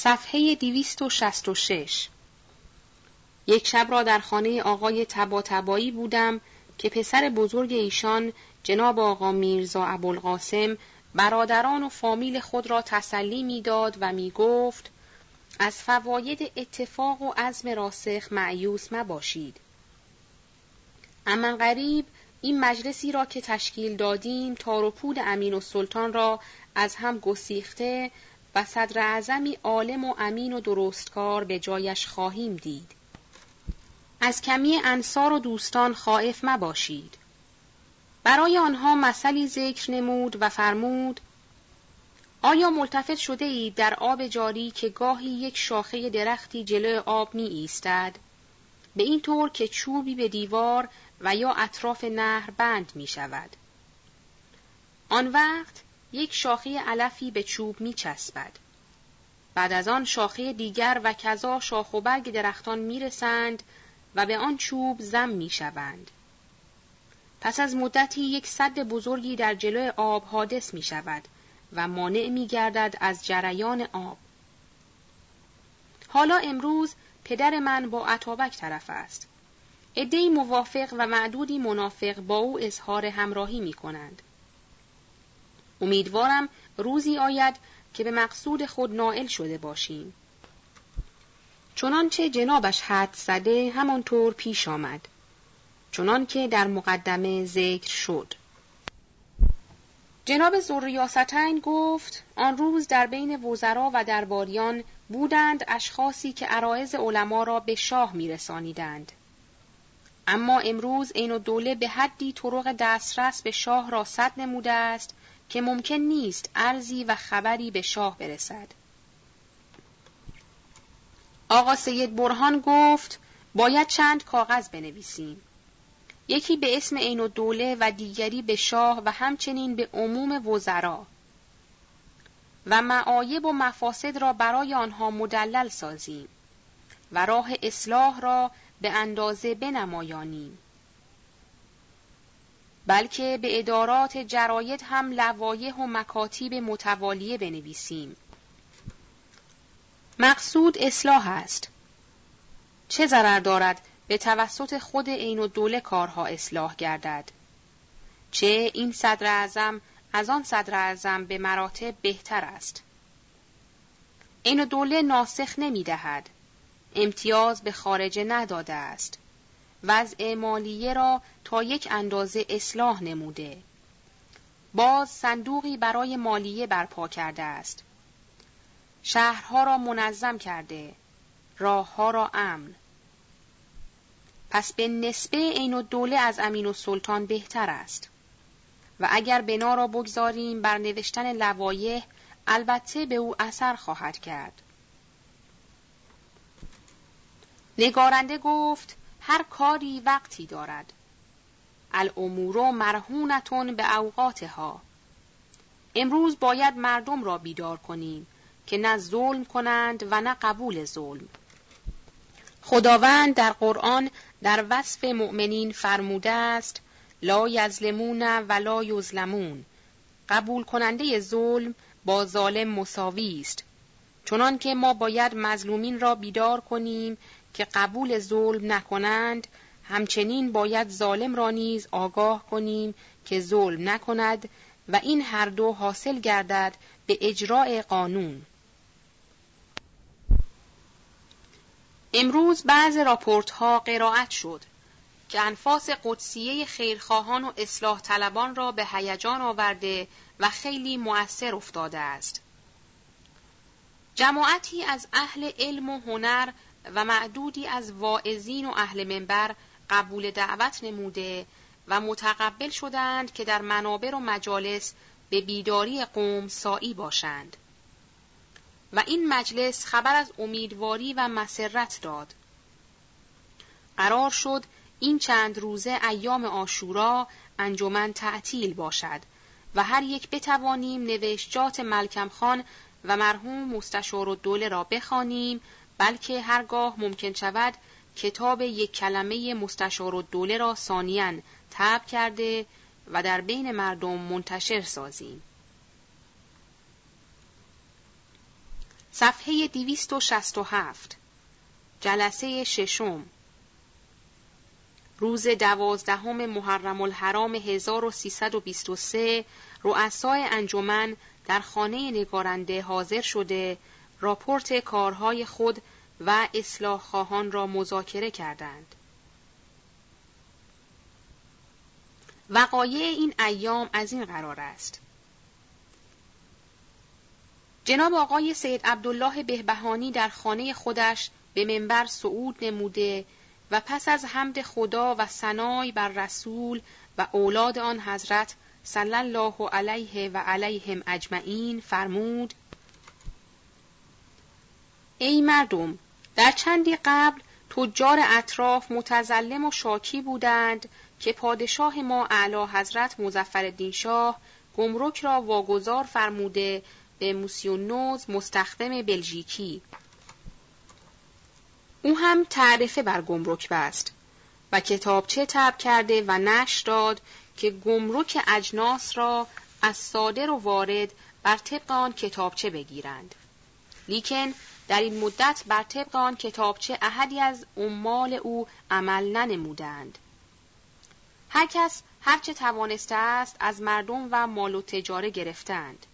صفحه 0.00 0.54
266 0.54 2.08
یک 3.46 3.66
شب 3.66 3.86
را 3.90 4.02
در 4.02 4.18
خانه 4.18 4.62
آقای 4.62 5.06
تبا 5.06 5.42
تبایی 5.42 5.90
بودم 5.90 6.40
که 6.78 6.88
پسر 6.88 7.28
بزرگ 7.28 7.72
ایشان 7.72 8.32
جناب 8.62 8.98
آقا 8.98 9.32
میرزا 9.32 9.84
ابوالقاسم 9.84 10.78
برادران 11.14 11.82
و 11.82 11.88
فامیل 11.88 12.40
خود 12.40 12.70
را 12.70 12.82
تسلی 12.82 13.42
می‌داد 13.42 13.96
و 14.00 14.12
می 14.12 14.30
گفت 14.30 14.90
از 15.58 15.74
فواید 15.74 16.52
اتفاق 16.56 17.22
و 17.22 17.32
عزم 17.36 17.68
راسخ 17.68 18.32
معیوس 18.32 18.92
مباشید. 18.92 19.56
اما 21.26 21.56
غریب 21.56 22.04
این 22.40 22.60
مجلسی 22.60 23.12
را 23.12 23.24
که 23.24 23.40
تشکیل 23.40 23.96
دادیم 23.96 24.54
تار 24.54 24.84
و 24.84 24.90
پود 24.90 25.18
امین 25.18 25.54
و 25.54 25.60
سلطان 25.60 26.12
را 26.12 26.40
از 26.74 26.96
هم 26.96 27.18
گسیخته 27.18 28.10
و 28.58 28.64
صدر 28.64 29.00
اعظمی 29.00 29.58
عالم 29.64 30.04
و 30.04 30.14
امین 30.18 30.52
و 30.52 30.60
درستکار 30.60 31.44
به 31.44 31.58
جایش 31.58 32.06
خواهیم 32.06 32.56
دید. 32.56 32.92
از 34.20 34.42
کمی 34.42 34.80
انصار 34.84 35.32
و 35.32 35.38
دوستان 35.38 35.94
خائف 35.94 36.40
مباشید. 36.42 37.14
برای 38.24 38.58
آنها 38.58 38.94
مثلی 38.94 39.46
ذکر 39.46 39.90
نمود 39.90 40.36
و 40.40 40.48
فرمود 40.48 41.20
آیا 42.42 42.70
ملتفت 42.70 43.14
شده 43.14 43.44
اید 43.44 43.74
در 43.74 43.94
آب 43.94 44.26
جاری 44.26 44.70
که 44.70 44.88
گاهی 44.88 45.30
یک 45.30 45.56
شاخه 45.56 46.10
درختی 46.10 46.64
جلوی 46.64 46.96
آب 46.96 47.34
می 47.34 47.44
ایستد 47.44 48.16
به 48.96 49.02
این 49.02 49.20
طور 49.20 49.48
که 49.50 49.68
چوبی 49.68 50.14
به 50.14 50.28
دیوار 50.28 50.88
و 51.20 51.36
یا 51.36 51.52
اطراف 51.52 52.04
نهر 52.04 52.50
بند 52.50 52.92
می 52.94 53.06
شود. 53.06 53.50
آن 55.08 55.28
وقت 55.28 55.82
یک 56.12 56.34
شاخه 56.34 56.80
علفی 56.80 57.30
به 57.30 57.42
چوب 57.42 57.80
می 57.80 57.94
چسبد. 57.94 58.52
بعد 59.54 59.72
از 59.72 59.88
آن 59.88 60.04
شاخه 60.04 60.52
دیگر 60.52 61.00
و 61.04 61.12
کذا 61.12 61.60
شاخ 61.60 61.94
و 61.94 62.00
برگ 62.00 62.32
درختان 62.32 62.78
می 62.78 63.00
رسند 63.00 63.62
و 64.14 64.26
به 64.26 64.38
آن 64.38 64.56
چوب 64.56 65.00
زم 65.00 65.28
می 65.28 65.50
شوند. 65.50 66.10
پس 67.40 67.60
از 67.60 67.76
مدتی 67.76 68.20
یک 68.20 68.46
صد 68.46 68.78
بزرگی 68.78 69.36
در 69.36 69.54
جلوی 69.54 69.92
آب 69.96 70.24
حادث 70.24 70.74
می 70.74 70.82
شود 70.82 71.22
و 71.72 71.88
مانع 71.88 72.28
می 72.28 72.46
گردد 72.46 72.96
از 73.00 73.26
جریان 73.26 73.88
آب. 73.92 74.18
حالا 76.08 76.36
امروز 76.36 76.94
پدر 77.24 77.58
من 77.58 77.90
با 77.90 78.06
عطابک 78.06 78.56
طرف 78.56 78.84
است. 78.88 79.28
عدهای 79.96 80.28
موافق 80.28 80.94
و 80.98 81.06
معدودی 81.06 81.58
منافق 81.58 82.20
با 82.20 82.36
او 82.36 82.60
اظهار 82.60 83.06
همراهی 83.06 83.60
می 83.60 83.72
کنند. 83.72 84.22
امیدوارم 85.80 86.48
روزی 86.76 87.18
آید 87.18 87.56
که 87.94 88.04
به 88.04 88.10
مقصود 88.10 88.66
خود 88.66 88.94
نائل 88.94 89.26
شده 89.26 89.58
باشیم. 89.58 90.14
چنانچه 91.74 92.30
جنابش 92.30 92.80
حد 92.80 93.14
زده 93.14 93.72
همانطور 93.74 94.34
پیش 94.34 94.68
آمد. 94.68 95.00
چنان 95.92 96.26
که 96.26 96.48
در 96.48 96.66
مقدمه 96.66 97.44
ذکر 97.44 97.90
شد. 97.90 98.34
جناب 100.24 100.60
زوریاستین 100.60 101.60
گفت 101.62 102.24
آن 102.36 102.56
روز 102.56 102.88
در 102.88 103.06
بین 103.06 103.44
وزرا 103.44 103.90
و 103.94 104.04
درباریان 104.04 104.84
بودند 105.08 105.64
اشخاصی 105.68 106.32
که 106.32 106.46
عرایز 106.46 106.94
علما 106.94 107.42
را 107.42 107.60
به 107.60 107.74
شاه 107.74 108.12
میرسانیدند. 108.12 109.12
اما 110.26 110.58
امروز 110.58 111.12
این 111.14 111.30
و 111.30 111.38
دوله 111.38 111.74
به 111.74 111.88
حدی 111.88 112.32
طرق 112.32 112.74
دسترس 112.78 113.42
به 113.42 113.50
شاه 113.50 113.90
را 113.90 114.04
صد 114.04 114.32
نموده 114.36 114.72
است 114.72 115.14
که 115.48 115.60
ممکن 115.60 115.94
نیست 115.94 116.50
ارزی 116.54 117.04
و 117.04 117.14
خبری 117.14 117.70
به 117.70 117.82
شاه 117.82 118.18
برسد. 118.18 118.68
آقا 121.48 121.74
سید 121.74 122.16
برهان 122.16 122.62
گفت 122.66 123.18
باید 123.54 123.86
چند 123.86 124.24
کاغذ 124.24 124.68
بنویسیم. 124.68 125.42
یکی 126.28 126.56
به 126.56 126.76
اسم 126.76 126.98
عین 126.98 127.26
دوله 127.26 127.76
و 127.80 127.90
دیگری 127.90 128.42
به 128.42 128.56
شاه 128.56 129.02
و 129.04 129.12
همچنین 129.12 129.76
به 129.76 129.88
عموم 129.92 130.48
وزرا 130.48 131.06
و 132.66 132.82
معایب 132.82 133.44
و 133.44 133.52
مفاسد 133.52 134.18
را 134.18 134.32
برای 134.32 134.74
آنها 134.74 135.10
مدلل 135.10 135.68
سازیم 135.68 136.28
و 137.12 137.26
راه 137.26 137.50
اصلاح 137.62 138.20
را 138.20 138.50
به 138.80 138.90
اندازه 138.90 139.54
بنمایانیم 139.54 140.58
بلکه 142.88 143.38
به 143.42 143.58
ادارات 143.58 144.18
جراید 144.18 144.82
هم 144.84 145.12
لوایح 145.12 145.74
و 145.74 145.86
مکاتیب 145.86 146.54
متوالیه 146.54 147.38
بنویسیم. 147.38 148.16
مقصود 150.18 150.78
اصلاح 150.78 151.28
است. 151.28 151.68
چه 152.88 153.06
ضرر 153.06 153.40
دارد 153.40 153.80
به 154.08 154.18
توسط 154.18 154.78
خود 154.78 155.10
عین 155.10 155.38
و 155.38 155.46
دوله 155.46 155.80
کارها 155.80 156.26
اصلاح 156.26 156.74
گردد؟ 156.74 157.24
چه 158.30 158.70
این 158.74 158.92
صدر 158.92 159.26
اعظم 159.26 159.80
از 160.12 160.30
آن 160.30 160.42
صدر 160.42 160.74
اعظم 160.74 161.24
به 161.24 161.38
مراتب 161.38 161.94
بهتر 162.02 162.44
است؟ 162.44 162.82
عین 164.46 164.60
و 164.60 164.64
دوله 164.64 165.02
ناسخ 165.02 165.58
نمی 165.58 165.82
دهد 165.82 166.28
امتیاز 166.94 167.62
به 167.62 167.72
خارجه 167.72 168.24
نداده 168.24 168.74
است. 168.74 169.18
وضع 169.84 170.34
مالیه 170.34 170.92
را 170.92 171.22
تا 171.48 171.62
یک 171.62 171.88
اندازه 171.90 172.46
اصلاح 172.48 173.02
نموده. 173.02 173.58
باز 174.74 175.10
صندوقی 175.10 175.76
برای 175.76 176.16
مالیه 176.16 176.66
برپا 176.66 177.08
کرده 177.08 177.42
است. 177.42 177.84
شهرها 179.02 179.64
را 179.64 179.78
منظم 179.78 180.38
کرده. 180.38 180.94
راهها 181.58 182.10
را 182.10 182.30
امن. 182.34 182.74
پس 184.50 184.72
به 184.72 184.88
نسبه 184.88 185.36
عین 185.38 185.74
و 185.74 185.82
دوله 185.82 186.16
از 186.16 186.38
امین 186.38 186.66
و 186.66 186.72
سلطان 186.72 187.26
بهتر 187.26 187.70
است. 187.70 188.08
و 189.00 189.08
اگر 189.10 189.40
بنا 189.40 189.74
را 189.74 189.86
بگذاریم 189.86 190.62
بر 190.62 190.78
نوشتن 190.78 191.32
لوایح 191.32 192.04
البته 192.46 193.06
به 193.06 193.14
او 193.14 193.42
اثر 193.42 193.74
خواهد 193.76 194.18
کرد. 194.18 194.62
نگارنده 197.78 198.38
گفت 198.38 198.96
هر 199.20 199.42
کاری 199.42 200.00
وقتی 200.00 200.46
دارد. 200.46 200.92
الامور 201.92 202.70
مرهونتون 202.70 203.74
به 203.74 203.96
اوقاتها. 203.96 204.80
امروز 205.94 206.36
باید 206.40 206.76
مردم 206.76 207.24
را 207.24 207.38
بیدار 207.38 207.76
کنیم 207.76 208.26
که 208.66 208.78
نه 208.78 208.98
ظلم 208.98 209.44
کنند 209.44 210.04
و 210.10 210.20
نه 210.20 210.36
قبول 210.42 210.84
ظلم. 210.84 211.28
خداوند 212.62 213.34
در 213.34 213.52
قرآن 213.52 214.10
در 214.42 214.64
وصف 214.70 215.04
مؤمنین 215.04 215.72
فرموده 215.72 216.30
است 216.30 216.80
لا 217.22 217.48
یظلمون 217.48 218.22
ولا 218.22 218.82
یظلمون. 218.84 219.64
قبول 220.28 220.64
کننده 220.64 221.20
ظلم 221.20 221.74
با 222.04 222.24
ظالم 222.24 222.68
مساوی 222.68 223.40
است. 223.40 223.64
چنان 224.24 224.58
که 224.58 224.74
ما 224.74 224.94
باید 224.94 225.34
مظلومین 225.34 226.00
را 226.00 226.14
بیدار 226.14 226.60
کنیم 226.60 227.18
که 227.54 227.66
قبول 227.74 228.18
ظلم 228.18 228.72
نکنند 228.72 229.46
همچنین 229.88 230.52
باید 230.52 230.88
ظالم 230.88 231.34
را 231.34 231.50
نیز 231.50 231.88
آگاه 231.92 232.46
کنیم 232.46 232.94
که 233.24 233.40
ظلم 233.40 233.88
نکند 233.88 234.48
و 234.88 235.00
این 235.02 235.22
هر 235.22 235.46
دو 235.46 235.72
حاصل 235.72 236.20
گردد 236.20 236.74
به 237.06 237.18
اجراع 237.20 237.82
قانون 237.82 238.42
امروز 242.14 242.62
بعض 242.62 242.96
راپورت 242.96 243.50
ها 243.50 243.78
قرائت 243.78 244.30
شد 244.30 244.64
که 245.28 245.40
انفاس 245.40 245.90
قدسیه 246.04 246.64
خیرخواهان 246.64 247.44
و 247.44 247.52
اصلاح 247.56 248.00
طلبان 248.00 248.54
را 248.54 248.72
به 248.72 248.86
هیجان 248.92 249.40
آورده 249.40 250.08
و 250.40 250.48
خیلی 250.48 250.96
مؤثر 250.96 251.54
افتاده 251.54 251.98
است. 251.98 252.40
جماعتی 254.14 254.84
از 254.84 255.08
اهل 255.12 255.50
علم 255.58 255.88
و 255.88 256.00
هنر 256.00 256.52
و 256.94 257.04
معدودی 257.04 257.66
از 257.66 257.92
واعظین 257.92 258.66
و 258.66 258.72
اهل 258.76 259.18
منبر 259.18 259.54
قبول 259.90 260.30
دعوت 260.30 260.84
نموده 260.84 261.46
و 261.88 262.00
متقبل 262.00 262.68
شدند 262.68 263.32
که 263.32 263.44
در 263.44 263.62
منابر 263.62 264.14
و 264.14 264.18
مجالس 264.18 264.94
به 265.30 265.40
بیداری 265.40 266.04
قوم 266.04 266.48
سایی 266.48 266.94
باشند. 266.94 267.56
و 268.92 269.02
این 269.06 269.28
مجلس 269.28 269.86
خبر 269.86 270.14
از 270.14 270.32
امیدواری 270.38 271.14
و 271.14 271.28
مسرت 271.28 271.98
داد. 272.02 272.34
قرار 273.96 274.30
شد 274.30 274.64
این 275.00 275.18
چند 275.18 275.58
روزه 275.58 276.00
ایام 276.08 276.44
آشورا 276.44 277.28
انجمن 277.58 278.12
تعطیل 278.12 278.74
باشد 278.74 279.20
و 279.74 279.84
هر 279.84 280.02
یک 280.02 280.30
بتوانیم 280.30 281.02
نوشتجات 281.02 281.80
ملکم 281.80 282.28
خان 282.28 282.64
و 283.04 283.16
مرحوم 283.16 283.76
مستشار 283.76 284.28
و 284.28 284.34
دوله 284.34 284.68
را 284.68 284.84
بخوانیم 284.84 285.60
بلکه 285.98 286.40
هرگاه 286.40 286.94
ممکن 286.98 287.32
شود 287.32 287.74
کتاب 288.18 288.60
یک 288.60 288.92
کلمه 288.92 289.54
مستشار 289.54 290.14
و 290.14 290.22
دوله 290.22 290.58
را 290.58 290.74
ثانیان 290.74 291.42
تب 291.70 292.06
کرده 292.06 292.66
و 293.12 293.22
در 293.22 293.40
بین 293.40 293.72
مردم 293.72 294.18
منتشر 294.18 294.82
سازیم. 294.82 295.42
صفحه 299.12 299.68
267 299.68 301.16
جلسه 302.00 302.64
ششم 302.64 303.24
روز 305.18 305.48
دوازدهم 305.48 306.46
محرم 306.46 307.00
الحرام 307.00 307.54
1323 307.54 309.44
رؤسای 309.82 310.42
انجمن 310.50 311.16
در 311.46 311.60
خانه 311.60 312.10
نگارنده 312.10 312.82
حاضر 312.82 313.20
شده 313.20 313.78
راپورت 314.20 314.78
کارهای 314.78 315.44
خود 315.44 315.82
و 316.26 316.48
اصلاح 316.54 317.00
خواهان 317.00 317.52
را 317.52 317.66
مذاکره 317.66 318.30
کردند. 318.30 318.94
وقایع 322.50 323.02
این 323.02 323.34
ایام 323.38 323.90
از 323.92 324.12
این 324.12 324.24
قرار 324.24 324.60
است. 324.60 325.00
جناب 327.84 328.14
آقای 328.14 328.54
سید 328.54 328.86
عبدالله 328.86 329.42
بهبهانی 329.42 330.10
در 330.10 330.28
خانه 330.28 330.72
خودش 330.72 331.30
به 331.54 331.64
منبر 331.64 332.06
صعود 332.06 332.64
نموده 332.64 333.24
و 333.70 333.82
پس 333.86 334.08
از 334.08 334.24
حمد 334.24 334.62
خدا 334.62 335.14
و 335.18 335.26
ثنای 335.26 335.92
بر 335.92 336.08
رسول 336.08 336.80
و 337.18 337.26
اولاد 337.32 337.78
آن 337.78 338.00
حضرت 338.00 338.54
صلی 338.84 339.14
الله 339.14 339.68
علیه 339.72 340.30
و 340.30 340.38
علیهم 340.38 341.02
اجمعین 341.06 341.80
فرمود 341.80 342.54
ای 345.18 345.40
مردم 345.40 345.98
در 346.38 346.50
چندی 346.50 346.98
قبل 347.04 347.40
تجار 347.70 348.18
اطراف 348.22 348.90
متزلم 348.90 349.64
و 349.64 349.70
شاکی 349.70 350.22
بودند 350.22 350.88
که 351.20 351.32
پادشاه 351.32 351.98
ما 351.98 352.26
اعلی 352.30 352.64
حضرت 352.72 353.20
مزفر 353.20 353.90
شاه 353.90 354.40
گمرک 354.76 355.20
را 355.20 355.42
واگذار 355.42 356.04
فرموده 356.04 356.82
به 357.18 357.32
موسیونوز 357.32 358.30
مستخدم 358.30 359.02
بلژیکی. 359.02 359.82
او 362.02 362.18
هم 362.18 362.44
تعرفه 362.50 363.02
بر 363.02 363.22
گمرک 363.22 363.68
بست 363.68 364.12
و 364.72 364.80
کتابچه 364.80 365.46
تب 365.46 365.78
کرده 365.78 366.24
و 366.26 366.38
نش 366.38 366.80
داد 366.80 367.20
که 367.56 367.70
گمرک 367.70 368.38
اجناس 368.48 369.18
را 369.18 369.46
از 369.82 369.96
صادر 369.96 370.50
و 370.50 370.56
وارد 370.56 371.12
بر 371.42 371.56
طبق 371.56 371.90
آن 371.90 372.12
کتابچه 372.12 372.70
بگیرند. 372.70 373.34
لیکن 374.08 374.54
در 374.88 375.00
این 375.00 375.20
مدت 375.20 375.62
بر 375.66 375.82
طبق 375.82 376.16
آن 376.16 376.36
کتابچه 376.36 376.98
احدی 377.02 377.40
از 377.40 377.66
عمال 377.76 378.34
او 378.34 378.66
عمل 378.90 379.36
ننمودند 379.36 380.18
هر 381.50 381.66
کس 381.66 382.02
هرچه 382.20 382.54
توانسته 382.54 383.14
است 383.14 383.56
از 383.60 383.82
مردم 383.82 384.28
و 384.30 384.46
مال 384.46 384.74
و 384.74 384.82
تجاره 384.82 385.30
گرفتند 385.30 386.06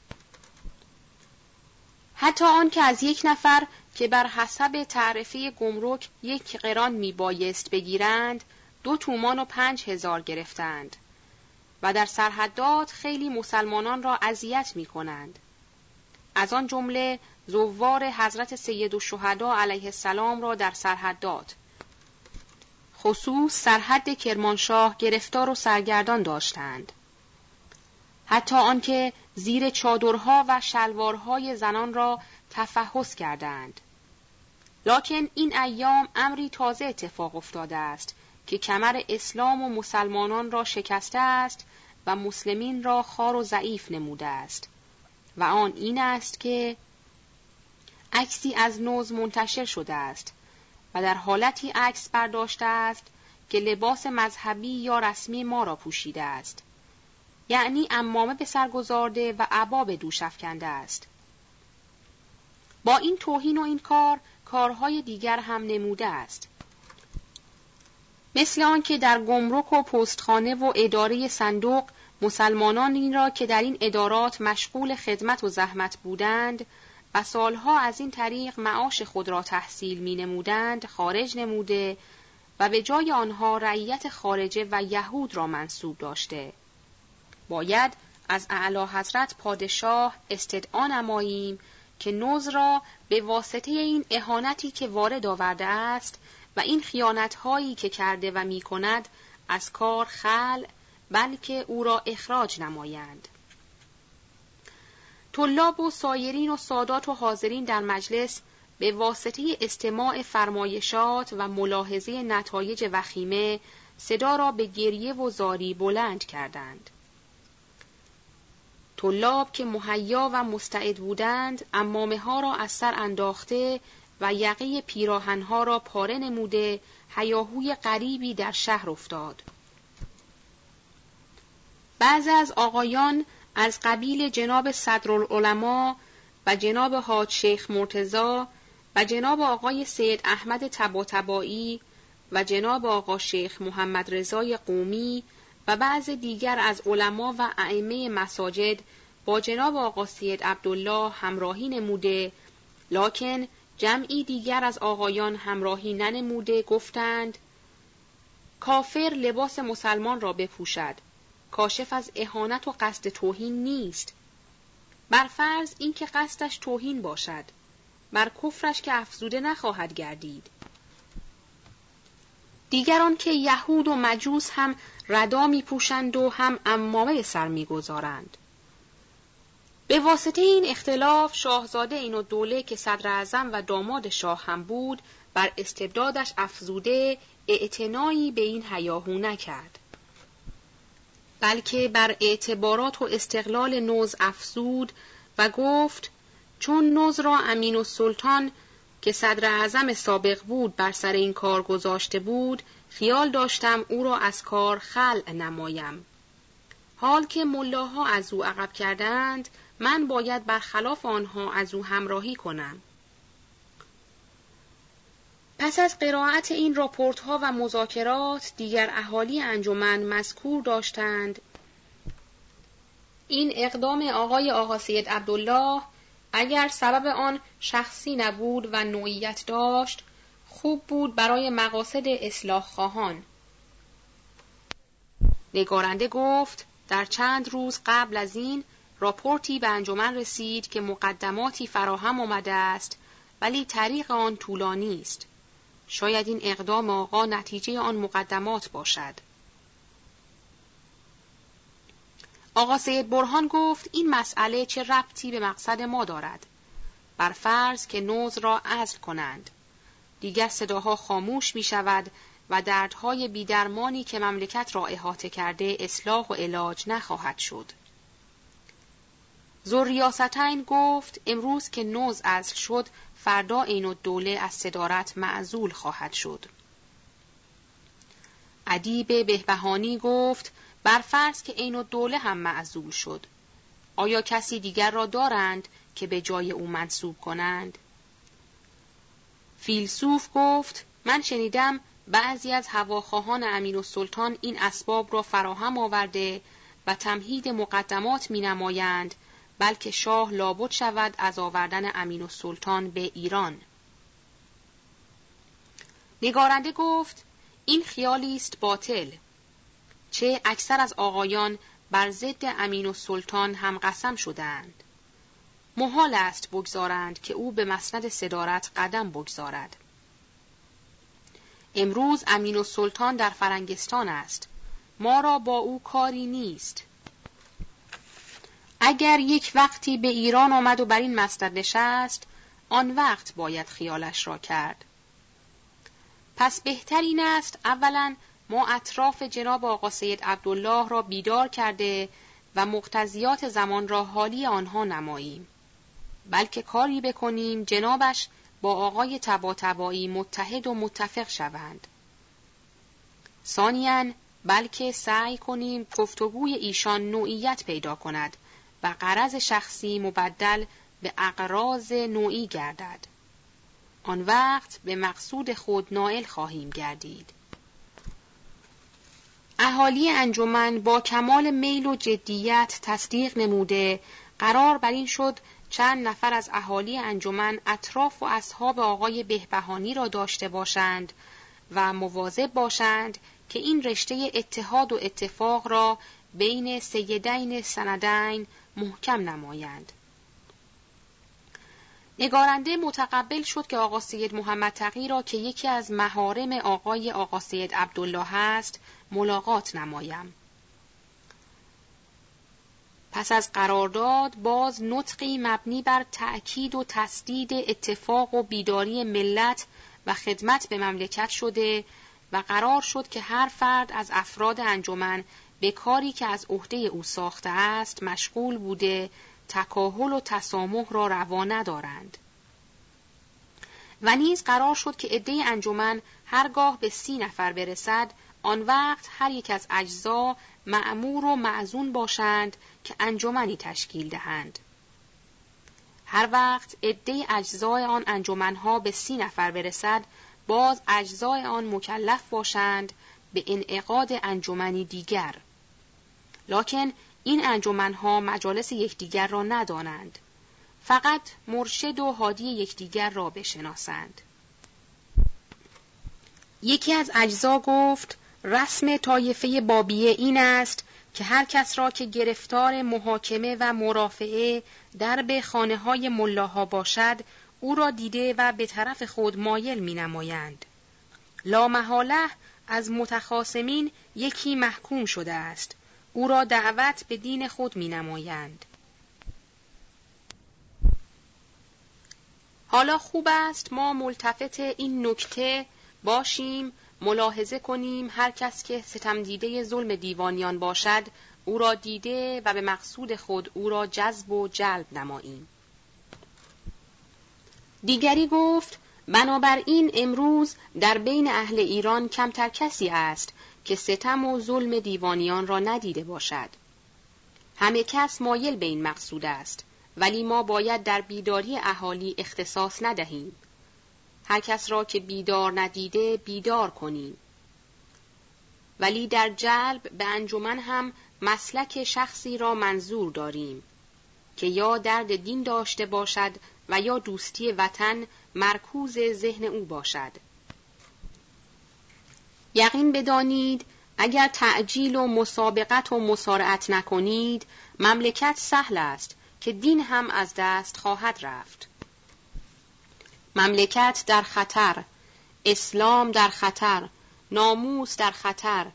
حتی 2.14 2.44
آن 2.44 2.70
که 2.70 2.82
از 2.82 3.02
یک 3.02 3.20
نفر 3.24 3.66
که 3.94 4.08
بر 4.08 4.26
حسب 4.26 4.84
تعرفه 4.84 5.50
گمرک 5.50 6.08
یک 6.22 6.56
قران 6.56 6.92
می 6.92 7.12
بایست 7.12 7.70
بگیرند 7.70 8.44
دو 8.82 8.96
تومان 8.96 9.38
و 9.38 9.44
پنج 9.44 9.88
هزار 9.88 10.20
گرفتند 10.20 10.96
و 11.82 11.92
در 11.92 12.06
سرحدات 12.06 12.90
خیلی 12.90 13.28
مسلمانان 13.28 14.02
را 14.02 14.18
اذیت 14.22 14.72
می 14.74 14.86
کنند. 14.86 15.38
از 16.34 16.52
آن 16.52 16.66
جمله 16.66 17.18
زوار 17.46 18.10
حضرت 18.10 18.56
سید 18.56 18.94
و 18.94 19.00
شهدا 19.00 19.56
علیه 19.56 19.84
السلام 19.84 20.42
را 20.42 20.54
در 20.54 20.70
سرحدات 20.70 21.54
خصوص 22.98 23.52
سرحد 23.52 24.18
کرمانشاه 24.18 24.96
گرفتار 24.98 25.50
و 25.50 25.54
سرگردان 25.54 26.22
داشتند. 26.22 26.92
حتی 28.26 28.56
آنکه 28.56 29.12
زیر 29.34 29.70
چادرها 29.70 30.44
و 30.48 30.60
شلوارهای 30.60 31.56
زنان 31.56 31.94
را 31.94 32.20
تفحص 32.50 33.14
کردند. 33.14 33.80
لکن 34.86 35.28
این 35.34 35.58
ایام 35.58 36.08
امری 36.16 36.48
تازه 36.48 36.84
اتفاق 36.84 37.36
افتاده 37.36 37.76
است 37.76 38.14
که 38.46 38.58
کمر 38.58 39.02
اسلام 39.08 39.62
و 39.62 39.68
مسلمانان 39.68 40.50
را 40.50 40.64
شکسته 40.64 41.18
است 41.18 41.66
و 42.06 42.16
مسلمین 42.16 42.82
را 42.82 43.02
خار 43.02 43.36
و 43.36 43.42
ضعیف 43.42 43.90
نموده 43.90 44.26
است 44.26 44.68
و 45.36 45.44
آن 45.44 45.72
این 45.76 45.98
است 45.98 46.40
که 46.40 46.76
عکسی 48.12 48.54
از 48.54 48.80
نوز 48.80 49.12
منتشر 49.12 49.64
شده 49.64 49.94
است 49.94 50.32
و 50.94 51.02
در 51.02 51.14
حالتی 51.14 51.70
عکس 51.70 52.08
برداشته 52.08 52.64
است 52.64 53.06
که 53.50 53.60
لباس 53.60 54.06
مذهبی 54.06 54.68
یا 54.68 54.98
رسمی 54.98 55.44
ما 55.44 55.64
را 55.64 55.76
پوشیده 55.76 56.22
است. 56.22 56.62
یعنی 57.48 57.88
امامه 57.90 58.34
به 58.34 58.44
سر 58.44 58.68
گذارده 58.68 59.32
و 59.32 59.46
عبا 59.50 59.84
به 59.84 59.96
دوش 59.96 60.22
افکنده 60.22 60.66
است. 60.66 61.06
با 62.84 62.96
این 62.96 63.16
توهین 63.16 63.58
و 63.58 63.62
این 63.62 63.78
کار 63.78 64.20
کارهای 64.44 65.02
دیگر 65.02 65.38
هم 65.38 65.66
نموده 65.66 66.06
است. 66.06 66.48
مثل 68.34 68.62
آنکه 68.62 68.98
در 68.98 69.20
گمرک 69.20 69.72
و 69.72 69.82
پستخانه 69.82 70.54
و 70.54 70.72
اداره 70.74 71.28
صندوق 71.28 71.84
مسلمانانی 72.22 73.12
را 73.12 73.30
که 73.30 73.46
در 73.46 73.62
این 73.62 73.78
ادارات 73.80 74.40
مشغول 74.40 74.94
خدمت 74.94 75.44
و 75.44 75.48
زحمت 75.48 75.96
بودند 75.96 76.66
و 77.14 77.22
سالها 77.22 77.78
از 77.78 78.00
این 78.00 78.10
طریق 78.10 78.60
معاش 78.60 79.02
خود 79.02 79.28
را 79.28 79.42
تحصیل 79.42 79.98
می 79.98 80.16
نمودند 80.16 80.86
خارج 80.86 81.36
نموده 81.36 81.96
و 82.60 82.68
به 82.68 82.82
جای 82.82 83.12
آنها 83.12 83.58
رعیت 83.58 84.08
خارجه 84.08 84.68
و 84.70 84.82
یهود 84.82 85.36
را 85.36 85.46
منصوب 85.46 85.98
داشته. 85.98 86.52
باید 87.48 87.92
از 88.28 88.46
اعلی 88.50 88.84
حضرت 88.84 89.34
پادشاه 89.38 90.14
استدعا 90.30 90.86
نماییم 90.86 91.58
که 91.98 92.12
نوز 92.12 92.48
را 92.48 92.82
به 93.08 93.20
واسطه 93.20 93.70
این 93.70 94.04
اهانتی 94.10 94.70
که 94.70 94.88
وارد 94.88 95.26
آورده 95.26 95.66
است 95.66 96.18
و 96.56 96.60
این 96.60 96.80
خیانتهایی 96.80 97.74
که 97.74 97.88
کرده 97.88 98.30
و 98.30 98.44
می 98.44 98.60
کند 98.60 99.08
از 99.48 99.72
کار 99.72 100.04
خل 100.04 100.64
بلکه 101.10 101.64
او 101.68 101.84
را 101.84 102.02
اخراج 102.06 102.60
نمایند. 102.60 103.28
طلاب 105.32 105.80
و 105.80 105.90
سایرین 105.90 106.50
و 106.50 106.56
سادات 106.56 107.08
و 107.08 107.14
حاضرین 107.14 107.64
در 107.64 107.80
مجلس 107.80 108.40
به 108.78 108.92
واسطه 108.92 109.56
استماع 109.60 110.22
فرمایشات 110.22 111.34
و 111.38 111.48
ملاحظه 111.48 112.22
نتایج 112.22 112.88
وخیمه 112.92 113.60
صدا 113.98 114.36
را 114.36 114.52
به 114.52 114.66
گریه 114.66 115.12
و 115.14 115.30
زاری 115.30 115.74
بلند 115.74 116.24
کردند. 116.24 116.90
طلاب 118.96 119.52
که 119.52 119.64
مهیا 119.64 120.30
و 120.32 120.44
مستعد 120.44 120.96
بودند 120.96 121.64
امامه 121.74 122.18
ها 122.18 122.40
را 122.40 122.54
از 122.54 122.72
سر 122.72 122.94
انداخته 122.96 123.80
و 124.20 124.34
یقه 124.34 124.80
پیراهنها 124.80 125.62
را 125.62 125.78
پاره 125.78 126.18
نموده 126.18 126.80
هیاهوی 127.16 127.74
غریبی 127.74 128.34
در 128.34 128.52
شهر 128.52 128.90
افتاد. 128.90 129.42
بعض 132.04 132.28
از 132.28 132.52
آقایان 132.56 133.24
از 133.54 133.78
قبیل 133.82 134.28
جناب 134.28 134.70
صدرالعلماء 134.72 135.94
و 136.46 136.56
جناب 136.56 136.94
حاج 136.94 137.30
شیخ 137.30 137.70
مرتزا 137.70 138.48
و 138.96 139.04
جناب 139.04 139.40
آقای 139.40 139.84
سید 139.84 140.20
احمد 140.24 140.68
تباتبایی 140.68 141.80
و 142.32 142.44
جناب 142.44 142.86
آقا 142.86 143.18
شیخ 143.18 143.62
محمد 143.62 144.14
رضای 144.14 144.56
قومی 144.56 145.22
و 145.68 145.76
بعض 145.76 146.10
دیگر 146.10 146.58
از 146.58 146.82
علما 146.86 147.34
و 147.38 147.50
ائمه 147.58 148.08
مساجد 148.08 148.78
با 149.24 149.40
جناب 149.40 149.76
آقا 149.76 150.06
سید 150.06 150.44
عبدالله 150.44 151.10
همراهی 151.10 151.68
نموده 151.68 152.32
لکن 152.90 153.48
جمعی 153.78 154.24
دیگر 154.24 154.64
از 154.64 154.78
آقایان 154.78 155.36
همراهی 155.36 155.94
ننموده 155.94 156.62
گفتند 156.62 157.38
کافر 158.60 159.12
لباس 159.16 159.58
مسلمان 159.58 160.20
را 160.20 160.32
بپوشد. 160.32 160.94
کاشف 161.54 161.92
از 161.92 162.10
اهانت 162.16 162.68
و 162.68 162.74
قصد 162.80 163.08
توهین 163.08 163.64
نیست 163.64 164.14
بر 165.10 165.26
فرض 165.26 165.74
اینکه 165.78 166.06
قصدش 166.06 166.58
توهین 166.58 167.02
باشد 167.02 167.44
بر 168.12 168.30
کفرش 168.42 168.82
که 168.82 168.94
افزوده 168.94 169.40
نخواهد 169.40 169.94
گردید 169.94 170.46
دیگران 172.70 173.16
که 173.16 173.32
یهود 173.32 173.88
و 173.88 173.94
مجوس 173.94 174.50
هم 174.52 174.74
ردا 175.08 175.46
می 175.46 175.62
پوشند 175.62 176.16
و 176.16 176.30
هم 176.30 176.58
امامه 176.66 177.22
سر 177.22 177.48
می‌گذارند. 177.48 178.36
به 179.88 180.00
واسطه 180.00 180.40
این 180.40 180.64
اختلاف 180.66 181.36
شاهزاده 181.36 181.96
این 181.96 182.14
و 182.14 182.22
دوله 182.22 182.62
که 182.62 182.76
صدر 182.76 183.08
اعظم 183.08 183.50
و 183.52 183.62
داماد 183.62 184.08
شاه 184.08 184.44
هم 184.44 184.62
بود 184.64 185.02
بر 185.34 185.52
استبدادش 185.58 186.32
افزوده 186.38 187.18
اعتنایی 187.48 188.30
به 188.30 188.40
این 188.40 188.64
هیاهو 188.70 189.18
نکرد. 189.18 189.78
بلکه 191.40 191.88
بر 191.88 192.16
اعتبارات 192.20 193.02
و 193.02 193.04
استقلال 193.04 193.80
نوز 193.80 194.14
افزود 194.20 194.92
و 195.38 195.48
گفت 195.48 196.10
چون 196.58 196.90
نوز 196.90 197.20
را 197.20 197.38
امین 197.38 197.76
و 197.76 197.84
سلطان 197.84 198.52
که 199.02 199.12
صدر 199.12 199.48
اعظم 199.48 199.92
سابق 199.92 200.42
بود 200.42 200.76
بر 200.76 200.92
سر 200.92 201.12
این 201.12 201.32
کار 201.32 201.62
گذاشته 201.62 202.18
بود 202.18 202.62
خیال 202.90 203.30
داشتم 203.30 203.84
او 203.88 204.04
را 204.04 204.16
از 204.16 204.42
کار 204.42 204.78
خلع 204.78 205.32
نمایم 205.32 206.06
حال 206.96 207.26
که 207.26 207.44
ملاها 207.44 208.06
از 208.06 208.32
او 208.32 208.44
عقب 208.44 208.72
کردند 208.72 209.48
من 209.78 210.06
باید 210.06 210.46
برخلاف 210.46 211.06
آنها 211.06 211.52
از 211.52 211.74
او 211.74 211.84
همراهی 211.84 212.34
کنم. 212.34 212.80
پس 215.58 215.78
از 215.78 215.98
قرائت 215.98 216.52
این 216.52 216.74
راپورت 216.74 217.20
ها 217.20 217.38
و 217.42 217.52
مذاکرات 217.52 218.52
دیگر 218.56 218.90
اهالی 218.92 219.40
انجمن 219.40 220.02
مذکور 220.02 220.62
داشتند 220.62 221.40
این 223.28 223.52
اقدام 223.54 224.08
آقای 224.08 224.50
آقا 224.50 224.78
سید 224.78 225.08
عبدالله 225.08 225.82
اگر 226.32 226.68
سبب 226.68 227.06
آن 227.06 227.40
شخصی 227.60 228.16
نبود 228.16 228.68
و 228.72 228.84
نوعیت 228.84 229.44
داشت 229.46 230.04
خوب 230.48 230.82
بود 230.82 231.14
برای 231.14 231.50
مقاصد 231.50 232.02
اصلاح 232.06 232.62
خواهان. 232.62 233.22
نگارنده 235.54 236.08
گفت 236.08 236.66
در 236.88 237.04
چند 237.04 237.48
روز 237.48 237.80
قبل 237.86 238.16
از 238.16 238.36
این 238.36 238.64
راپورتی 239.00 239.58
به 239.58 239.68
انجمن 239.68 240.14
رسید 240.14 240.68
که 240.68 240.80
مقدماتی 240.80 241.66
فراهم 241.66 242.20
آمده 242.20 242.52
است 242.52 242.98
ولی 243.40 243.64
طریق 243.64 244.10
آن 244.10 244.36
طولانی 244.36 245.00
است. 245.00 245.26
شاید 245.88 246.28
این 246.28 246.40
اقدام 246.42 246.90
آقا 246.90 247.26
نتیجه 247.26 247.78
آن 247.78 247.96
مقدمات 247.96 248.70
باشد. 248.70 249.14
آقا 252.54 252.78
سید 252.78 253.10
برهان 253.10 253.48
گفت 253.48 253.88
این 253.92 254.10
مسئله 254.10 254.66
چه 254.66 254.82
ربطی 254.82 255.30
به 255.30 255.40
مقصد 255.40 255.82
ما 255.82 256.04
دارد. 256.04 256.46
بر 257.16 257.32
فرض 257.32 257.86
که 257.86 258.00
نوز 258.00 258.38
را 258.38 258.58
عزل 258.58 258.98
کنند. 258.98 259.50
دیگر 260.20 260.48
صداها 260.48 260.96
خاموش 260.96 261.54
می 261.54 261.62
شود 261.62 262.10
و 262.50 262.62
دردهای 262.62 263.28
بیدرمانی 263.28 264.04
که 264.04 264.18
مملکت 264.18 264.70
را 264.74 264.86
احاطه 264.86 265.30
کرده 265.30 265.76
اصلاح 265.80 266.26
و 266.26 266.34
علاج 266.34 266.84
نخواهد 266.86 267.38
شد. 267.38 267.72
زوریاستین 269.64 270.64
گفت 270.66 271.20
امروز 271.26 271.70
که 271.70 271.84
نوز 271.84 272.20
اصل 272.24 272.54
شد 272.54 272.88
فردا 273.24 273.62
این 273.62 273.96
دوله 274.02 274.30
از 274.30 274.52
صدارت 274.52 275.18
معزول 275.18 275.70
خواهد 275.70 276.12
شد. 276.12 276.44
ادیب 278.66 279.26
بهبهانی 279.26 279.98
گفت 279.98 280.52
بر 280.82 280.98
فرض 280.98 281.42
که 281.42 281.52
عین 281.52 281.82
دوله 281.82 282.18
هم 282.18 282.38
معزول 282.38 282.90
شد. 282.90 283.26
آیا 283.96 284.22
کسی 284.22 284.60
دیگر 284.60 284.90
را 284.90 285.06
دارند 285.06 285.68
که 285.94 286.06
به 286.06 286.20
جای 286.20 286.52
او 286.52 286.66
منصوب 286.66 287.20
کنند؟ 287.20 287.78
فیلسوف 289.58 290.28
گفت 290.34 290.84
من 291.04 291.22
شنیدم 291.22 291.80
بعضی 292.08 292.52
از 292.52 292.66
هواخواهان 292.68 293.44
امین 293.44 293.76
و 293.76 293.82
سلطان 293.82 294.38
این 294.40 294.58
اسباب 294.58 295.12
را 295.12 295.22
فراهم 295.22 295.78
آورده 295.78 296.40
و 296.86 296.94
تمهید 296.94 297.48
مقدمات 297.48 298.30
می 298.30 298.40
نمایند 298.40 299.14
بلکه 299.58 299.90
شاه 299.90 300.32
لابد 300.32 300.70
شود 300.70 301.14
از 301.18 301.38
آوردن 301.38 301.90
امین 301.94 302.22
و 302.22 302.28
سلطان 302.28 302.90
به 302.90 303.00
ایران. 303.00 303.60
نگارنده 306.22 306.72
گفت 306.72 307.24
این 307.64 307.82
خیالی 307.82 308.36
است 308.36 308.60
باطل 308.60 309.10
چه 310.10 310.40
اکثر 310.44 310.80
از 310.80 310.92
آقایان 310.96 311.58
بر 311.90 312.10
ضد 312.10 312.44
امین 312.44 312.86
و 312.86 312.92
سلطان 312.92 313.54
هم 313.54 313.78
قسم 313.78 314.16
شدند. 314.16 314.82
محال 315.76 316.14
است 316.14 316.50
بگذارند 316.50 317.20
که 317.20 317.34
او 317.34 317.52
به 317.52 317.64
مسند 317.64 318.08
صدارت 318.08 318.70
قدم 318.76 319.10
بگذارد. 319.10 319.76
امروز 321.74 322.24
امین 322.26 322.56
و 322.56 322.62
سلطان 322.62 323.16
در 323.16 323.30
فرنگستان 323.30 324.08
است. 324.08 324.48
ما 325.00 325.20
را 325.20 325.38
با 325.38 325.56
او 325.58 325.82
کاری 325.82 326.26
نیست. 326.26 326.82
اگر 328.86 329.20
یک 329.20 329.52
وقتی 329.54 329.96
به 329.96 330.08
ایران 330.08 330.52
آمد 330.52 330.80
و 330.80 330.84
بر 330.84 331.00
این 331.00 331.14
مسند 331.14 331.58
نشست، 331.58 332.26
آن 332.68 332.90
وقت 332.90 333.34
باید 333.34 333.66
خیالش 333.66 334.26
را 334.26 334.38
کرد. 334.38 334.84
پس 336.36 336.60
بهتر 336.60 337.00
این 337.00 337.20
است 337.20 337.58
اولا 337.64 338.16
ما 338.48 338.66
اطراف 338.66 339.22
جناب 339.22 339.64
آقا 339.64 339.90
سید 339.90 340.24
عبدالله 340.24 340.88
را 340.88 341.02
بیدار 341.02 341.48
کرده 341.48 342.08
و 342.56 342.66
مقتضیات 342.66 343.48
زمان 343.48 343.88
را 343.88 344.04
حالی 344.04 344.46
آنها 344.46 344.84
نماییم. 344.84 345.46
بلکه 346.30 346.62
کاری 346.62 347.00
بکنیم 347.00 347.64
جنابش 347.64 348.28
با 348.62 348.74
آقای 348.74 349.18
تبا 349.18 349.56
متحد 349.90 350.66
و 350.66 350.74
متفق 350.74 351.28
شوند. 351.28 351.86
ثانیاً 353.46 354.12
بلکه 354.44 354.92
سعی 354.92 355.38
کنیم 355.38 355.86
گفتگوی 355.96 356.54
ایشان 356.54 357.10
نوعیت 357.10 357.64
پیدا 357.66 357.94
کند 357.94 358.36
و 358.84 358.94
قرض 359.00 359.34
شخصی 359.34 359.98
مبدل 359.98 360.64
به 361.02 361.12
اقراض 361.18 361.92
نوعی 361.92 362.46
گردد. 362.46 362.98
آن 364.02 364.22
وقت 364.22 364.80
به 364.84 364.96
مقصود 364.96 365.52
خود 365.52 365.86
نائل 365.90 366.24
خواهیم 366.24 366.70
گردید. 366.70 367.30
اهالی 369.58 370.10
انجمن 370.10 370.80
با 370.80 371.00
کمال 371.00 371.50
میل 371.50 371.86
و 371.86 371.96
جدیت 371.96 372.78
تصدیق 372.82 373.38
نموده 373.38 374.00
قرار 374.38 374.78
بر 374.78 374.90
این 374.90 375.06
شد 375.06 375.38
چند 375.70 376.08
نفر 376.08 376.34
از 376.34 376.50
اهالی 376.52 376.98
انجمن 376.98 377.60
اطراف 377.66 378.22
و 378.22 378.26
اصحاب 378.26 378.80
آقای 378.80 379.22
بهبهانی 379.22 379.94
را 379.94 380.08
داشته 380.08 380.48
باشند 380.48 381.12
و 381.70 381.92
مواظب 381.92 382.52
باشند 382.52 383.18
که 383.48 383.58
این 383.58 383.82
رشته 383.82 384.30
اتحاد 384.34 384.92
و 384.92 384.98
اتفاق 385.02 385.68
را 385.68 385.98
بین 386.34 386.80
سیدین 386.80 387.62
سندین 387.62 388.46
محکم 388.76 389.30
نمایند. 389.30 389.92
نگارنده 392.18 392.76
متقبل 392.76 393.42
شد 393.42 393.66
که 393.66 393.76
آقا 393.76 394.00
سید 394.00 394.34
محمد 394.34 394.72
تقی 394.72 395.08
را 395.08 395.22
که 395.22 395.36
یکی 395.36 395.68
از 395.68 395.90
مهارم 395.90 396.52
آقای 396.52 397.12
آقا 397.12 397.40
سید 397.40 397.74
عبدالله 397.74 398.34
است 398.34 398.80
ملاقات 399.10 399.76
نمایم. 399.76 400.34
پس 403.12 403.32
از 403.32 403.52
قرارداد 403.52 404.34
باز 404.34 404.82
نطقی 404.82 405.38
مبنی 405.38 405.82
بر 405.82 406.06
تأکید 406.12 406.74
و 406.74 406.84
تصدید 406.88 407.52
اتفاق 407.52 408.34
و 408.34 408.42
بیداری 408.42 409.04
ملت 409.04 409.66
و 410.06 410.14
خدمت 410.14 410.68
به 410.68 410.78
مملکت 410.78 411.28
شده 411.28 411.84
و 412.32 412.36
قرار 412.48 412.80
شد 412.80 413.08
که 413.08 413.20
هر 413.20 413.48
فرد 413.48 413.92
از 413.92 414.10
افراد 414.12 414.60
انجمن 414.60 415.24
به 415.60 415.72
کاری 415.72 416.12
که 416.12 416.26
از 416.26 416.46
عهده 416.50 416.76
او 416.76 417.02
ساخته 417.02 417.50
است 417.50 418.02
مشغول 418.02 418.58
بوده 418.58 419.10
تکاهل 419.48 420.12
و 420.12 420.20
تسامح 420.20 420.84
را 420.90 421.06
روا 421.06 421.44
ندارند 421.44 422.18
و 424.02 424.16
نیز 424.16 424.44
قرار 424.44 424.74
شد 424.74 424.96
که 424.96 425.08
عده 425.08 425.42
انجمن 425.46 426.02
هرگاه 426.26 426.80
به 426.80 426.88
سی 426.88 427.18
نفر 427.18 427.52
برسد 427.52 428.10
آن 428.42 428.62
وقت 428.62 429.08
هر 429.18 429.30
یک 429.30 429.50
از 429.50 429.66
اجزا 429.70 430.36
معمور 430.66 431.24
و 431.24 431.36
معزون 431.36 431.92
باشند 431.92 432.56
که 432.84 432.94
انجمنی 433.00 433.56
تشکیل 433.56 434.08
دهند. 434.08 434.58
هر 436.06 436.28
وقت 436.32 436.76
عده 436.82 437.24
اجزای 437.28 437.84
آن 437.84 438.04
انجمنها 438.06 438.78
به 438.78 438.90
سی 438.90 439.16
نفر 439.16 439.50
برسد 439.50 440.04
باز 440.46 440.82
اجزای 440.88 441.44
آن 441.44 441.74
مکلف 441.74 442.22
باشند 442.30 442.92
به 443.34 443.44
انعقاد 443.46 444.08
انجمنی 444.22 444.84
دیگر. 444.84 445.34
لکن 446.48 446.92
این 447.24 447.46
انجمنها 447.46 448.20
مجالس 448.20 448.72
یکدیگر 448.72 449.26
را 449.26 449.42
ندانند. 449.42 450.18
فقط 450.84 451.20
مرشد 451.48 451.98
و 451.98 452.12
هادی 452.12 452.44
یکدیگر 452.44 453.10
را 453.10 453.30
بشناسند. 453.30 454.20
یکی 456.62 456.92
از 456.92 457.10
اجزا 457.14 457.58
گفت 457.58 458.18
رسم 458.44 458.96
طایفه 458.96 459.60
بابیه 459.60 460.10
این 460.10 460.36
است 460.36 460.84
که 461.14 461.24
هر 461.24 461.44
کس 461.44 461.78
را 461.78 461.90
که 461.90 462.04
گرفتار 462.04 462.82
محاکمه 462.82 463.56
و 463.60 463.72
مرافعه 463.72 464.62
به 465.26 465.40
خانه 465.40 465.76
های 465.76 466.08
ملاها 466.08 466.64
باشد 466.64 467.20
او 467.60 467.74
را 467.74 467.90
دیده 467.90 468.34
و 468.38 468.52
به 468.52 468.66
طرف 468.66 469.02
خود 469.02 469.38
مایل 469.38 469.78
می 469.78 469.94
نمایند. 469.94 470.64
لا 471.44 471.68
محاله 471.68 472.28
از 472.68 472.90
متخاسمین 472.90 473.90
یکی 474.16 474.54
محکوم 474.54 475.04
شده 475.04 475.32
است. 475.32 475.76
او 476.12 476.28
را 476.28 476.44
دعوت 476.44 477.04
به 477.08 477.16
دین 477.16 477.48
خود 477.48 477.76
می 477.76 477.88
نمایند. 477.88 478.64
حالا 482.68 482.98
خوب 482.98 483.28
است 483.30 483.72
ما 483.72 483.92
ملتفت 483.92 484.60
این 484.60 485.06
نکته 485.06 485.66
باشیم 486.04 486.72
ملاحظه 487.00 487.58
کنیم 487.58 488.08
هر 488.10 488.30
کس 488.30 488.62
که 488.62 488.82
ستم 488.82 489.22
دیده 489.22 489.64
ظلم 489.64 489.94
دیوانیان 489.94 490.58
باشد 490.58 491.02
او 491.44 491.58
را 491.58 491.74
دیده 491.74 492.42
و 492.44 492.54
به 492.54 492.60
مقصود 492.60 493.16
خود 493.16 493.50
او 493.54 493.68
را 493.68 493.86
جذب 493.86 494.30
و 494.30 494.48
جلب 494.48 494.86
نماییم. 494.92 495.48
دیگری 497.84 498.26
گفت 498.26 498.78
بنابراین 499.08 499.90
امروز 499.94 500.54
در 500.80 500.98
بین 500.98 501.28
اهل 501.28 501.58
ایران 501.58 502.08
کمتر 502.08 502.48
کسی 502.48 502.88
است 502.88 503.32
که 503.64 503.76
ستم 503.76 504.24
و 504.24 504.40
ظلم 504.40 504.78
دیوانیان 504.78 505.46
را 505.46 505.58
ندیده 505.58 506.04
باشد. 506.04 506.48
همه 507.56 507.84
کس 507.84 508.20
مایل 508.20 508.56
به 508.56 508.66
این 508.66 508.82
مقصود 508.82 509.24
است 509.24 509.64
ولی 509.96 510.22
ما 510.22 510.42
باید 510.42 510.82
در 510.82 511.00
بیداری 511.00 511.58
اهالی 511.58 512.14
اختصاص 512.18 512.82
ندهیم. 512.82 513.36
هر 514.24 514.40
کس 514.40 514.70
را 514.70 514.84
که 514.84 515.00
بیدار 515.00 515.60
ندیده 515.60 516.16
بیدار 516.16 516.70
کنیم. 516.70 517.16
ولی 518.80 519.06
در 519.06 519.28
جلب 519.28 519.82
به 519.98 520.04
انجمن 520.04 520.58
هم 520.58 520.92
مسلک 521.22 521.84
شخصی 521.84 522.38
را 522.38 522.54
منظور 522.54 523.12
داریم. 523.12 523.62
که 524.36 524.46
یا 524.46 524.78
درد 524.78 525.16
دین 525.16 525.42
داشته 525.42 525.86
باشد 525.86 526.32
و 526.68 526.80
یا 526.80 526.98
دوستی 526.98 527.52
وطن 527.52 528.06
مرکوز 528.34 528.98
ذهن 529.12 529.44
او 529.44 529.64
باشد. 529.64 530.12
یقین 532.54 532.92
بدانید 532.92 533.64
اگر 533.98 534.28
تعجیل 534.28 534.96
و 534.96 535.06
مسابقت 535.06 535.92
و 535.92 536.00
مسارعت 536.00 536.70
نکنید 536.70 537.46
مملکت 537.78 538.34
سهل 538.38 538.76
است 538.76 539.16
که 539.40 539.52
دین 539.52 539.80
هم 539.80 540.10
از 540.10 540.32
دست 540.36 540.76
خواهد 540.76 541.18
رفت. 541.22 541.68
مملکت 543.36 544.04
در 544.06 544.22
خطر 544.22 544.84
اسلام 545.44 546.12
در 546.12 546.28
خطر 546.28 546.88
ناموس 547.30 547.96
در 547.96 548.10
خطر 548.10 548.66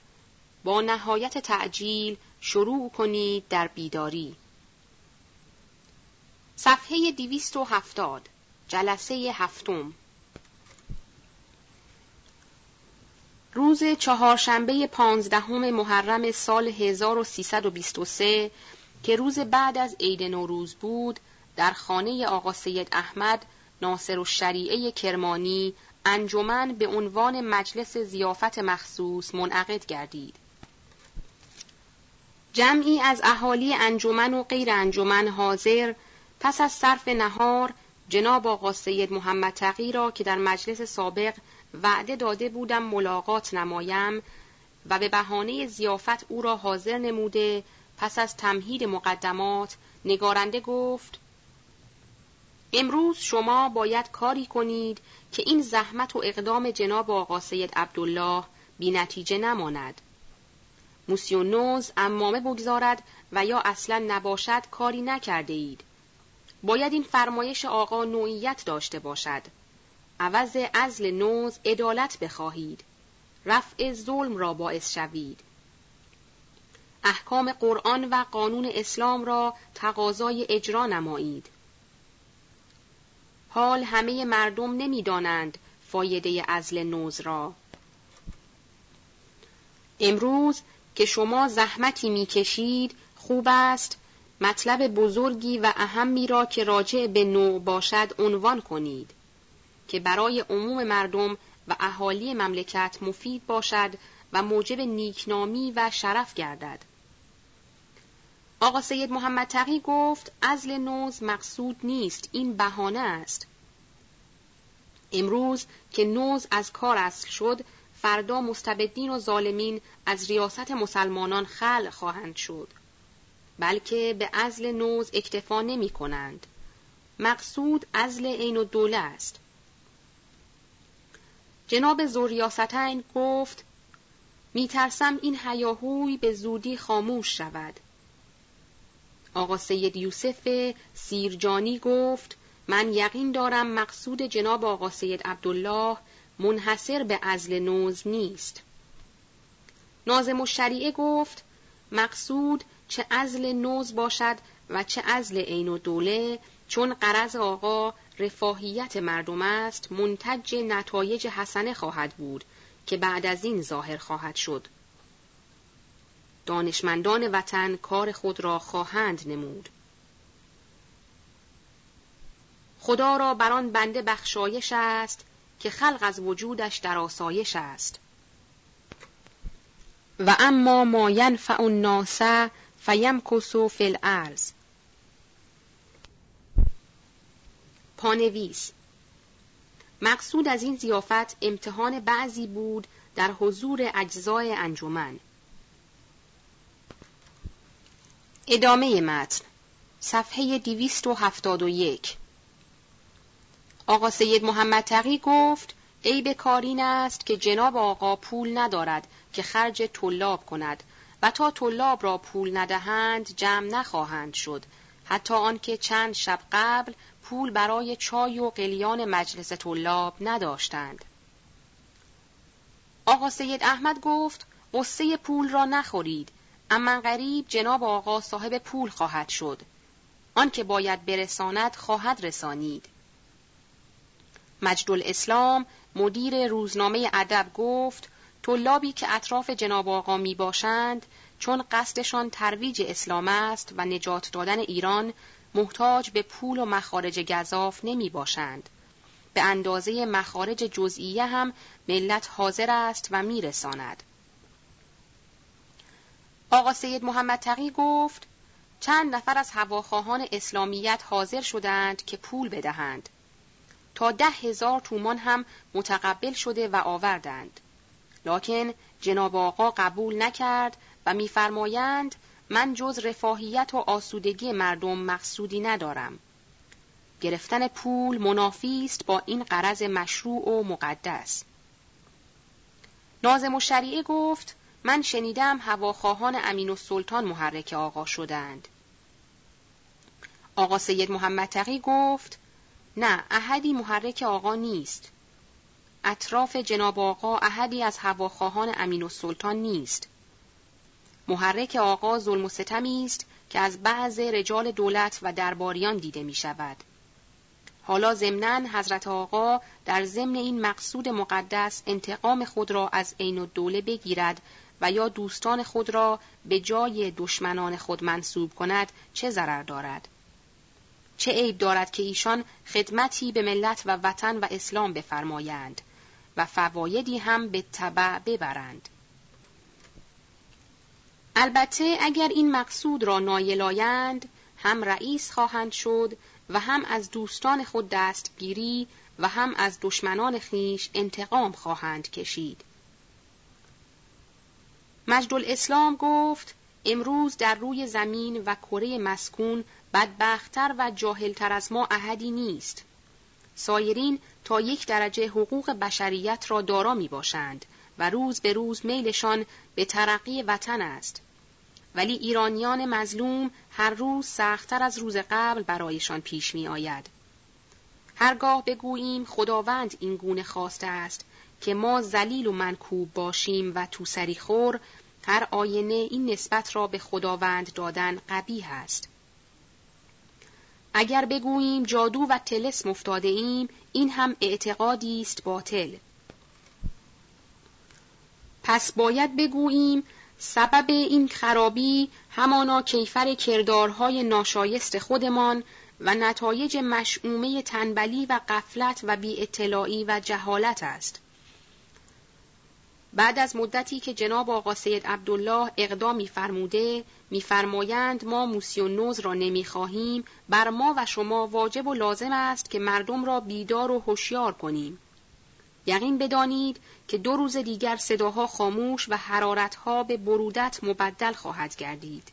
با 0.63 0.82
نهایت 0.82 1.38
تعجیل 1.38 2.18
شروع 2.42 2.89
کنید 2.89 3.48
در 3.48 3.68
بیداری. 3.68 4.36
صفحه 6.62 7.12
دیویست 7.12 7.58
و 7.58 7.63
هفتاد 7.63 8.30
جلسه 8.68 9.32
هفتم 9.34 9.94
روز 13.54 13.84
چهارشنبه 14.00 14.88
پانزدهم 14.88 15.70
محرم 15.70 16.32
سال 16.32 16.68
1323 16.68 18.51
که 19.04 19.16
روز 19.16 19.39
بعد 19.39 19.78
از 19.78 19.96
عید 20.00 20.24
نوروز 20.24 20.75
بود 20.75 21.20
در 21.56 21.72
خانه 21.72 22.25
آقا 22.28 22.54
سید 22.54 22.88
احمد 22.92 23.46
ناصر 23.82 24.20
و 24.20 24.25
شریعه 24.25 24.92
کرمانی 24.92 25.74
انجمن 26.06 26.74
به 26.74 26.88
عنوان 26.88 27.42
مجلس 27.42 27.98
زیافت 27.98 28.60
مخصوص 28.60 29.36
منعقد 29.36 29.86
گردید. 29.86 30.36
جمعی 32.54 33.00
از 33.00 33.22
اهالی 33.24 33.74
انجمن 33.74 34.34
و 34.34 34.44
غیر 34.44 34.72
انجمن 34.72 35.28
حاضر 35.28 35.94
پس 36.39 36.62
از 36.62 36.72
صرف 36.72 37.08
نهار 37.08 37.74
جناب 38.10 38.48
آقا 38.48 38.74
سید 38.74 39.13
محمد 39.13 39.53
تقی 39.53 39.91
را 39.91 40.12
که 40.12 40.24
در 40.24 40.38
مجلس 40.38 40.81
سابق 40.81 41.34
وعده 41.84 42.15
داده 42.15 42.50
بودم 42.50 42.84
ملاقات 42.84 43.53
نمایم 43.53 44.22
و 44.89 45.00
به 45.00 45.10
بهانه 45.10 45.67
زیافت 45.67 46.25
او 46.27 46.41
را 46.41 46.58
حاضر 46.58 46.98
نموده 46.98 47.63
پس 47.98 48.19
از 48.19 48.38
تمهید 48.38 48.84
مقدمات 48.84 49.77
نگارنده 50.05 50.60
گفت 50.60 51.19
امروز 52.74 53.17
شما 53.17 53.69
باید 53.69 54.12
کاری 54.12 54.46
کنید 54.46 55.01
که 55.31 55.43
این 55.46 55.62
زحمت 55.62 56.15
و 56.15 56.22
اقدام 56.24 56.72
جناب 56.72 57.12
آقا 57.12 57.39
سید 57.39 57.74
عبدالله 57.75 58.43
بی 58.79 58.91
نتیجه 58.91 59.38
نماند. 59.38 60.01
موسیونوز 61.08 61.91
امامه 61.98 62.39
بگذارد 62.39 63.03
و 63.31 63.46
یا 63.46 63.60
اصلا 63.60 64.03
نباشد 64.08 64.62
کاری 64.72 65.01
نکرده 65.01 65.53
اید. 65.53 65.84
باید 66.63 66.94
این 66.94 67.04
فرمایش 67.04 67.66
آقا 67.66 68.06
نوعیت 68.06 68.63
داشته 68.66 69.00
باشد. 69.00 69.42
عوض 70.20 70.58
ازل 70.74 71.12
نوز 71.12 71.60
عدالت 71.66 72.20
بخواهید. 72.20 72.84
رفع 73.46 73.94
ظلم 73.94 74.38
را 74.38 74.54
باعث 74.54 74.94
شوید. 74.94 75.39
احکام 77.04 77.51
قرآن 77.51 78.10
و 78.10 78.25
قانون 78.32 78.66
اسلام 78.74 79.25
را 79.25 79.53
تقاضای 79.75 80.46
اجرا 80.50 80.86
نمایید. 80.86 81.48
حال 83.50 83.83
همه 83.83 84.25
مردم 84.25 84.77
نمی‌دانند 84.77 85.57
فایده 85.88 86.44
ازل 86.48 86.83
نوز 86.83 87.22
را. 87.22 87.53
امروز 90.00 90.62
که 90.96 91.05
شما 91.05 91.48
زحمتی 91.48 92.10
می‌کشید 92.10 92.96
خوب 93.16 93.48
است 93.51 93.99
مطلب 94.42 94.88
بزرگی 94.88 95.58
و 95.58 95.74
اهمی 95.75 96.28
را 96.28 96.46
که 96.46 96.64
راجع 96.64 97.08
به 97.08 97.24
نوع 97.24 97.60
باشد 97.60 98.14
عنوان 98.20 98.62
کنید 98.62 99.12
که 99.88 100.00
برای 100.00 100.40
عموم 100.40 100.84
مردم 100.84 101.38
و 101.68 101.75
اهالی 101.80 102.34
مملکت 102.34 102.98
مفید 103.02 103.46
باشد 103.48 103.94
و 104.34 104.44
موجب 104.44 104.80
نیکنامی 104.80 105.74
و 105.75 105.90
شرف 105.94 106.34
گردد. 106.34 106.80
آقا 108.60 108.82
سید 108.82 109.12
محمد 109.12 109.48
تقی 109.48 109.80
گفت 109.84 110.32
ازل 110.42 110.72
نوز 110.72 111.24
مقصود 111.24 111.75
نیست 111.84 112.30
این 112.32 112.58
بهانه 112.58 113.00
است 113.00 113.48
امروز 115.12 115.66
که 115.92 116.06
نوز 116.06 116.48
از 116.52 116.72
کار 116.72 116.98
اصل 116.98 117.28
شد 117.28 117.62
فردا 118.02 118.42
مستبدین 118.42 119.10
و 119.10 119.20
ظالمین 119.20 119.82
از 120.06 120.30
ریاست 120.30 120.72
مسلمانان 120.72 121.46
خل 121.46 121.90
خواهند 121.90 122.36
شد 122.36 122.68
بلکه 123.59 124.15
به 124.19 124.29
ازل 124.33 124.72
نوز 124.72 125.09
اکتفا 125.13 125.61
نمی 125.61 125.89
کنند. 125.89 126.48
مقصود 127.19 127.85
ازل 127.93 128.25
عین 128.25 128.57
و 128.57 128.63
دوله 128.63 128.98
است. 128.98 129.39
جناب 131.67 132.05
زوریاستین 132.05 133.03
گفت 133.15 133.63
میترسم 134.53 135.19
این 135.22 135.37
هیاهوی 135.43 136.17
به 136.17 136.33
زودی 136.33 136.77
خاموش 136.77 137.37
شود. 137.37 137.79
آقا 139.33 139.57
سید 139.57 139.95
یوسف 139.98 140.74
سیرجانی 140.93 141.79
گفت 141.79 142.37
من 142.67 142.93
یقین 142.93 143.31
دارم 143.31 143.67
مقصود 143.67 144.22
جناب 144.22 144.65
آقا 144.65 144.89
سید 144.89 145.22
عبدالله 145.24 145.98
منحصر 146.39 147.03
به 147.03 147.19
ازل 147.22 147.59
نوز 147.59 148.07
نیست. 148.07 148.61
نازم 150.07 150.39
الشریعه 150.39 150.91
گفت 150.91 151.43
مقصود 151.91 152.63
چه 152.90 153.06
ازل 153.10 153.54
نوز 153.54 153.96
باشد 153.96 154.38
و 154.70 154.84
چه 154.84 155.02
ازل 155.06 155.38
عین 155.38 155.68
و 155.68 155.78
دوله 155.78 156.40
چون 156.68 156.94
قرض 156.94 157.36
آقا 157.36 157.94
رفاهیت 158.20 158.98
مردم 158.98 159.42
است 159.42 159.92
منتج 159.92 160.56
نتایج 160.56 161.28
حسنه 161.28 161.74
خواهد 161.74 162.14
بود 162.14 162.44
که 162.86 162.98
بعد 162.98 163.25
از 163.25 163.44
این 163.44 163.62
ظاهر 163.62 163.98
خواهد 163.98 164.36
شد. 164.36 164.68
دانشمندان 166.46 167.32
وطن 167.32 167.75
کار 167.75 168.12
خود 168.12 168.40
را 168.40 168.60
خواهند 168.60 169.22
نمود. 169.25 169.70
خدا 172.80 173.18
را 173.18 173.34
بر 173.34 173.52
آن 173.52 173.72
بنده 173.72 174.02
بخشایش 174.02 174.74
است 174.75 175.25
که 175.60 175.70
خلق 175.70 176.00
از 176.02 176.20
وجودش 176.20 176.78
در 176.78 176.98
آسایش 176.98 177.56
است 177.56 178.00
و 180.20 180.36
اما 180.40 180.84
ما 180.84 181.10
ینفع 181.10 181.62
الناس 181.62 182.22
فیمکث 182.81 183.55
فی 183.55 183.85
الارض. 183.85 184.51
پانویس. 187.98 188.72
مقصود 190.01 190.48
از 190.48 190.63
این 190.63 190.75
زیافت 190.75 191.37
امتحان 191.42 192.00
بعضی 192.00 192.48
بود 192.48 192.87
در 193.15 193.31
حضور 193.31 193.92
اجزای 193.96 194.53
انجمن. 194.53 195.20
ادامه 198.48 199.01
متن. 199.01 199.46
صفحه 200.00 200.59
یک. 201.63 202.18
آقا 203.87 204.09
سید 204.09 204.44
محمد 204.44 204.83
تقی 204.83 205.18
گفت 205.24 205.74
عیب 206.05 206.33
کارین 206.33 206.79
است 206.79 207.25
که 207.25 207.37
جناب 207.37 207.77
آقا 207.77 208.15
پول 208.15 208.57
ندارد 208.57 209.07
که 209.33 209.44
خرج 209.44 209.83
طلاب 209.94 210.46
کند. 210.46 210.83
و 211.22 211.32
تا 211.32 211.51
طلاب 211.51 212.03
را 212.03 212.18
پول 212.18 212.58
ندهند 212.58 213.36
جمع 213.36 213.68
نخواهند 213.68 214.34
شد. 214.34 214.66
حتی 215.05 215.34
آنکه 215.34 215.77
چند 215.77 216.14
شب 216.14 216.40
قبل 216.51 216.94
پول 217.24 217.51
برای 217.51 217.96
چای 217.96 218.40
و 218.40 218.50
قلیان 218.50 219.05
مجلس 219.05 219.53
طلاب 219.53 220.14
نداشتند. 220.22 221.05
آقا 223.05 223.29
سید 223.29 223.64
احمد 223.64 224.00
گفت 224.00 224.46
قصه 224.74 225.18
پول 225.18 225.50
را 225.50 225.66
نخورید. 225.66 226.29
اما 226.72 227.01
غریب 227.01 227.46
جناب 227.48 227.84
آقا 227.84 228.22
صاحب 228.22 228.58
پول 228.58 228.90
خواهد 228.90 229.29
شد. 229.29 229.62
آنکه 230.36 230.64
باید 230.64 231.05
برساند 231.05 231.75
خواهد 231.75 232.25
رسانید. 232.25 232.86
مجد 234.62 234.92
الاسلام 234.92 235.66
مدیر 235.96 236.48
روزنامه 236.48 237.10
ادب 237.14 237.46
گفت 237.53 238.10
طلابی 238.50 238.92
که 238.92 239.16
اطراف 239.16 239.50
جناب 239.50 239.90
آقا 239.90 240.18
می 240.18 240.35
باشند 240.35 241.05
چون 241.40 241.64
قصدشان 241.72 242.29
ترویج 242.29 242.81
اسلام 242.88 243.27
است 243.27 243.74
و 243.77 243.85
نجات 243.85 244.31
دادن 244.31 244.59
ایران 244.59 245.14
محتاج 245.53 246.09
به 246.09 246.22
پول 246.22 246.59
و 246.59 246.66
مخارج 246.66 247.20
گذاف 247.20 247.79
نمی 247.83 248.09
باشند. 248.09 248.70
به 249.33 249.42
اندازه 249.42 250.05
مخارج 250.05 250.57
جزئیه 250.57 251.25
هم 251.25 251.53
ملت 251.88 252.29
حاضر 252.31 252.72
است 252.72 253.07
و 253.12 253.24
میرساند. 253.24 254.03
آقا 256.51 256.74
سید 256.74 257.03
محمد 257.03 257.40
تقی 257.40 257.72
گفت 257.72 258.27
چند 258.79 259.16
نفر 259.16 259.38
از 259.38 259.51
هواخواهان 259.51 260.27
اسلامیت 260.31 261.03
حاضر 261.09 261.42
شدند 261.42 262.05
که 262.05 262.18
پول 262.18 262.50
بدهند. 262.50 263.09
تا 263.96 264.12
ده 264.12 264.29
هزار 264.29 264.79
تومان 264.79 265.18
هم 265.18 265.46
متقبل 265.74 266.33
شده 266.33 266.68
و 266.68 266.75
آوردند. 266.75 267.59
لکن 268.25 268.74
جناب 269.01 269.36
آقا 269.36 269.72
قبول 269.72 270.24
نکرد 270.24 270.77
و 271.05 271.14
میفرمایند 271.14 272.16
من 272.50 272.74
جز 272.74 273.00
رفاهیت 273.00 273.74
و 273.74 273.77
آسودگی 273.77 274.51
مردم 274.51 274.98
مقصودی 274.98 275.60
ندارم. 275.60 276.20
گرفتن 277.22 277.68
پول 277.68 278.18
منافی 278.18 278.86
است 278.86 279.05
با 279.05 279.22
این 279.25 279.44
قرض 279.44 279.82
مشروع 279.82 280.50
و 280.50 280.64
مقدس. 280.64 281.44
نازم 283.24 283.55
و 283.55 283.60
شریعه 283.60 284.03
گفت 284.03 284.55
من 284.84 285.01
شنیدم 285.01 285.58
هواخواهان 285.62 286.38
امین 286.44 286.70
و 286.70 286.75
سلطان 286.75 287.25
محرک 287.25 287.74
آقا 287.74 288.05
شدند. 288.05 288.68
آقا 290.55 290.77
سید 290.77 291.12
محمد 291.12 291.50
تقی 291.50 291.79
گفت 291.84 292.40
نه 292.98 293.24
احدی 293.32 293.74
محرک 293.74 294.24
آقا 294.27 294.55
نیست. 294.55 295.12
اطراف 296.03 296.55
جناب 296.55 297.00
آقا 297.00 297.38
احدی 297.38 297.83
از 297.83 297.98
هواخواهان 297.98 298.72
امین 298.77 299.07
سلطان 299.07 299.55
نیست. 299.55 300.07
محرک 301.27 301.75
آقا 301.75 302.20
ظلم 302.20 302.46
و 302.46 302.50
ستمی 302.50 303.05
است 303.05 303.25
که 303.50 303.59
از 303.59 303.83
بعض 303.83 304.20
رجال 304.20 304.72
دولت 304.72 305.20
و 305.22 305.33
درباریان 305.33 305.98
دیده 305.98 306.24
می 306.24 306.33
شود. 306.33 306.77
حالا 307.83 308.14
ضمناً 308.14 308.70
حضرت 308.74 309.07
آقا 309.07 309.62
در 309.85 310.05
ضمن 310.05 310.35
این 310.35 310.62
مقصود 310.62 311.09
مقدس 311.09 311.83
انتقام 311.88 312.46
خود 312.46 312.72
را 312.72 312.88
از 312.88 313.16
عین 313.20 313.40
الدوله 313.40 313.81
بگیرد 313.81 314.42
و 314.81 314.92
یا 314.92 315.09
دوستان 315.09 315.64
خود 315.64 315.90
را 315.90 316.20
به 316.46 316.59
جای 316.59 317.12
دشمنان 317.12 317.77
خود 317.77 318.03
منصوب 318.03 318.55
کند 318.55 318.92
چه 319.14 319.29
ضرر 319.29 319.64
دارد 319.64 320.07
چه 321.18 321.31
عیب 321.31 321.57
دارد 321.57 321.92
که 321.92 322.03
ایشان 322.03 322.44
خدمتی 322.74 323.31
به 323.31 323.42
ملت 323.42 323.81
و 323.85 323.98
وطن 324.03 324.38
و 324.38 324.48
اسلام 324.51 324.94
بفرمایند 324.94 325.81
و 326.40 326.46
فوایدی 326.46 327.18
هم 327.18 327.48
به 327.48 327.64
طبع 327.72 328.20
ببرند 328.20 328.90
البته 331.36 331.98
اگر 332.02 332.28
این 332.28 332.52
مقصود 332.52 333.04
را 333.04 333.20
نایلایند 333.20 334.30
هم 334.58 334.84
رئیس 334.84 335.32
خواهند 335.32 335.72
شد 335.72 336.18
و 336.50 336.60
هم 336.60 336.86
از 336.86 337.12
دوستان 337.12 337.64
خود 337.64 337.90
دستگیری 337.92 338.88
و 339.20 339.28
هم 339.28 339.54
از 339.58 339.78
دشمنان 339.82 340.40
خیش 340.40 340.90
انتقام 340.94 341.52
خواهند 341.52 342.12
کشید. 342.12 342.62
مجد 345.08 345.34
الاسلام 345.34 345.96
گفت 345.96 346.56
امروز 346.86 347.38
در 347.38 347.56
روی 347.56 347.88
زمین 347.88 348.44
و 348.46 348.56
کره 348.56 348.98
مسکون 348.98 349.64
بدبختتر 349.94 350.75
و 350.78 350.92
جاهلتر 350.92 351.54
از 351.54 351.72
ما 351.72 351.88
احدی 351.92 352.32
نیست. 352.32 352.86
سایرین 353.56 354.20
تا 354.50 354.62
یک 354.62 354.88
درجه 354.88 355.27
حقوق 355.27 355.72
بشریت 355.72 356.46
را 356.48 356.62
دارا 356.62 356.94
می 356.94 357.07
باشند 357.07 357.66
و 357.98 358.09
روز 358.09 358.40
به 358.40 358.53
روز 358.53 358.85
میلشان 358.85 359.46
به 359.75 359.85
ترقی 359.85 360.42
وطن 360.42 360.81
است. 360.81 361.22
ولی 361.96 362.14
ایرانیان 362.14 362.85
مظلوم 362.85 363.51
هر 363.72 363.90
روز 363.90 364.25
سختتر 364.25 364.83
از 364.83 364.98
روز 364.98 365.18
قبل 365.18 365.64
برایشان 365.64 366.22
پیش 366.22 366.55
می 366.55 366.68
آید. 366.68 367.09
هرگاه 368.16 368.66
بگوییم 368.66 369.25
خداوند 369.25 369.98
این 370.00 370.16
گونه 370.16 370.44
خواسته 370.44 370.88
است 370.88 371.25
که 371.62 371.74
ما 371.74 372.01
زلیل 372.01 372.48
و 372.48 372.51
منکوب 372.51 373.14
باشیم 373.14 373.72
و 373.75 373.85
تو 373.85 374.05
خور 374.40 374.79
هر 375.24 375.48
آینه 375.51 375.94
این 375.94 376.29
نسبت 376.29 376.75
را 376.75 376.88
به 376.88 376.98
خداوند 376.98 377.74
دادن 377.74 378.18
قبیه 378.29 378.68
است. 378.74 379.09
اگر 380.94 381.25
بگوییم 381.25 381.84
جادو 381.84 382.20
و 382.30 382.40
تلسم 382.46 382.90
افتاده 382.90 383.28
ایم 383.28 383.70
این 383.92 384.10
هم 384.10 384.36
اعتقادی 384.42 385.22
است 385.22 385.44
باطل. 385.44 385.96
پس 388.64 388.92
باید 388.92 389.36
بگوییم 389.36 390.04
سبب 390.38 390.86
این 390.88 391.28
خرابی 391.28 392.10
همانا 392.30 392.82
کیفر 392.82 393.34
کردارهای 393.34 394.24
ناشایست 394.24 395.00
خودمان 395.00 395.64
و 396.00 396.16
نتایج 396.16 396.78
مشعومه 396.78 397.62
تنبلی 397.62 398.25
و 398.25 398.40
قفلت 398.50 399.02
و 399.04 399.16
بی 399.16 399.42
اطلاعی 399.42 400.04
و 400.04 400.22
جهالت 400.25 400.84
است. 400.84 401.20
بعد 403.13 403.39
از 403.39 403.55
مدتی 403.55 404.00
که 404.00 404.13
جناب 404.13 404.50
آقا 404.50 404.74
سید 404.74 405.07
عبدالله 405.07 405.72
اقدامی 405.77 406.27
فرموده 406.27 407.03
میفرمایند 407.29 408.25
ما 408.25 408.45
موسیونوز 408.45 409.19
را 409.19 409.33
نمی‌خواهیم 409.33 410.24
بر 410.50 410.69
ما 410.69 410.93
و 410.98 411.05
شما 411.05 411.48
واجب 411.48 411.87
و 411.87 411.93
لازم 411.93 412.31
است 412.31 412.69
که 412.69 412.79
مردم 412.79 413.25
را 413.25 413.39
بیدار 413.39 413.91
و 413.91 414.00
هوشیار 414.00 414.53
کنیم 414.53 415.00
یقین 415.85 416.17
بدانید 416.17 416.79
که 417.07 417.17
دو 417.17 417.35
روز 417.35 417.57
دیگر 417.57 417.95
صداها 417.95 418.48
خاموش 418.48 419.09
و 419.09 419.17
حرارتها 419.17 420.03
به 420.03 420.17
برودت 420.17 420.79
مبدل 420.83 421.33
خواهد 421.33 421.75
گردید. 421.75 422.31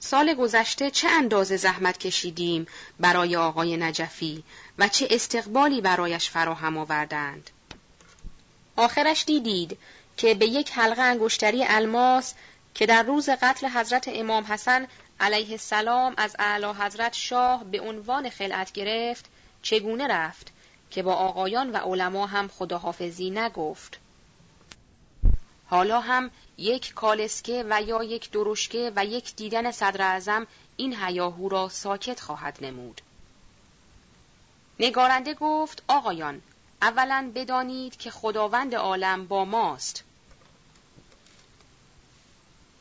سال 0.00 0.34
گذشته 0.34 0.90
چه 0.90 1.08
اندازه 1.08 1.56
زحمت 1.56 1.98
کشیدیم 1.98 2.66
برای 3.00 3.36
آقای 3.36 3.76
نجفی 3.76 4.44
و 4.78 4.88
چه 4.88 5.08
استقبالی 5.10 5.80
برایش 5.80 6.30
فراهم 6.30 6.78
آوردند. 6.78 7.50
آخرش 8.78 9.24
دیدید 9.24 9.78
که 10.16 10.34
به 10.34 10.46
یک 10.46 10.70
حلقه 10.72 11.02
انگشتری 11.02 11.64
الماس 11.64 12.34
که 12.74 12.86
در 12.86 13.02
روز 13.02 13.28
قتل 13.30 13.68
حضرت 13.68 14.08
امام 14.08 14.44
حسن 14.44 14.86
علیه 15.20 15.50
السلام 15.50 16.14
از 16.16 16.36
اعلی 16.38 16.66
حضرت 16.66 17.14
شاه 17.14 17.64
به 17.64 17.80
عنوان 17.80 18.30
خلعت 18.30 18.72
گرفت 18.72 19.24
چگونه 19.62 20.06
رفت 20.06 20.52
که 20.90 21.02
با 21.02 21.14
آقایان 21.14 21.70
و 21.70 21.76
علما 21.76 22.26
هم 22.26 22.48
خداحافظی 22.48 23.30
نگفت. 23.30 23.98
حالا 25.66 26.00
هم 26.00 26.30
یک 26.58 26.94
کالسکه 26.94 27.64
و 27.68 27.82
یا 27.82 28.02
یک 28.02 28.30
درشکه 28.30 28.92
و 28.96 29.04
یک 29.04 29.36
دیدن 29.36 29.70
صدر 29.70 30.02
اعظم 30.02 30.46
این 30.76 30.96
هیاهو 30.96 31.48
را 31.48 31.68
ساکت 31.68 32.20
خواهد 32.20 32.58
نمود. 32.60 33.00
نگارنده 34.80 35.34
گفت 35.34 35.82
آقایان 35.88 36.42
اولا 36.82 37.32
بدانید 37.34 37.96
که 37.96 38.10
خداوند 38.10 38.74
عالم 38.74 39.26
با 39.26 39.44
ماست. 39.44 40.04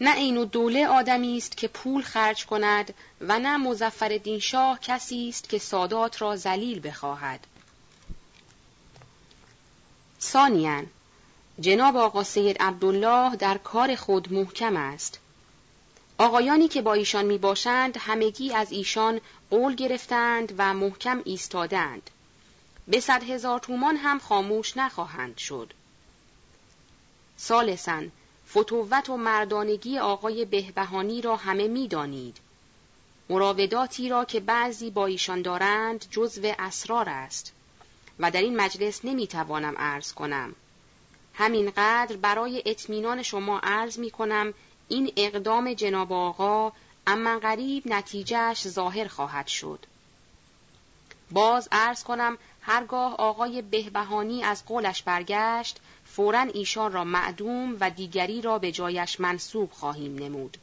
نه 0.02 0.16
این 0.16 0.38
و 0.38 0.46
دوله 0.46 0.88
آدمی 0.88 1.38
است 1.38 1.58
که 1.58 1.68
پول 1.68 2.02
خرج 2.02 2.46
کند 2.46 2.94
و 3.22 3.40
نه 3.40 3.58
مزفر 3.58 4.40
شاه 4.40 4.80
کسی 4.80 5.30
است 5.30 5.50
که 5.50 5.58
سادات 5.58 6.22
را 6.22 6.36
ذلیل 6.36 6.88
بخواهد. 6.88 7.48
ثانیا 10.22 10.84
جناب 11.60 11.98
آقا 11.98 12.24
سید 12.24 12.58
عبدالله 12.62 13.36
در 13.36 13.58
کار 13.58 13.96
خود 13.96 14.34
محکم 14.34 14.78
است 14.78 15.20
آقایانی 16.18 16.68
که 16.68 16.82
با 16.82 16.94
ایشان 16.94 17.26
می 17.26 17.38
باشند 17.38 17.98
همگی 18.00 18.54
از 18.54 18.72
ایشان 18.72 19.22
قول 19.50 19.76
گرفتند 19.76 20.54
و 20.58 20.74
محکم 20.74 21.22
ایستادند 21.26 22.10
به 22.88 23.00
صد 23.00 23.24
هزار 23.24 23.60
تومان 23.60 23.96
هم 23.96 24.20
خاموش 24.20 24.78
نخواهند 24.78 25.38
شد 25.38 25.74
سالسا 27.38 28.04
فتوت 28.50 29.10
و 29.10 29.18
مردانگی 29.18 30.00
آقای 30.00 30.46
بهبهانی 30.46 31.22
را 31.22 31.36
همه 31.36 31.68
می‌دانید 31.68 32.38
مراوداتی 33.30 34.10
را 34.10 34.26
که 34.26 34.40
بعضی 34.40 34.90
با 34.90 35.06
ایشان 35.06 35.42
دارند 35.42 36.06
جزو 36.12 36.54
اسرار 36.60 37.10
است 37.10 37.54
و 38.20 38.32
در 38.32 38.42
این 38.42 38.56
مجلس 38.56 39.06
نمی‌توانم 39.06 39.78
عرض 39.78 40.14
کنم. 40.14 40.56
همینقدر 41.34 42.16
برای 42.16 42.64
اطمینان 42.66 43.24
شما 43.24 43.60
عرض 43.60 44.00
می 44.00 44.12
کنم 44.12 44.54
این 44.88 45.14
اقدام 45.18 45.74
جناب 45.74 46.14
آقا 46.14 46.72
اما 47.08 47.40
قریب 47.40 47.84
نتیجهش 47.88 48.68
ظاهر 48.68 49.08
خواهد 49.08 49.48
شد. 49.48 49.86
باز 51.32 51.68
عرض 51.72 52.04
کنم 52.04 52.38
هرگاه 52.62 53.16
آقای 53.16 53.62
بهبهانی 53.62 54.44
از 54.44 54.66
قولش 54.66 55.04
برگشت 55.04 55.80
فورا 56.06 56.42
ایشان 56.42 56.92
را 56.92 57.04
معدوم 57.04 57.78
و 57.80 57.90
دیگری 57.90 58.42
را 58.42 58.60
به 58.60 58.72
جایش 58.72 59.20
منصوب 59.20 59.72
خواهیم 59.72 60.16
نمود. 60.16 60.58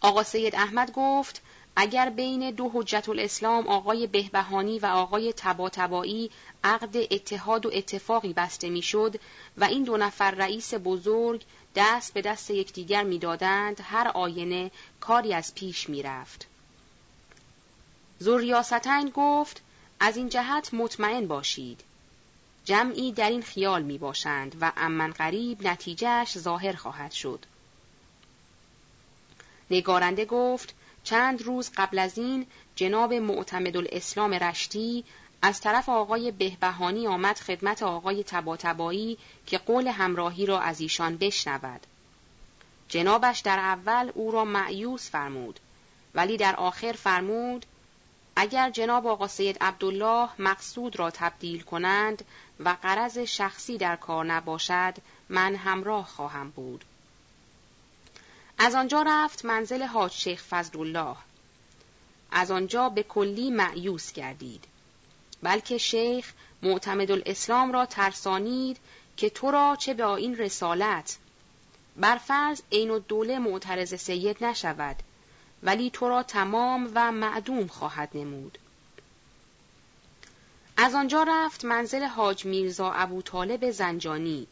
آقا 0.00 0.22
سید 0.22 0.54
احمد 0.54 0.92
گفت 0.92 1.42
اگر 1.76 2.10
بین 2.10 2.50
دو 2.50 2.70
حجت 2.74 3.08
الاسلام 3.08 3.68
آقای 3.68 4.06
بهبهانی 4.06 4.78
و 4.78 4.86
آقای 4.86 5.32
تباتبایی 5.36 6.30
عقد 6.64 6.96
اتحاد 6.96 7.66
و 7.66 7.70
اتفاقی 7.74 8.32
بسته 8.32 8.68
می‌شد 8.68 9.20
و 9.58 9.64
این 9.64 9.84
دو 9.84 9.96
نفر 9.96 10.30
رئیس 10.30 10.74
بزرگ 10.74 11.44
دست 11.76 12.14
به 12.14 12.22
دست 12.22 12.50
یکدیگر 12.50 13.02
می‌دادند 13.02 13.80
هر 13.82 14.08
آینه 14.08 14.70
کاری 15.00 15.34
از 15.34 15.54
پیش 15.54 15.88
می‌رفت 15.88 16.46
زوریاستین 18.24 19.12
گفت 19.14 19.62
از 20.00 20.16
این 20.16 20.28
جهت 20.28 20.74
مطمئن 20.74 21.26
باشید 21.26 21.80
جمعی 22.64 23.12
در 23.12 23.30
این 23.30 23.42
خیال 23.42 23.82
می 23.82 23.98
باشند 23.98 24.56
و 24.60 24.72
امن 24.76 25.10
قریب 25.10 25.66
نتیجهش 25.66 26.38
ظاهر 26.38 26.72
خواهد 26.72 27.12
شد 27.12 27.46
نگارنده 29.70 30.24
گفت 30.24 30.74
چند 31.02 31.42
روز 31.42 31.70
قبل 31.76 31.98
از 31.98 32.18
این 32.18 32.46
جناب 32.76 33.12
معتمد 33.12 33.76
الاسلام 33.76 34.34
رشتی 34.34 35.04
از 35.42 35.60
طرف 35.60 35.88
آقای 35.88 36.30
بهبهانی 36.30 37.06
آمد 37.06 37.38
خدمت 37.38 37.82
آقای 37.82 38.24
تباتبایی 38.24 39.18
که 39.46 39.58
قول 39.58 39.88
همراهی 39.88 40.46
را 40.46 40.60
از 40.60 40.80
ایشان 40.80 41.16
بشنود. 41.16 41.80
جنابش 42.88 43.40
در 43.40 43.58
اول 43.58 44.10
او 44.14 44.30
را 44.30 44.44
معیوس 44.44 45.10
فرمود 45.10 45.60
ولی 46.14 46.36
در 46.36 46.56
آخر 46.56 46.92
فرمود 46.92 47.66
اگر 48.36 48.70
جناب 48.70 49.06
آقا 49.06 49.28
سید 49.28 49.58
عبدالله 49.60 50.28
مقصود 50.38 50.98
را 50.98 51.10
تبدیل 51.10 51.62
کنند 51.62 52.24
و 52.60 52.76
قرض 52.82 53.18
شخصی 53.18 53.78
در 53.78 53.96
کار 53.96 54.24
نباشد 54.24 54.94
من 55.28 55.56
همراه 55.56 56.06
خواهم 56.06 56.50
بود. 56.50 56.84
از 58.58 58.74
آنجا 58.74 59.02
رفت 59.06 59.44
منزل 59.44 59.82
حاج 59.82 60.12
شیخ 60.12 60.44
فضلالله. 60.50 61.16
از 62.30 62.50
آنجا 62.50 62.88
به 62.88 63.02
کلی 63.02 63.50
معیوس 63.50 64.12
گردید. 64.12 64.64
بلکه 65.42 65.78
شیخ 65.78 66.32
معتمد 66.62 67.10
الاسلام 67.10 67.72
را 67.72 67.86
ترسانید 67.86 68.78
که 69.16 69.30
تو 69.30 69.50
را 69.50 69.76
چه 69.78 69.94
به 69.94 70.08
این 70.08 70.36
رسالت 70.36 71.18
بر 71.96 72.16
فرض 72.16 72.62
عین 72.72 72.90
الدوله 72.90 73.38
معترض 73.38 73.94
سید 73.94 74.44
نشود 74.44 74.96
ولی 75.64 75.90
تو 75.90 76.08
را 76.08 76.22
تمام 76.22 76.92
و 76.94 77.12
معدوم 77.12 77.66
خواهد 77.66 78.08
نمود. 78.14 78.58
از 80.76 80.94
آنجا 80.94 81.22
رفت 81.22 81.64
منزل 81.64 82.02
حاج 82.02 82.44
میرزا 82.44 82.92
ابو 82.92 83.22
طالب 83.22 83.70
زنجانی. 83.70 84.46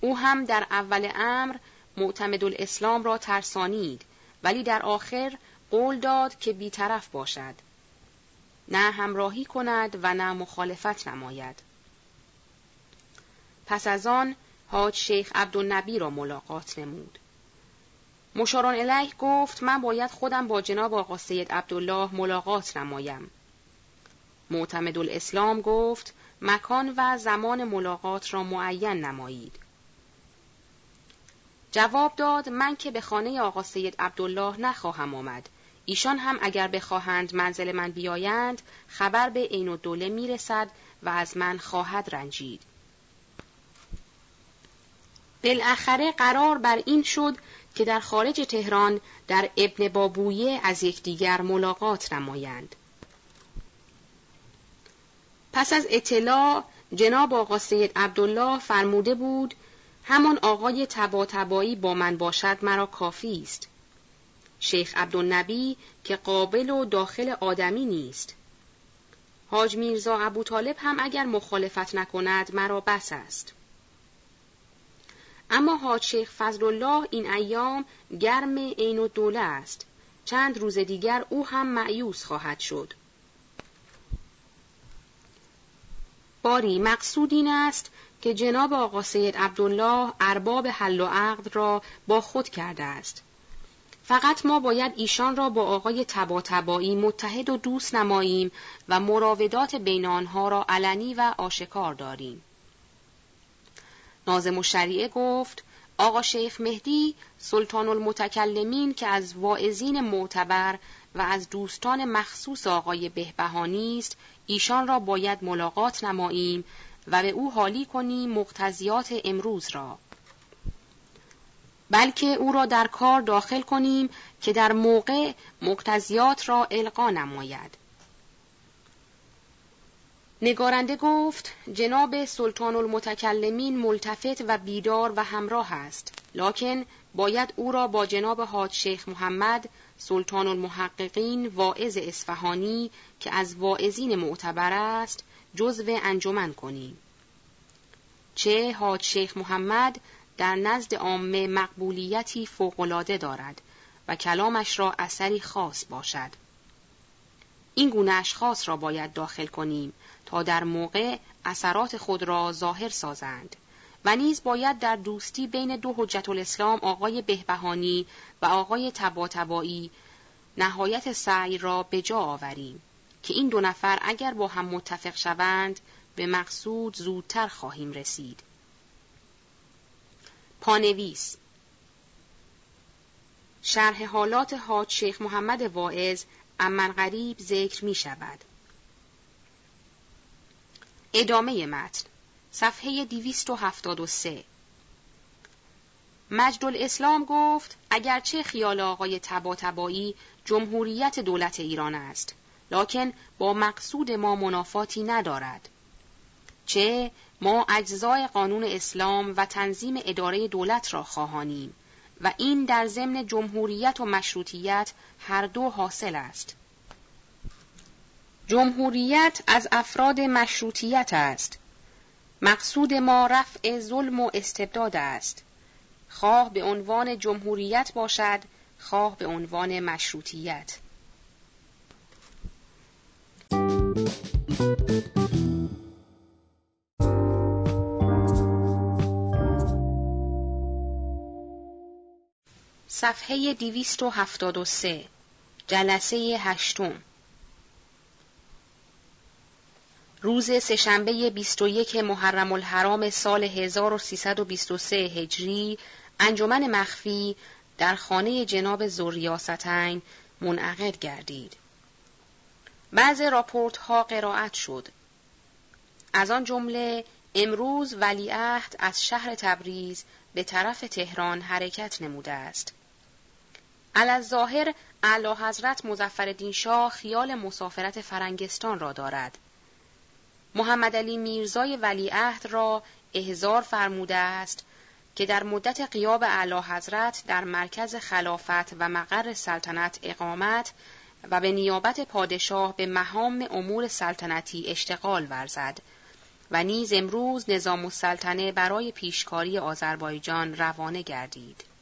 او 0.00 0.18
هم 0.18 0.44
در 0.44 0.66
اول 0.70 1.10
امر 1.14 1.56
معتمد 1.96 2.44
الاسلام 2.44 3.02
را 3.02 3.18
ترسانید 3.18 4.04
ولی 4.42 4.62
در 4.62 4.82
آخر 4.82 5.38
قول 5.70 6.00
داد 6.00 6.38
که 6.38 6.52
بیطرف 6.52 7.08
باشد. 7.08 7.54
نه 8.68 8.90
همراهی 8.90 9.44
کند 9.44 9.98
و 10.02 10.14
نه 10.14 10.32
مخالفت 10.32 11.08
نماید. 11.08 11.62
پس 13.66 13.86
از 13.86 14.06
آن 14.06 14.36
حاج 14.68 14.94
شیخ 14.94 15.32
عبدالنبی 15.34 15.98
را 15.98 16.10
ملاقات 16.10 16.78
نمود. 16.78 17.18
مشاران 18.36 18.74
الیه 18.74 19.12
گفت 19.18 19.62
من 19.62 19.80
باید 19.80 20.10
خودم 20.10 20.48
با 20.48 20.60
جناب 20.60 20.94
آقا 20.94 21.16
سید 21.16 21.52
عبدالله 21.52 22.14
ملاقات 22.14 22.76
نمایم. 22.76 23.30
معتمد 24.50 24.98
الاسلام 24.98 25.60
گفت 25.60 26.14
مکان 26.42 26.94
و 26.96 27.18
زمان 27.18 27.64
ملاقات 27.64 28.34
را 28.34 28.42
معین 28.42 29.04
نمایید. 29.04 29.52
جواب 31.72 32.16
داد 32.16 32.48
من 32.48 32.76
که 32.76 32.90
به 32.90 33.00
خانه 33.00 33.40
آقا 33.40 33.62
سید 33.62 33.96
عبدالله 33.98 34.60
نخواهم 34.60 35.14
آمد. 35.14 35.48
ایشان 35.86 36.18
هم 36.18 36.38
اگر 36.42 36.68
بخواهند 36.68 37.34
منزل 37.34 37.72
من 37.72 37.90
بیایند 37.90 38.62
خبر 38.88 39.30
به 39.30 39.46
عین 39.46 39.68
الدوله 39.68 40.08
می‌رسد 40.08 40.68
و 41.02 41.08
از 41.08 41.36
من 41.36 41.58
خواهد 41.58 42.14
رنجید. 42.14 42.62
بالاخره 45.44 46.12
قرار 46.12 46.58
بر 46.58 46.82
این 46.86 47.02
شد 47.02 47.36
که 47.76 47.84
در 47.84 48.00
خارج 48.00 48.40
تهران 48.48 49.00
در 49.28 49.50
ابن 49.56 49.88
بابویه 49.88 50.60
از 50.64 50.82
یکدیگر 50.82 51.40
ملاقات 51.40 52.12
نمایند. 52.12 52.76
پس 55.52 55.72
از 55.72 55.86
اطلاع 55.90 56.64
جناب 56.94 57.34
آقا 57.34 57.58
سید 57.58 57.92
عبدالله 57.96 58.58
فرموده 58.58 59.14
بود 59.14 59.54
همان 60.04 60.38
آقای 60.42 60.86
تباتبایی 60.86 61.76
با 61.76 61.94
من 61.94 62.16
باشد 62.16 62.58
مرا 62.62 62.86
کافی 62.86 63.42
است. 63.42 63.68
شیخ 64.60 64.96
عبدالنبی 64.96 65.76
که 66.04 66.16
قابل 66.16 66.70
و 66.70 66.84
داخل 66.84 67.34
آدمی 67.40 67.84
نیست. 67.84 68.34
حاج 69.50 69.76
میرزا 69.76 70.18
ابو 70.18 70.42
طالب 70.42 70.76
هم 70.78 70.96
اگر 71.00 71.24
مخالفت 71.24 71.94
نکند 71.94 72.54
مرا 72.54 72.80
بس 72.80 73.12
است. 73.12 73.55
اما 75.50 75.76
حاج 75.76 76.02
شیخ 76.02 76.30
فضل 76.30 76.64
الله 76.64 77.08
این 77.10 77.30
ایام 77.30 77.84
گرم 78.20 78.58
عین 78.58 78.98
و 78.98 79.08
دوله 79.08 79.40
است. 79.40 79.86
چند 80.24 80.58
روز 80.58 80.78
دیگر 80.78 81.24
او 81.28 81.46
هم 81.46 81.66
معیوس 81.66 82.24
خواهد 82.24 82.60
شد. 82.60 82.92
باری 86.42 86.78
مقصود 86.78 87.32
این 87.32 87.48
است 87.48 87.90
که 88.22 88.34
جناب 88.34 88.72
آقا 88.72 89.02
سید 89.02 89.36
عبدالله 89.36 90.12
ارباب 90.20 90.66
حل 90.66 91.00
و 91.00 91.06
عقد 91.06 91.56
را 91.56 91.82
با 92.06 92.20
خود 92.20 92.48
کرده 92.48 92.82
است. 92.82 93.22
فقط 94.04 94.46
ما 94.46 94.60
باید 94.60 94.92
ایشان 94.96 95.36
را 95.36 95.48
با 95.48 95.62
آقای 95.62 96.04
تباتبایی 96.04 96.94
متحد 96.94 97.50
و 97.50 97.56
دوست 97.56 97.94
نماییم 97.94 98.50
و 98.88 99.00
مراودات 99.00 99.74
بین 99.74 100.06
آنها 100.06 100.48
را 100.48 100.64
علنی 100.68 101.14
و 101.14 101.34
آشکار 101.38 101.94
داریم. 101.94 102.42
نازم 104.26 104.56
الشریعه 104.56 105.08
گفت 105.08 105.64
آقا 105.98 106.22
شیخ 106.22 106.60
مهدی 106.60 107.14
سلطان 107.38 107.88
المتکلمین 107.88 108.94
که 108.94 109.06
از 109.06 109.34
واعظین 109.36 110.00
معتبر 110.00 110.78
و 111.14 111.22
از 111.22 111.50
دوستان 111.50 112.04
مخصوص 112.04 112.66
آقای 112.66 113.08
بهبهانی 113.08 113.98
است 113.98 114.16
ایشان 114.46 114.88
را 114.88 114.98
باید 114.98 115.44
ملاقات 115.44 116.04
نماییم 116.04 116.64
و 117.06 117.22
به 117.22 117.30
او 117.30 117.50
حالی 117.52 117.84
کنیم 117.84 118.30
مقتضیات 118.30 119.14
امروز 119.24 119.68
را. 119.68 119.98
بلکه 121.90 122.26
او 122.26 122.52
را 122.52 122.66
در 122.66 122.86
کار 122.86 123.20
داخل 123.20 123.62
کنیم 123.62 124.10
که 124.40 124.52
در 124.52 124.72
موقع 124.72 125.32
مقتضیات 125.62 126.48
را 126.48 126.68
القا 126.70 127.10
نماید. 127.10 127.85
نگارنده 130.42 130.96
گفت 130.96 131.52
جناب 131.72 132.24
سلطان 132.24 132.76
المتکلمین 132.76 133.78
ملتفت 133.78 134.44
و 134.48 134.58
بیدار 134.58 135.12
و 135.16 135.24
همراه 135.24 135.72
است. 135.72 136.12
لکن 136.34 136.84
باید 137.14 137.52
او 137.56 137.72
را 137.72 137.86
با 137.86 138.06
جناب 138.06 138.40
حاج 138.40 138.72
شیخ 138.72 139.08
محمد 139.08 139.68
سلطان 139.98 140.46
المحققین 140.46 141.46
واعظ 141.46 141.96
اصفهانی 141.96 142.90
که 143.20 143.34
از 143.34 143.56
واعظین 143.56 144.14
معتبر 144.14 144.72
است 144.72 145.24
جزو 145.54 145.84
انجمن 146.02 146.52
کنیم. 146.52 146.98
چه 148.34 148.72
حاج 148.72 149.02
شیخ 149.02 149.36
محمد 149.36 150.00
در 150.36 150.56
نزد 150.56 150.94
عامه 150.94 151.46
مقبولیتی 151.46 152.46
فوقالعاده 152.46 153.16
دارد 153.18 153.60
و 154.08 154.16
کلامش 154.16 154.78
را 154.78 154.94
اثری 154.98 155.40
خاص 155.40 155.84
باشد. 155.90 156.45
این 157.78 157.90
گونه 157.90 158.12
اشخاص 158.12 158.68
را 158.68 158.76
باید 158.76 159.12
داخل 159.12 159.46
کنیم 159.46 159.92
تا 160.26 160.42
در 160.42 160.64
موقع 160.64 161.18
اثرات 161.44 161.96
خود 161.96 162.22
را 162.22 162.52
ظاهر 162.52 162.88
سازند 162.88 163.56
و 164.04 164.16
نیز 164.16 164.42
باید 164.42 164.78
در 164.78 164.96
دوستی 164.96 165.46
بین 165.46 165.76
دو 165.76 165.94
حجت 165.96 166.28
الاسلام 166.28 166.78
آقای 166.82 167.22
بهبهانی 167.22 168.06
و 168.42 168.46
آقای 168.46 168.92
تباتبایی 168.94 169.90
نهایت 170.58 171.12
سعی 171.12 171.58
را 171.58 171.82
به 171.82 172.02
جا 172.02 172.18
آوریم 172.18 172.82
که 173.22 173.34
این 173.34 173.48
دو 173.48 173.60
نفر 173.60 173.98
اگر 174.02 174.34
با 174.34 174.48
هم 174.48 174.64
متفق 174.64 175.16
شوند 175.16 175.80
به 176.16 176.26
مقصود 176.26 176.96
زودتر 176.96 177.48
خواهیم 177.48 177.92
رسید. 177.92 178.40
پانویس 180.60 181.36
شرح 183.62 184.04
حالات 184.04 184.54
حاج 184.54 184.90
شیخ 184.92 185.22
محمد 185.22 185.62
واعظ 185.62 186.24
امن 186.60 186.92
غریب 186.92 187.38
ذکر 187.38 187.84
می 187.84 187.94
شود. 187.94 188.44
ادامه 191.12 191.66
متن 191.66 192.04
صفحه 192.52 193.04
273 193.04 194.44
مجد 196.30 196.64
الاسلام 196.64 197.24
گفت 197.28 197.76
اگرچه 197.90 198.42
خیال 198.42 198.80
آقای 198.80 199.18
تباتبایی 199.18 200.14
جمهوریت 200.44 201.20
دولت 201.20 201.60
ایران 201.60 201.94
است 201.94 202.34
لکن 202.70 203.12
با 203.38 203.52
مقصود 203.52 204.10
ما 204.10 204.36
منافاتی 204.36 205.02
ندارد. 205.02 205.68
چه؟ 206.66 207.10
ما 207.40 207.66
اجزای 207.68 208.26
قانون 208.26 208.64
اسلام 208.64 209.34
و 209.36 209.46
تنظیم 209.46 209.94
اداره 210.04 210.48
دولت 210.48 210.94
را 210.94 211.02
خواهانیم. 211.02 211.74
و 212.20 212.32
این 212.36 212.64
در 212.64 212.86
ضمن 212.86 213.26
جمهوریت 213.26 214.00
و 214.00 214.04
مشروطیت 214.04 214.92
هر 215.18 215.46
دو 215.46 215.70
حاصل 215.70 216.14
است. 216.14 216.56
جمهوریت 218.46 219.42
از 219.46 219.68
افراد 219.72 220.20
مشروطیت 220.20 221.10
است. 221.12 221.58
مقصود 222.42 222.94
ما 222.94 223.26
رفع 223.26 223.80
ظلم 223.80 224.20
و 224.20 224.30
استبداد 224.34 224.96
است. 224.96 225.42
خواه 226.08 226.52
به 226.52 226.62
عنوان 226.62 227.18
جمهوریت 227.18 227.92
باشد 227.94 228.40
خواه 228.78 229.16
به 229.18 229.26
عنوان 229.26 229.80
مشروطیت. 229.80 230.78
صفحه 243.00 243.54
273 243.54 245.04
جلسه 245.66 246.36
هشتم 246.40 247.02
روز 250.22 250.50
سهشنبه 250.62 251.30
21 251.30 251.96
محرم 251.96 252.52
الحرام 252.52 253.10
سال 253.10 253.44
1323 253.44 254.96
هجری 254.96 255.78
انجمن 256.20 256.70
مخفی 256.70 257.36
در 257.78 257.94
خانه 257.94 258.44
جناب 258.44 258.86
زوریاستین 258.86 260.02
منعقد 260.40 260.98
گردید. 260.98 261.56
بعض 262.92 263.20
راپورت 263.20 263.76
ها 263.76 264.02
قرائت 264.02 264.54
شد. 264.54 264.88
از 266.12 266.30
آن 266.30 266.44
جمله 266.44 267.04
امروز 267.34 267.94
ولیعهد 267.94 268.76
از 268.78 269.04
شهر 269.04 269.34
تبریز 269.34 270.04
به 270.34 270.42
طرف 270.44 270.80
تهران 270.80 271.40
حرکت 271.40 272.02
نموده 272.02 272.32
است. 272.32 272.75
ظاهر 274.20 274.74
اعلی 275.02 275.28
حضرت 275.28 275.84
مزفر 275.84 276.50
شاه 276.52 276.90
خیال 276.90 277.34
مسافرت 277.34 278.00
فرنگستان 278.00 278.78
را 278.78 278.92
دارد. 278.92 279.38
محمد 280.54 280.96
علی 280.96 281.16
میرزای 281.16 281.76
ولیعهد 281.76 282.46
را 282.46 282.82
احضار 283.14 283.62
فرموده 283.62 284.16
است 284.16 284.64
که 285.14 285.26
در 285.26 285.42
مدت 285.42 285.80
قیاب 285.80 286.22
اعلی 286.22 286.54
حضرت 286.54 287.22
در 287.26 287.44
مرکز 287.44 287.94
خلافت 287.96 288.72
و 288.78 288.88
مقر 288.88 289.32
سلطنت 289.32 289.98
اقامت 290.02 290.72
و 291.30 291.40
به 291.40 291.52
نیابت 291.52 292.00
پادشاه 292.00 292.76
به 292.76 292.86
مهام 292.86 293.46
امور 293.50 293.88
سلطنتی 293.88 294.64
اشتغال 294.66 295.26
ورزد 295.30 295.78
و 296.50 296.64
نیز 296.64 296.92
امروز 296.92 297.50
نظام 297.50 297.84
السلطنه 297.84 298.52
برای 298.52 298.92
پیشکاری 298.92 299.58
آذربایجان 299.58 300.56
روانه 300.56 301.02
گردید. 301.02 301.75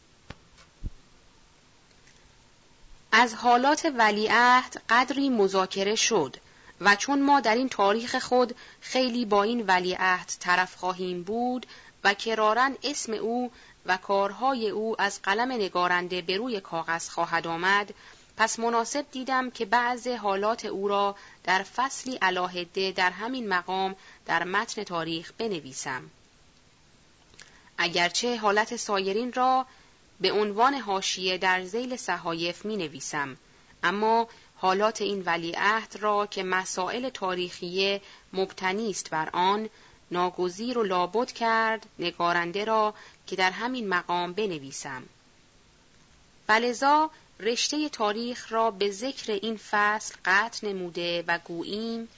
از 3.16 3.34
حالات 3.34 3.92
ولیعهد 3.98 4.82
قدری 4.88 5.28
مذاکره 5.28 5.94
شد 5.94 6.36
و 6.80 6.96
چون 6.96 7.22
ما 7.22 7.40
در 7.40 7.54
این 7.54 7.68
تاریخ 7.68 8.18
خود 8.18 8.56
خیلی 8.80 9.24
با 9.24 9.42
این 9.42 9.64
ولیعهد 9.66 10.32
طرف 10.40 10.74
خواهیم 10.74 11.22
بود 11.22 11.66
و 12.04 12.14
کرارن 12.14 12.76
اسم 12.82 13.12
او 13.12 13.50
و 13.86 13.96
کارهای 13.96 14.70
او 14.70 15.00
از 15.00 15.22
قلم 15.22 15.52
نگارنده 15.52 16.22
به 16.22 16.36
روی 16.36 16.60
کاغذ 16.60 17.08
خواهد 17.08 17.46
آمد 17.46 17.94
پس 18.36 18.58
مناسب 18.58 19.06
دیدم 19.12 19.50
که 19.50 19.64
بعض 19.64 20.06
حالات 20.08 20.64
او 20.64 20.88
را 20.88 21.16
در 21.44 21.62
فصلی 21.62 22.18
علاهده 22.22 22.92
در 22.92 23.10
همین 23.10 23.48
مقام 23.48 23.96
در 24.26 24.44
متن 24.44 24.84
تاریخ 24.84 25.32
بنویسم. 25.38 26.02
اگرچه 27.78 28.36
حالت 28.36 28.76
سایرین 28.76 29.32
را 29.32 29.66
به 30.20 30.32
عنوان 30.32 30.74
حاشیه 30.74 31.38
در 31.38 31.64
زیل 31.64 31.96
صحایف 31.96 32.64
می 32.64 32.76
نویسم 32.76 33.36
اما 33.82 34.28
حالات 34.56 35.02
این 35.02 35.22
ولیعهد 35.26 35.96
را 36.00 36.26
که 36.26 36.42
مسائل 36.42 37.08
تاریخیه 37.08 38.00
مبتنی 38.32 38.90
است 38.90 39.10
بر 39.10 39.28
آن 39.32 39.68
ناگزیر 40.10 40.78
و 40.78 40.82
لابد 40.82 41.32
کرد 41.32 41.86
نگارنده 41.98 42.64
را 42.64 42.94
که 43.26 43.36
در 43.36 43.50
همین 43.50 43.88
مقام 43.88 44.32
بنویسم. 44.32 45.02
فلزا 46.46 47.10
رشته 47.40 47.88
تاریخ 47.88 48.52
را 48.52 48.70
به 48.70 48.90
ذکر 48.90 49.32
این 49.32 49.56
فصل 49.56 50.14
قطع 50.24 50.68
نموده 50.68 51.24
و 51.26 51.38
گوییم 51.38 52.08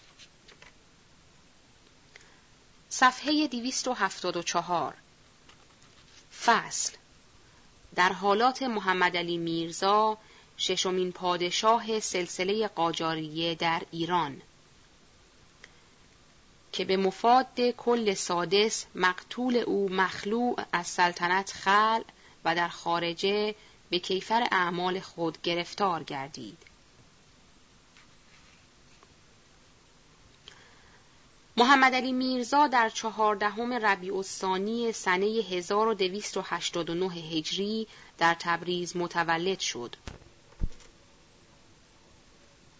صفحه 2.88 3.46
274 3.46 4.94
فصل 6.44 6.92
در 7.96 8.12
حالات 8.12 8.62
محمد 8.62 9.16
علی 9.16 9.38
میرزا 9.38 10.18
ششمین 10.58 11.12
پادشاه 11.12 12.00
سلسله 12.00 12.68
قاجاریه 12.68 13.54
در 13.54 13.82
ایران 13.90 14.42
که 16.72 16.84
به 16.84 16.96
مفاد 16.96 17.60
کل 17.76 18.14
سادس 18.14 18.86
مقتول 18.94 19.56
او 19.56 19.88
مخلوع 19.88 20.56
از 20.72 20.86
سلطنت 20.86 21.52
خل 21.52 22.02
و 22.44 22.54
در 22.54 22.68
خارجه 22.68 23.54
به 23.90 23.98
کیفر 23.98 24.48
اعمال 24.52 25.00
خود 25.00 25.42
گرفتار 25.42 26.02
گردید. 26.02 26.58
محمد 31.58 31.94
علی 31.94 32.12
میرزا 32.12 32.66
در 32.66 32.88
چهاردهم 32.88 33.72
ربیع 33.72 34.16
الثانی 34.16 34.92
سنه 34.92 35.26
1289 35.26 37.12
هجری 37.14 37.86
در 38.18 38.36
تبریز 38.38 38.96
متولد 38.96 39.60
شد. 39.60 39.96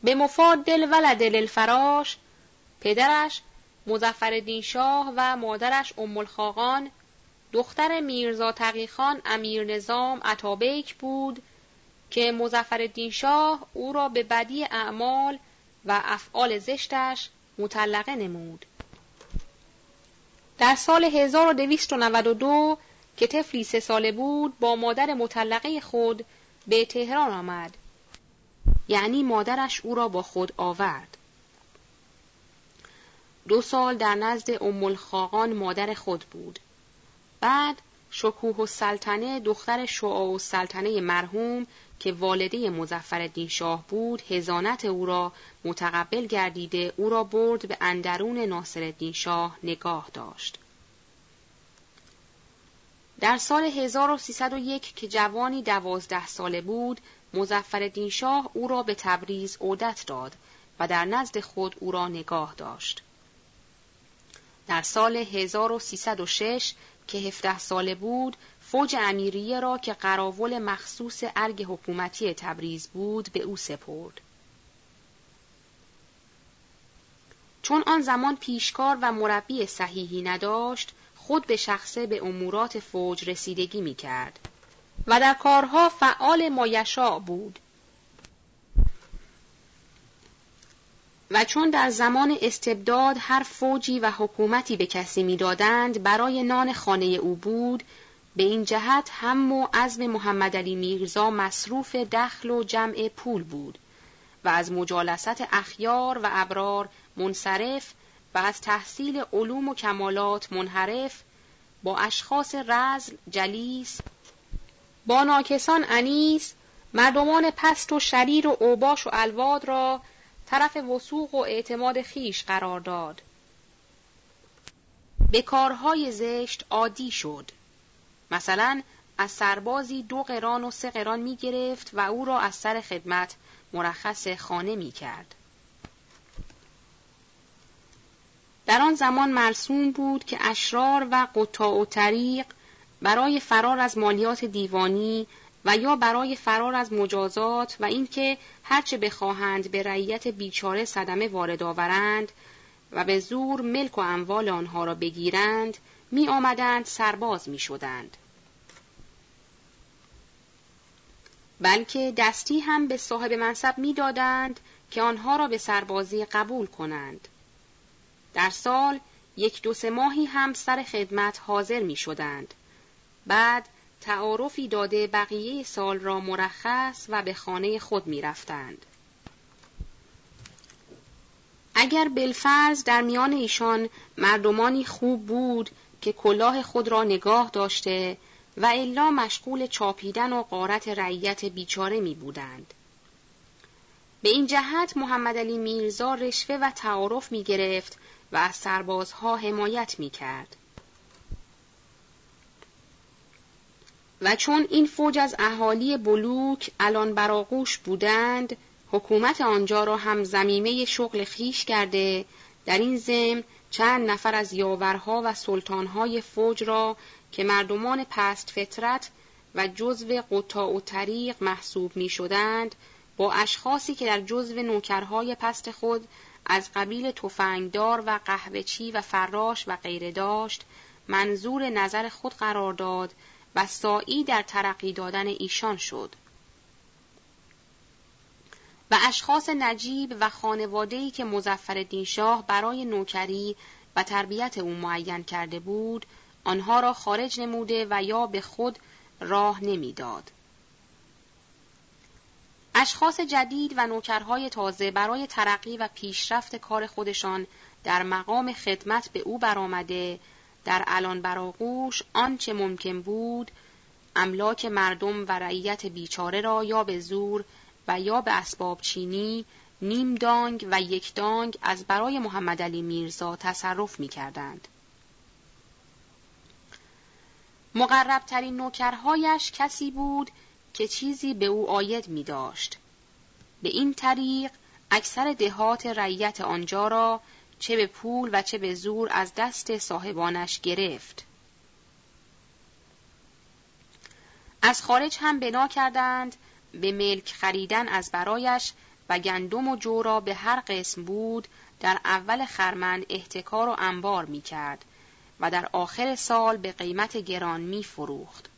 به 0.02 0.14
مفاد 0.14 0.64
دل 0.64 0.86
ولد 0.92 1.22
الفراش 1.22 2.16
پدرش 2.80 3.42
مزفر 3.86 4.60
شاه 4.60 5.12
و 5.16 5.36
مادرش 5.36 5.92
ام 5.98 6.18
الخاقان 6.18 6.90
دختر 7.52 8.00
میرزا 8.00 8.52
تقیخان 8.52 9.22
امیر 9.24 9.64
نظام 9.64 10.20
عطابیک 10.24 10.94
بود 10.94 11.42
که 12.10 12.32
مزفر 12.32 12.90
شاه 13.12 13.66
او 13.74 13.92
را 13.92 14.08
به 14.08 14.22
بدی 14.22 14.64
اعمال 14.64 15.38
و 15.84 16.00
افعال 16.04 16.58
زشتش 16.58 17.30
مطلقه 17.58 18.14
نمود. 18.14 18.66
در 20.58 20.74
سال 20.74 21.04
1292 21.04 22.78
که 23.16 23.26
طفلی 23.26 23.64
سه 23.64 23.80
ساله 23.80 24.12
بود 24.12 24.58
با 24.58 24.76
مادر 24.76 25.14
مطلقه 25.14 25.80
خود 25.80 26.24
به 26.66 26.84
تهران 26.84 27.30
آمد. 27.30 27.76
یعنی 28.88 29.22
مادرش 29.22 29.80
او 29.80 29.94
را 29.94 30.08
با 30.08 30.22
خود 30.22 30.52
آورد. 30.56 31.16
دو 33.48 33.62
سال 33.62 33.96
در 33.96 34.14
نزد 34.14 34.62
ام 34.62 34.84
الخاقان 34.84 35.52
مادر 35.52 35.94
خود 35.94 36.24
بود. 36.30 36.58
بعد 37.40 37.76
شکوه 38.10 38.56
و 38.56 38.66
سلطنه 38.66 39.40
دختر 39.40 39.86
شعا 39.86 40.26
و 40.26 40.38
سلطنه 40.38 41.00
مرحوم 41.00 41.66
که 42.00 42.12
والده 42.12 42.70
مزفر 42.70 43.30
شاه 43.48 43.84
بود 43.88 44.22
هزانت 44.30 44.84
او 44.84 45.06
را 45.06 45.32
متقبل 45.64 46.26
گردیده 46.26 46.92
او 46.96 47.10
را 47.10 47.24
برد 47.24 47.68
به 47.68 47.76
اندرون 47.80 48.38
ناصر 48.38 48.94
شاه 49.14 49.58
نگاه 49.62 50.10
داشت. 50.14 50.58
در 53.20 53.38
سال 53.38 53.64
1301 53.64 54.94
که 54.96 55.08
جوانی 55.08 55.62
دوازده 55.62 56.26
ساله 56.26 56.60
بود 56.60 57.00
مزفر 57.34 58.08
شاه 58.10 58.50
او 58.52 58.68
را 58.68 58.82
به 58.82 58.94
تبریز 58.94 59.56
عودت 59.60 60.04
داد 60.06 60.36
و 60.80 60.88
در 60.88 61.04
نزد 61.04 61.40
خود 61.40 61.76
او 61.80 61.92
را 61.92 62.08
نگاه 62.08 62.54
داشت. 62.56 63.02
در 64.68 64.82
سال 64.82 65.16
1306 65.16 66.74
که 67.06 67.18
17 67.18 67.58
ساله 67.58 67.94
بود 67.94 68.36
فوج 68.70 68.96
امیریه 68.98 69.60
را 69.60 69.78
که 69.78 69.92
قراول 69.92 70.58
مخصوص 70.58 71.24
ارگ 71.36 71.64
حکومتی 71.68 72.34
تبریز 72.34 72.88
بود 72.88 73.32
به 73.32 73.40
او 73.40 73.56
سپرد. 73.56 74.20
چون 77.62 77.82
آن 77.86 78.02
زمان 78.02 78.36
پیشکار 78.36 78.98
و 79.02 79.12
مربی 79.12 79.66
صحیحی 79.66 80.22
نداشت 80.22 80.92
خود 81.16 81.46
به 81.46 81.56
شخصه 81.56 82.06
به 82.06 82.24
امورات 82.24 82.78
فوج 82.78 83.30
رسیدگی 83.30 83.80
می 83.80 83.94
کرد 83.94 84.38
و 85.06 85.20
در 85.20 85.34
کارها 85.34 85.88
فعال 85.88 86.48
مایشا 86.48 87.18
بود 87.18 87.58
و 91.30 91.44
چون 91.44 91.70
در 91.70 91.90
زمان 91.90 92.38
استبداد 92.42 93.16
هر 93.20 93.42
فوجی 93.42 93.98
و 94.00 94.10
حکومتی 94.10 94.76
به 94.76 94.86
کسی 94.86 95.22
می‌دادند 95.22 96.02
برای 96.02 96.42
نان 96.42 96.72
خانه 96.72 97.04
او 97.04 97.34
بود 97.34 97.82
به 98.36 98.42
این 98.42 98.64
جهت 98.64 99.10
هم 99.12 99.52
و 99.52 99.68
عزم 99.74 100.06
محمد 100.06 100.56
علی 100.56 100.74
میرزا 100.74 101.30
مصروف 101.30 101.96
دخل 101.96 102.50
و 102.50 102.62
جمع 102.62 103.08
پول 103.08 103.42
بود 103.42 103.78
و 104.44 104.48
از 104.48 104.72
مجالست 104.72 105.44
اخیار 105.52 106.18
و 106.18 106.28
ابرار 106.32 106.88
منصرف 107.16 107.92
و 108.34 108.38
از 108.38 108.60
تحصیل 108.60 109.24
علوم 109.32 109.68
و 109.68 109.74
کمالات 109.74 110.52
منحرف 110.52 111.22
با 111.82 111.98
اشخاص 111.98 112.54
رزل 112.54 113.16
جلیس 113.30 114.00
با 115.06 115.24
ناکسان 115.24 115.84
انیس 115.88 116.54
مردمان 116.94 117.50
پست 117.56 117.92
و 117.92 118.00
شریر 118.00 118.46
و 118.46 118.56
اوباش 118.60 119.06
و 119.06 119.10
الواد 119.12 119.64
را 119.64 120.00
طرف 120.46 120.76
وسوق 120.76 121.34
و 121.34 121.38
اعتماد 121.38 122.02
خیش 122.02 122.44
قرار 122.44 122.80
داد. 122.80 123.22
به 125.32 125.42
کارهای 125.42 126.12
زشت 126.12 126.64
عادی 126.70 127.10
شد. 127.10 127.50
مثلا 128.30 128.82
از 129.18 129.30
سربازی 129.30 130.02
دو 130.02 130.22
قران 130.22 130.64
و 130.64 130.70
سه 130.70 130.90
قران 130.90 131.20
می 131.20 131.36
گرفت 131.36 131.90
و 131.92 132.00
او 132.00 132.24
را 132.24 132.40
از 132.40 132.54
سر 132.54 132.80
خدمت 132.80 133.34
مرخص 133.72 134.28
خانه 134.28 134.76
می 134.76 134.92
کرد. 134.92 135.34
در 138.66 138.80
آن 138.80 138.94
زمان 138.94 139.30
مرسوم 139.30 139.90
بود 139.90 140.24
که 140.24 140.38
اشرار 140.40 141.08
و 141.10 141.28
قطاع 141.34 141.80
و 141.80 141.84
طریق 141.84 142.46
برای 143.02 143.40
فرار 143.40 143.78
از 143.78 143.98
مالیات 143.98 144.44
دیوانی 144.44 145.26
و 145.64 145.76
یا 145.76 145.96
برای 145.96 146.36
فرار 146.36 146.74
از 146.74 146.92
مجازات 146.92 147.76
و 147.80 147.84
اینکه 147.84 148.38
هرچه 148.62 148.98
بخواهند 148.98 149.70
به 149.70 149.82
رعیت 149.82 150.28
بیچاره 150.28 150.84
صدمه 150.84 151.28
وارد 151.28 151.62
آورند 151.62 152.32
و 152.92 153.04
به 153.04 153.18
زور 153.18 153.60
ملک 153.60 153.98
و 153.98 154.00
اموال 154.00 154.48
آنها 154.48 154.84
را 154.84 154.94
بگیرند 154.94 155.76
می 156.10 156.28
آمدند 156.28 156.84
سرباز 156.84 157.48
می 157.48 157.58
شدند. 157.58 158.16
بلکه 161.60 162.12
دستی 162.16 162.60
هم 162.60 162.88
به 162.88 162.96
صاحب 162.96 163.32
منصب 163.32 163.78
می 163.78 163.94
دادند 163.94 164.60
که 164.90 165.02
آنها 165.02 165.36
را 165.36 165.48
به 165.48 165.58
سربازی 165.58 166.24
قبول 166.24 166.66
کنند. 166.66 167.28
در 168.34 168.50
سال 168.50 169.00
یک 169.36 169.62
دو 169.62 169.74
سه 169.74 169.90
ماهی 169.90 170.24
هم 170.24 170.52
سر 170.52 170.82
خدمت 170.82 171.40
حاضر 171.46 171.82
می 171.82 171.96
شدند. 171.96 172.54
بعد 173.26 173.68
تعارفی 174.00 174.68
داده 174.68 175.06
بقیه 175.06 175.62
سال 175.62 176.00
را 176.00 176.20
مرخص 176.20 177.06
و 177.08 177.22
به 177.22 177.34
خانه 177.34 177.78
خود 177.78 178.06
می 178.06 178.22
رفتند. 178.22 178.86
اگر 181.74 182.08
بلفرز 182.08 182.84
در 182.84 183.02
میان 183.02 183.32
ایشان 183.32 183.88
مردمانی 184.18 184.84
خوب 184.84 185.26
بود 185.26 185.70
که 186.06 186.12
کلاه 186.12 186.62
خود 186.62 186.88
را 186.88 187.04
نگاه 187.04 187.50
داشته 187.52 188.16
و 188.56 188.66
الا 188.66 189.10
مشغول 189.10 189.66
چاپیدن 189.66 190.32
و 190.32 190.42
قارت 190.42 190.88
رعیت 190.88 191.44
بیچاره 191.44 192.00
می 192.00 192.14
بودند. 192.14 192.74
به 194.22 194.28
این 194.28 194.46
جهت 194.46 194.96
محمد 194.96 195.36
علی 195.36 195.58
میرزا 195.58 196.14
رشوه 196.14 196.56
و 196.56 196.70
تعارف 196.70 197.32
می 197.32 197.42
گرفت 197.42 197.98
و 198.32 198.36
از 198.36 198.56
سربازها 198.56 199.36
حمایت 199.36 199.94
می 199.98 200.10
کرد. 200.10 200.56
و 204.22 204.36
چون 204.36 204.66
این 204.70 204.86
فوج 204.86 205.18
از 205.18 205.34
اهالی 205.38 205.96
بلوک 205.96 206.70
الان 206.80 207.14
براغوش 207.14 207.78
بودند 207.78 208.56
حکومت 208.92 209.40
آنجا 209.40 209.84
را 209.84 209.96
هم 209.96 210.24
زمیمه 210.24 210.84
شغل 210.84 211.24
خیش 211.24 211.64
کرده 211.64 212.24
در 212.66 212.78
این 212.78 212.96
ضمن 212.96 213.44
چند 213.70 214.10
نفر 214.10 214.34
از 214.34 214.52
یاورها 214.52 215.22
و 215.24 215.34
سلطانهای 215.34 216.20
فوج 216.20 216.64
را 216.64 216.96
که 217.32 217.44
مردمان 217.44 218.06
پست 218.10 218.50
فطرت 218.50 219.10
و 219.54 219.68
جزو 219.68 220.22
قطاع 220.30 220.76
و 220.76 220.80
طریق 220.80 221.36
محسوب 221.40 221.96
می 221.96 222.08
شدند 222.08 222.74
با 223.16 223.32
اشخاصی 223.32 223.94
که 223.94 224.06
در 224.06 224.20
جزو 224.20 224.62
نوکرهای 224.62 225.34
پست 225.40 225.70
خود 225.70 226.08
از 226.46 226.70
قبیل 226.74 227.10
تفنگدار 227.10 228.02
و 228.06 228.20
قهوهچی 228.24 228.90
و 228.90 229.00
فراش 229.00 229.68
و 229.68 229.76
غیره 229.76 230.12
داشت 230.12 230.64
منظور 231.08 231.70
نظر 231.70 232.08
خود 232.08 232.34
قرار 232.34 232.72
داد 232.72 233.12
و 233.54 233.66
سایی 233.66 234.24
در 234.24 234.42
ترقی 234.42 234.92
دادن 234.92 235.26
ایشان 235.26 235.76
شد. 235.76 236.14
و 238.90 238.98
اشخاص 239.08 239.48
نجیب 239.48 240.16
و 240.20 240.30
خانواده‌ای 240.30 241.10
که 241.10 241.24
مزفر 241.24 242.04
شاه 242.04 242.46
برای 242.46 242.84
نوکری 242.84 243.56
و 243.96 244.02
تربیت 244.02 244.58
او 244.58 244.70
معین 244.70 245.24
کرده 245.24 245.60
بود 245.60 246.06
آنها 246.44 246.80
را 246.80 246.92
خارج 246.92 247.40
نموده 247.40 247.86
و 247.90 248.02
یا 248.02 248.26
به 248.26 248.40
خود 248.40 248.78
راه 249.20 249.64
نمی‌داد. 249.64 250.30
اشخاص 252.74 253.20
جدید 253.20 253.74
و 253.76 253.86
نوکرهای 253.86 254.50
تازه 254.50 254.90
برای 254.90 255.26
ترقی 255.26 255.76
و 255.76 255.88
پیشرفت 255.94 256.56
کار 256.56 256.86
خودشان 256.86 257.46
در 257.84 258.02
مقام 258.02 258.52
خدمت 258.52 259.08
به 259.12 259.20
او 259.20 259.38
برآمده 259.38 260.18
در 260.64 260.84
الان 260.86 261.22
براغوش 261.22 262.02
آنچه 262.14 262.52
ممکن 262.52 263.02
بود 263.02 263.50
املاک 264.16 264.64
مردم 264.64 265.26
و 265.28 265.38
رعیت 265.38 265.86
بیچاره 265.86 266.40
را 266.40 266.64
یا 266.64 266.84
به 266.84 267.00
زور 267.00 267.44
و 267.88 268.00
یا 268.00 268.20
به 268.20 268.32
اسباب 268.32 268.80
چینی 268.80 269.44
نیم 269.82 270.14
دانگ 270.14 270.68
و 270.70 270.80
یک 270.80 271.14
دانگ 271.14 271.58
از 271.62 271.84
برای 271.84 272.18
محمد 272.18 272.62
علی 272.62 272.82
میرزا 272.82 273.36
تصرف 273.36 274.00
می 274.00 274.08
کردند. 274.08 274.68
مقربترین 277.74 278.56
نوکرهایش 278.56 279.52
کسی 279.52 279.90
بود 279.90 280.30
که 280.74 280.88
چیزی 280.88 281.34
به 281.34 281.46
او 281.46 281.70
آید 281.70 282.08
می 282.08 282.24
داشت. 282.24 282.78
به 283.62 283.68
این 283.68 283.94
طریق 283.94 284.50
اکثر 284.90 285.32
دهات 285.32 285.86
رعیت 285.86 286.40
آنجا 286.40 286.88
را 286.88 287.20
چه 287.58 287.76
به 287.76 287.86
پول 287.86 288.30
و 288.32 288.42
چه 288.42 288.58
به 288.58 288.74
زور 288.74 289.08
از 289.12 289.32
دست 289.36 289.78
صاحبانش 289.78 290.60
گرفت. 290.60 291.24
از 294.62 294.82
خارج 294.82 295.18
هم 295.20 295.40
بنا 295.40 295.68
کردند 295.68 296.36
به 296.72 296.92
ملک 296.92 297.32
خریدن 297.32 297.88
از 297.88 298.10
برایش 298.10 298.72
و 299.08 299.18
گندم 299.18 299.68
و 299.68 299.76
جو 299.76 300.02
را 300.02 300.20
به 300.20 300.34
هر 300.34 300.62
قسم 300.66 301.04
بود 301.04 301.48
در 301.80 301.98
اول 302.04 302.44
خرمن 302.44 303.04
احتکار 303.08 303.68
و 303.68 303.76
انبار 303.78 304.24
می 304.24 304.40
کرد 304.40 304.84
و 305.40 305.50
در 305.50 305.68
آخر 305.72 306.14
سال 306.14 306.56
به 306.56 306.72
قیمت 306.72 307.16
گران 307.16 307.60
می 307.60 307.84
فروخت. 307.84 308.48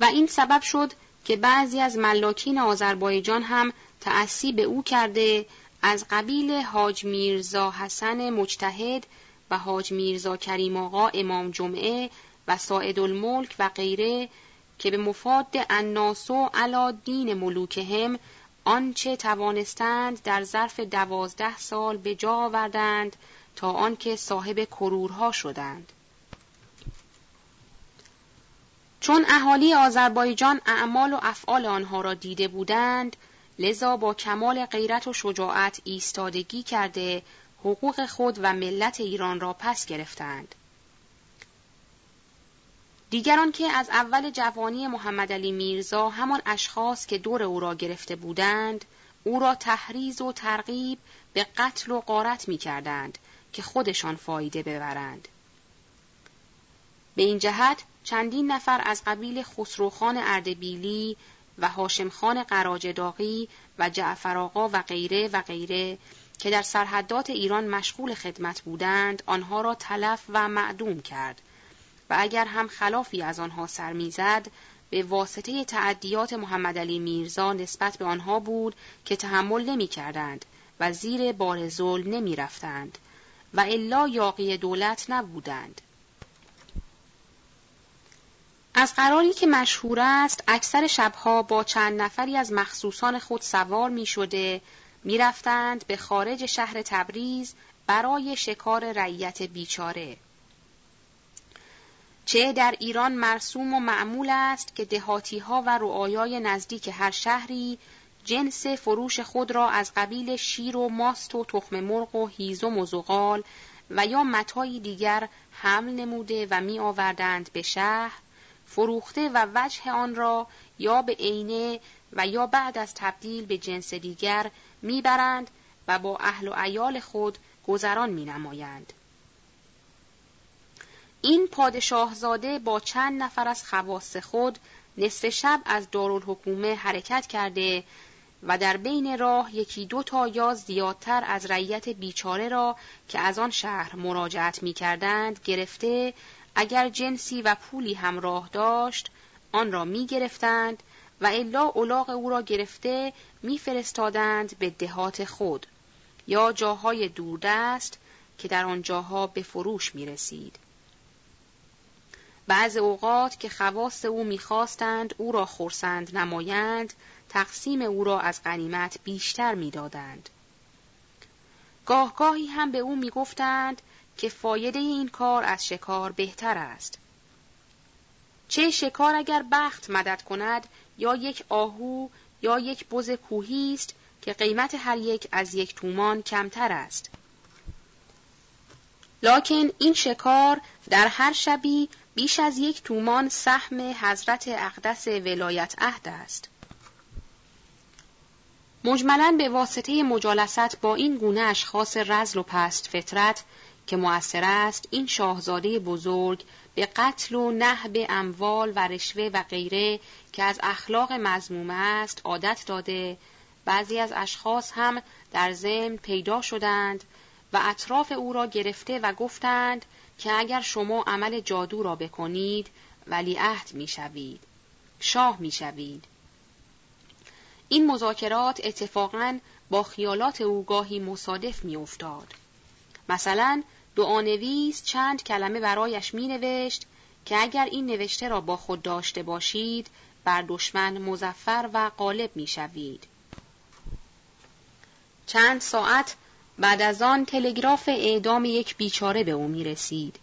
و 0.00 0.04
این 0.04 0.26
سبب 0.26 0.62
شد 0.62 0.92
که 1.24 1.36
بعضی 1.36 1.80
از 1.80 1.96
ملاکین 1.96 2.58
آذربایجان 2.58 3.42
هم 3.42 3.72
تأسی 4.00 4.52
به 4.52 4.62
او 4.62 4.82
کرده 4.82 5.46
از 5.82 6.06
قبیل 6.10 6.50
حاج 6.52 7.04
میرزا 7.04 7.70
حسن 7.70 8.30
مجتهد 8.30 9.06
و 9.50 9.58
حاج 9.58 9.92
میرزا 9.92 10.36
کریم 10.36 10.76
آقا 10.76 11.08
امام 11.08 11.50
جمعه 11.50 12.10
و 12.48 12.56
ساعد 12.56 12.98
الملک 12.98 13.54
و 13.58 13.68
غیره 13.68 14.28
که 14.80 14.90
به 14.90 14.96
مفاد 14.96 15.46
الناسو 15.70 16.50
علا 16.54 16.90
دین 16.90 17.34
ملوکهم 17.34 18.18
آنچه 18.64 19.16
توانستند 19.16 20.22
در 20.22 20.44
ظرف 20.44 20.80
دوازده 20.80 21.58
سال 21.58 21.96
به 21.96 22.14
جا 22.14 22.32
آوردند 22.32 23.16
تا 23.56 23.72
آنکه 23.72 24.16
صاحب 24.16 24.64
کرورها 24.64 25.32
شدند. 25.32 25.92
چون 29.00 29.24
اهالی 29.28 29.74
آذربایجان 29.74 30.60
اعمال 30.66 31.12
و 31.12 31.18
افعال 31.22 31.66
آنها 31.66 32.00
را 32.00 32.14
دیده 32.14 32.48
بودند، 32.48 33.16
لذا 33.58 33.96
با 33.96 34.14
کمال 34.14 34.66
غیرت 34.66 35.06
و 35.06 35.12
شجاعت 35.12 35.80
ایستادگی 35.84 36.62
کرده 36.62 37.22
حقوق 37.60 38.06
خود 38.06 38.38
و 38.42 38.52
ملت 38.52 39.00
ایران 39.00 39.40
را 39.40 39.56
پس 39.58 39.86
گرفتند. 39.86 40.54
دیگران 43.10 43.52
که 43.52 43.72
از 43.72 43.90
اول 43.90 44.30
جوانی 44.30 44.86
محمد 44.86 45.32
علی 45.32 45.52
میرزا 45.52 46.08
همان 46.08 46.42
اشخاص 46.46 47.06
که 47.06 47.18
دور 47.18 47.42
او 47.42 47.60
را 47.60 47.74
گرفته 47.74 48.16
بودند 48.16 48.84
او 49.24 49.40
را 49.40 49.54
تحریز 49.54 50.20
و 50.20 50.32
ترغیب 50.32 50.98
به 51.32 51.46
قتل 51.56 51.92
و 51.92 52.00
غارت 52.00 52.48
می 52.48 52.58
کردند 52.58 53.18
که 53.52 53.62
خودشان 53.62 54.16
فایده 54.16 54.62
ببرند. 54.62 55.28
به 57.16 57.22
این 57.22 57.38
جهت 57.38 57.82
چندین 58.04 58.52
نفر 58.52 58.82
از 58.84 59.02
قبیل 59.06 59.42
خسروخان 59.42 60.16
اردبیلی 60.16 61.16
و 61.58 61.68
هاشمخان 61.68 62.42
قراجداغی 62.42 63.48
و 63.78 63.90
جعفر 63.90 64.36
آقا 64.36 64.68
و 64.68 64.82
غیره 64.82 65.28
و 65.32 65.42
غیره 65.42 65.98
که 66.38 66.50
در 66.50 66.62
سرحدات 66.62 67.30
ایران 67.30 67.68
مشغول 67.68 68.14
خدمت 68.14 68.60
بودند 68.60 69.22
آنها 69.26 69.60
را 69.60 69.74
تلف 69.74 70.22
و 70.28 70.48
معدوم 70.48 71.00
کرد 71.00 71.42
و 72.10 72.16
اگر 72.18 72.44
هم 72.44 72.68
خلافی 72.68 73.22
از 73.22 73.40
آنها 73.40 73.66
سر 73.66 73.92
می‌زد 73.92 74.46
به 74.90 75.02
واسطه 75.02 75.64
تعدیات 75.64 76.32
محمد 76.32 76.78
علی 76.78 76.98
میرزا 76.98 77.52
نسبت 77.52 77.96
به 77.96 78.04
آنها 78.04 78.40
بود 78.40 78.76
که 79.04 79.16
تحمل 79.16 79.70
نمی 79.70 79.86
کردند 79.86 80.44
و 80.80 80.92
زیر 80.92 81.32
بار 81.32 81.68
ظلم 81.68 82.14
نمی 82.14 82.36
رفتند 82.36 82.98
و 83.54 83.60
الا 83.60 84.08
یاقی 84.08 84.56
دولت 84.56 85.06
نبودند. 85.08 85.80
از 88.74 88.94
قراری 88.94 89.32
که 89.32 89.46
مشهور 89.46 89.98
است 90.00 90.44
اکثر 90.48 90.86
شبها 90.86 91.42
با 91.42 91.64
چند 91.64 92.00
نفری 92.00 92.36
از 92.36 92.52
مخصوصان 92.52 93.18
خود 93.18 93.40
سوار 93.40 93.90
می 93.90 94.06
شده 94.06 94.60
می 95.04 95.18
رفتند 95.18 95.86
به 95.86 95.96
خارج 95.96 96.46
شهر 96.46 96.82
تبریز 96.82 97.54
برای 97.86 98.36
شکار 98.36 98.92
رعیت 98.92 99.42
بیچاره. 99.42 100.16
چه 102.30 102.52
در 102.52 102.74
ایران 102.80 103.12
مرسوم 103.12 103.74
و 103.74 103.80
معمول 103.80 104.30
است 104.30 104.76
که 104.76 104.84
دهاتی 104.84 105.38
ها 105.38 105.62
و 105.66 105.78
رعایای 105.78 106.40
نزدیک 106.40 106.90
هر 106.92 107.10
شهری 107.10 107.78
جنس 108.24 108.66
فروش 108.66 109.20
خود 109.20 109.50
را 109.50 109.68
از 109.68 109.92
قبیل 109.96 110.36
شیر 110.36 110.76
و 110.76 110.88
ماست 110.88 111.34
و 111.34 111.44
تخم 111.44 111.80
مرغ 111.80 112.14
و 112.14 112.26
هیزم 112.26 112.78
و 112.78 112.86
زغال 112.86 113.42
و 113.90 114.06
یا 114.06 114.24
متایی 114.24 114.80
دیگر 114.80 115.28
حمل 115.50 115.92
نموده 115.92 116.46
و 116.50 116.60
می 116.60 116.78
آوردند 116.78 117.50
به 117.52 117.62
شهر 117.62 118.18
فروخته 118.66 119.28
و 119.28 119.46
وجه 119.54 119.92
آن 119.92 120.14
را 120.14 120.46
یا 120.78 121.02
به 121.02 121.12
عینه 121.12 121.80
و 122.12 122.26
یا 122.26 122.46
بعد 122.46 122.78
از 122.78 122.94
تبدیل 122.94 123.46
به 123.46 123.58
جنس 123.58 123.94
دیگر 123.94 124.50
می‌برند 124.82 125.50
و 125.88 125.98
با 125.98 126.16
اهل 126.16 126.48
و 126.48 126.54
ایال 126.58 127.00
خود 127.00 127.38
گذران 127.66 128.10
می 128.10 128.24
نمایند. 128.24 128.92
این 131.22 131.46
پادشاهزاده 131.46 132.58
با 132.58 132.80
چند 132.80 133.22
نفر 133.22 133.48
از 133.48 133.68
خواص 133.68 134.16
خود 134.16 134.58
نصف 134.98 135.28
شب 135.28 135.60
از 135.64 135.90
دارالحکومه 135.90 136.74
حرکت 136.74 137.26
کرده 137.26 137.84
و 138.42 138.58
در 138.58 138.76
بین 138.76 139.18
راه 139.18 139.54
یکی 139.56 139.86
دو 139.86 140.02
تا 140.02 140.28
یا 140.28 140.54
زیادتر 140.54 141.24
از 141.26 141.46
رعیت 141.50 141.88
بیچاره 141.88 142.48
را 142.48 142.76
که 143.08 143.18
از 143.18 143.38
آن 143.38 143.50
شهر 143.50 143.96
مراجعت 143.96 144.62
می 144.62 144.72
کردند 144.72 145.40
گرفته 145.44 146.14
اگر 146.54 146.88
جنسی 146.88 147.42
و 147.42 147.54
پولی 147.54 147.94
همراه 147.94 148.48
داشت 148.52 149.10
آن 149.52 149.72
را 149.72 149.84
می 149.84 150.06
گرفتند 150.06 150.82
و 151.20 151.26
الا 151.26 151.62
اولاغ 151.62 152.10
او 152.10 152.30
را 152.30 152.42
گرفته 152.42 153.12
میفرستادند 153.42 154.58
به 154.58 154.70
دهات 154.70 155.24
خود 155.24 155.66
یا 156.26 156.52
جاهای 156.52 157.08
دوردست 157.08 157.98
که 158.38 158.48
در 158.48 158.64
آن 158.64 158.82
جاها 158.82 159.26
به 159.26 159.42
فروش 159.42 159.94
می 159.94 160.06
رسید. 160.06 160.58
بعض 162.50 162.76
اوقات 162.76 163.40
که 163.40 163.48
خواست 163.48 164.04
او 164.04 164.24
می‌خواستند 164.24 165.14
او 165.18 165.32
را 165.32 165.46
خورسند 165.46 166.16
نمایند 166.16 166.92
تقسیم 167.28 167.82
او 167.82 168.04
را 168.04 168.20
از 168.20 168.42
غنیمت 168.44 168.98
بیشتر 169.04 169.54
می‌دادند. 169.54 170.28
گاهگاهی 171.86 172.46
هم 172.46 172.70
به 172.72 172.78
او 172.78 172.96
می‌گفتند 172.96 173.82
که 174.16 174.28
فایده 174.28 174.78
این 174.78 175.08
کار 175.08 175.44
از 175.44 175.66
شکار 175.66 176.12
بهتر 176.12 176.58
است. 176.58 176.98
چه 178.48 178.70
شکار 178.70 179.14
اگر 179.14 179.44
بخت 179.52 179.90
مدد 179.90 180.22
کند 180.22 180.66
یا 180.98 181.16
یک 181.16 181.44
آهو 181.48 182.08
یا 182.42 182.58
یک 182.58 182.88
بز 182.88 183.10
کوهی 183.10 183.74
است 183.74 183.94
که 184.22 184.32
قیمت 184.32 184.74
هر 184.74 184.96
یک 184.96 185.28
از 185.32 185.54
یک 185.54 185.74
تومان 185.74 186.22
کمتر 186.22 186.72
است. 186.72 187.10
لکن 189.22 189.68
این 189.78 189.94
شکار 189.94 190.60
در 190.90 191.06
هر 191.06 191.32
شبی 191.32 191.88
بیش 192.20 192.40
از 192.40 192.58
یک 192.58 192.82
تومان 192.82 193.28
سهم 193.28 193.80
حضرت 193.80 194.44
اقدس 194.48 195.08
ولایت 195.08 195.74
عهد 195.78 196.08
است. 196.08 196.48
مجملا 198.84 199.34
به 199.38 199.48
واسطه 199.48 200.02
مجالست 200.02 200.80
با 200.80 200.94
این 200.94 201.16
گونه 201.16 201.40
اشخاص 201.40 201.96
رزل 201.96 202.38
و 202.40 202.42
پست 202.42 202.86
فطرت 202.86 203.44
که 203.86 203.96
مؤثر 203.96 204.44
است 204.44 204.88
این 204.90 205.06
شاهزاده 205.06 205.78
بزرگ 205.78 206.44
به 206.74 206.88
قتل 206.96 207.34
و 207.34 207.50
نهب 207.50 207.96
اموال 208.08 208.72
و 208.76 208.88
رشوه 208.88 209.30
و 209.32 209.42
غیره 209.42 210.00
که 210.32 210.42
از 210.42 210.60
اخلاق 210.62 211.12
مزمومه 211.12 211.74
است 211.74 212.20
عادت 212.24 212.62
داده 212.66 213.16
بعضی 213.64 213.98
از 213.98 214.12
اشخاص 214.16 214.72
هم 214.74 215.02
در 215.32 215.52
ضمن 215.52 215.96
پیدا 215.96 216.42
شدند 216.42 217.04
و 217.52 217.60
اطراف 217.62 218.12
او 218.12 218.32
را 218.32 218.46
گرفته 218.46 218.98
و 218.98 219.12
گفتند 219.12 219.84
که 220.18 220.32
اگر 220.32 220.60
شما 220.60 221.04
عمل 221.06 221.40
جادو 221.40 221.82
را 221.82 221.96
بکنید 221.96 222.68
ولیعهد 223.06 223.72
می‌شوید 223.72 224.40
شاه 225.00 225.36
می‌شوید 225.40 226.04
این 227.68 227.86
مذاکرات 227.86 228.60
اتفاقا 228.64 229.38
با 229.70 229.82
خیالات 229.82 230.40
او 230.40 230.64
گاهی 230.64 230.98
مصادف 230.98 231.64
میافتاد 231.64 232.34
مثلا 233.08 233.62
دعانویس 233.96 234.84
چند 234.84 235.22
کلمه 235.22 235.60
برایش 235.60 236.14
می 236.14 236.28
نوشت 236.28 236.86
که 237.24 237.42
اگر 237.42 237.64
این 237.64 237.86
نوشته 237.86 238.28
را 238.28 238.40
با 238.40 238.56
خود 238.56 238.82
داشته 238.82 239.22
باشید 239.22 239.90
بر 240.24 240.44
دشمن 240.48 240.98
مزفر 240.98 241.70
و 241.72 241.90
غالب 241.90 242.30
می 242.34 242.46
شوید. 242.46 243.04
چند 245.26 245.60
ساعت 245.60 246.16
بعد 246.60 246.82
از 246.82 247.02
آن 247.02 247.24
تلگراف 247.24 247.88
اعدام 247.88 248.44
یک 248.44 248.76
بیچاره 248.76 249.24
به 249.24 249.30
او 249.30 249.48
می 249.48 249.64
رسید. 249.64 250.16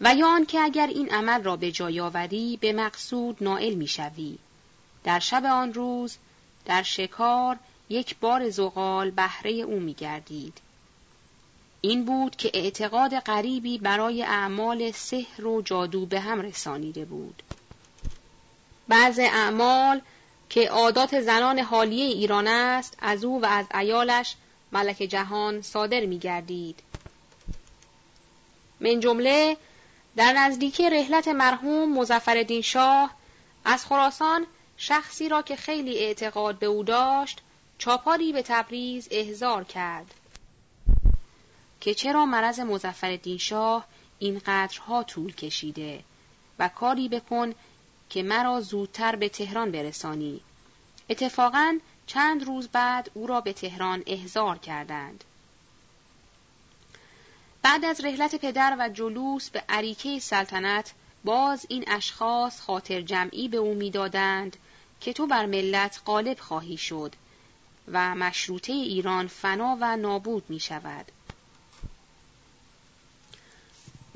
و 0.00 0.14
یا 0.14 0.28
آنکه 0.28 0.60
اگر 0.60 0.86
این 0.86 1.10
عمل 1.10 1.42
را 1.42 1.56
به 1.56 1.72
جای 1.72 2.00
آوری 2.00 2.58
به 2.60 2.72
مقصود 2.72 3.36
نائل 3.40 3.74
می 3.74 3.86
شوی. 3.86 4.38
در 5.04 5.18
شب 5.18 5.44
آن 5.44 5.74
روز 5.74 6.16
در 6.64 6.82
شکار 6.82 7.56
یک 7.88 8.16
بار 8.16 8.50
زغال 8.50 9.10
بهره 9.10 9.50
او 9.50 9.80
می 9.80 9.94
گردید. 9.94 10.58
این 11.80 12.04
بود 12.04 12.36
که 12.36 12.50
اعتقاد 12.54 13.18
غریبی 13.18 13.78
برای 13.78 14.22
اعمال 14.22 14.90
سحر 14.90 15.46
و 15.46 15.62
جادو 15.62 16.06
به 16.06 16.20
هم 16.20 16.40
رسانیده 16.40 17.04
بود. 17.04 17.42
بعض 18.88 19.18
اعمال 19.18 20.00
که 20.50 20.68
عادات 20.68 21.20
زنان 21.20 21.58
حالیه 21.58 22.04
ایران 22.04 22.46
است 22.46 22.96
از 22.98 23.24
او 23.24 23.42
و 23.42 23.46
از 23.46 23.66
ایالش 23.74 24.36
ملک 24.74 24.96
جهان 24.96 25.62
صادر 25.62 26.06
می 26.06 26.18
گردید. 26.18 26.80
من 28.80 29.00
جمله 29.00 29.56
در 30.16 30.32
نزدیکی 30.32 30.90
رحلت 30.90 31.28
مرحوم 31.28 31.98
مزفردین 31.98 32.62
شاه 32.62 33.10
از 33.64 33.86
خراسان 33.86 34.46
شخصی 34.76 35.28
را 35.28 35.42
که 35.42 35.56
خیلی 35.56 35.98
اعتقاد 35.98 36.58
به 36.58 36.66
او 36.66 36.82
داشت 36.82 37.40
چاپاری 37.78 38.32
به 38.32 38.42
تبریز 38.42 39.08
احضار 39.10 39.64
کرد 39.64 40.14
که 41.80 41.94
چرا 41.94 42.26
مرض 42.26 42.60
مزفردین 42.60 43.38
شاه 43.38 43.84
اینقدرها 44.18 45.02
طول 45.02 45.34
کشیده 45.34 46.04
و 46.58 46.68
کاری 46.68 47.08
بکن 47.08 47.54
که 48.10 48.22
مرا 48.22 48.60
زودتر 48.60 49.16
به 49.16 49.28
تهران 49.28 49.70
برسانی 49.70 50.40
اتفاقا 51.10 51.78
چند 52.06 52.44
روز 52.44 52.68
بعد 52.68 53.10
او 53.14 53.26
را 53.26 53.40
به 53.40 53.52
تهران 53.52 54.02
احضار 54.06 54.58
کردند. 54.58 55.24
بعد 57.62 57.84
از 57.84 58.04
رحلت 58.04 58.34
پدر 58.34 58.76
و 58.78 58.88
جلوس 58.88 59.50
به 59.50 59.64
عریکه 59.68 60.18
سلطنت 60.18 60.92
باز 61.24 61.66
این 61.68 61.84
اشخاص 61.86 62.60
خاطر 62.60 63.00
جمعی 63.00 63.48
به 63.48 63.56
او 63.56 63.74
می‌دادند 63.74 64.56
که 65.00 65.12
تو 65.12 65.26
بر 65.26 65.46
ملت 65.46 66.00
غالب 66.06 66.38
خواهی 66.38 66.76
شد 66.76 67.14
و 67.92 68.14
مشروطه 68.14 68.72
ایران 68.72 69.26
فنا 69.26 69.76
و 69.80 69.96
نابود 69.96 70.44
می 70.48 70.60
شود. 70.60 71.12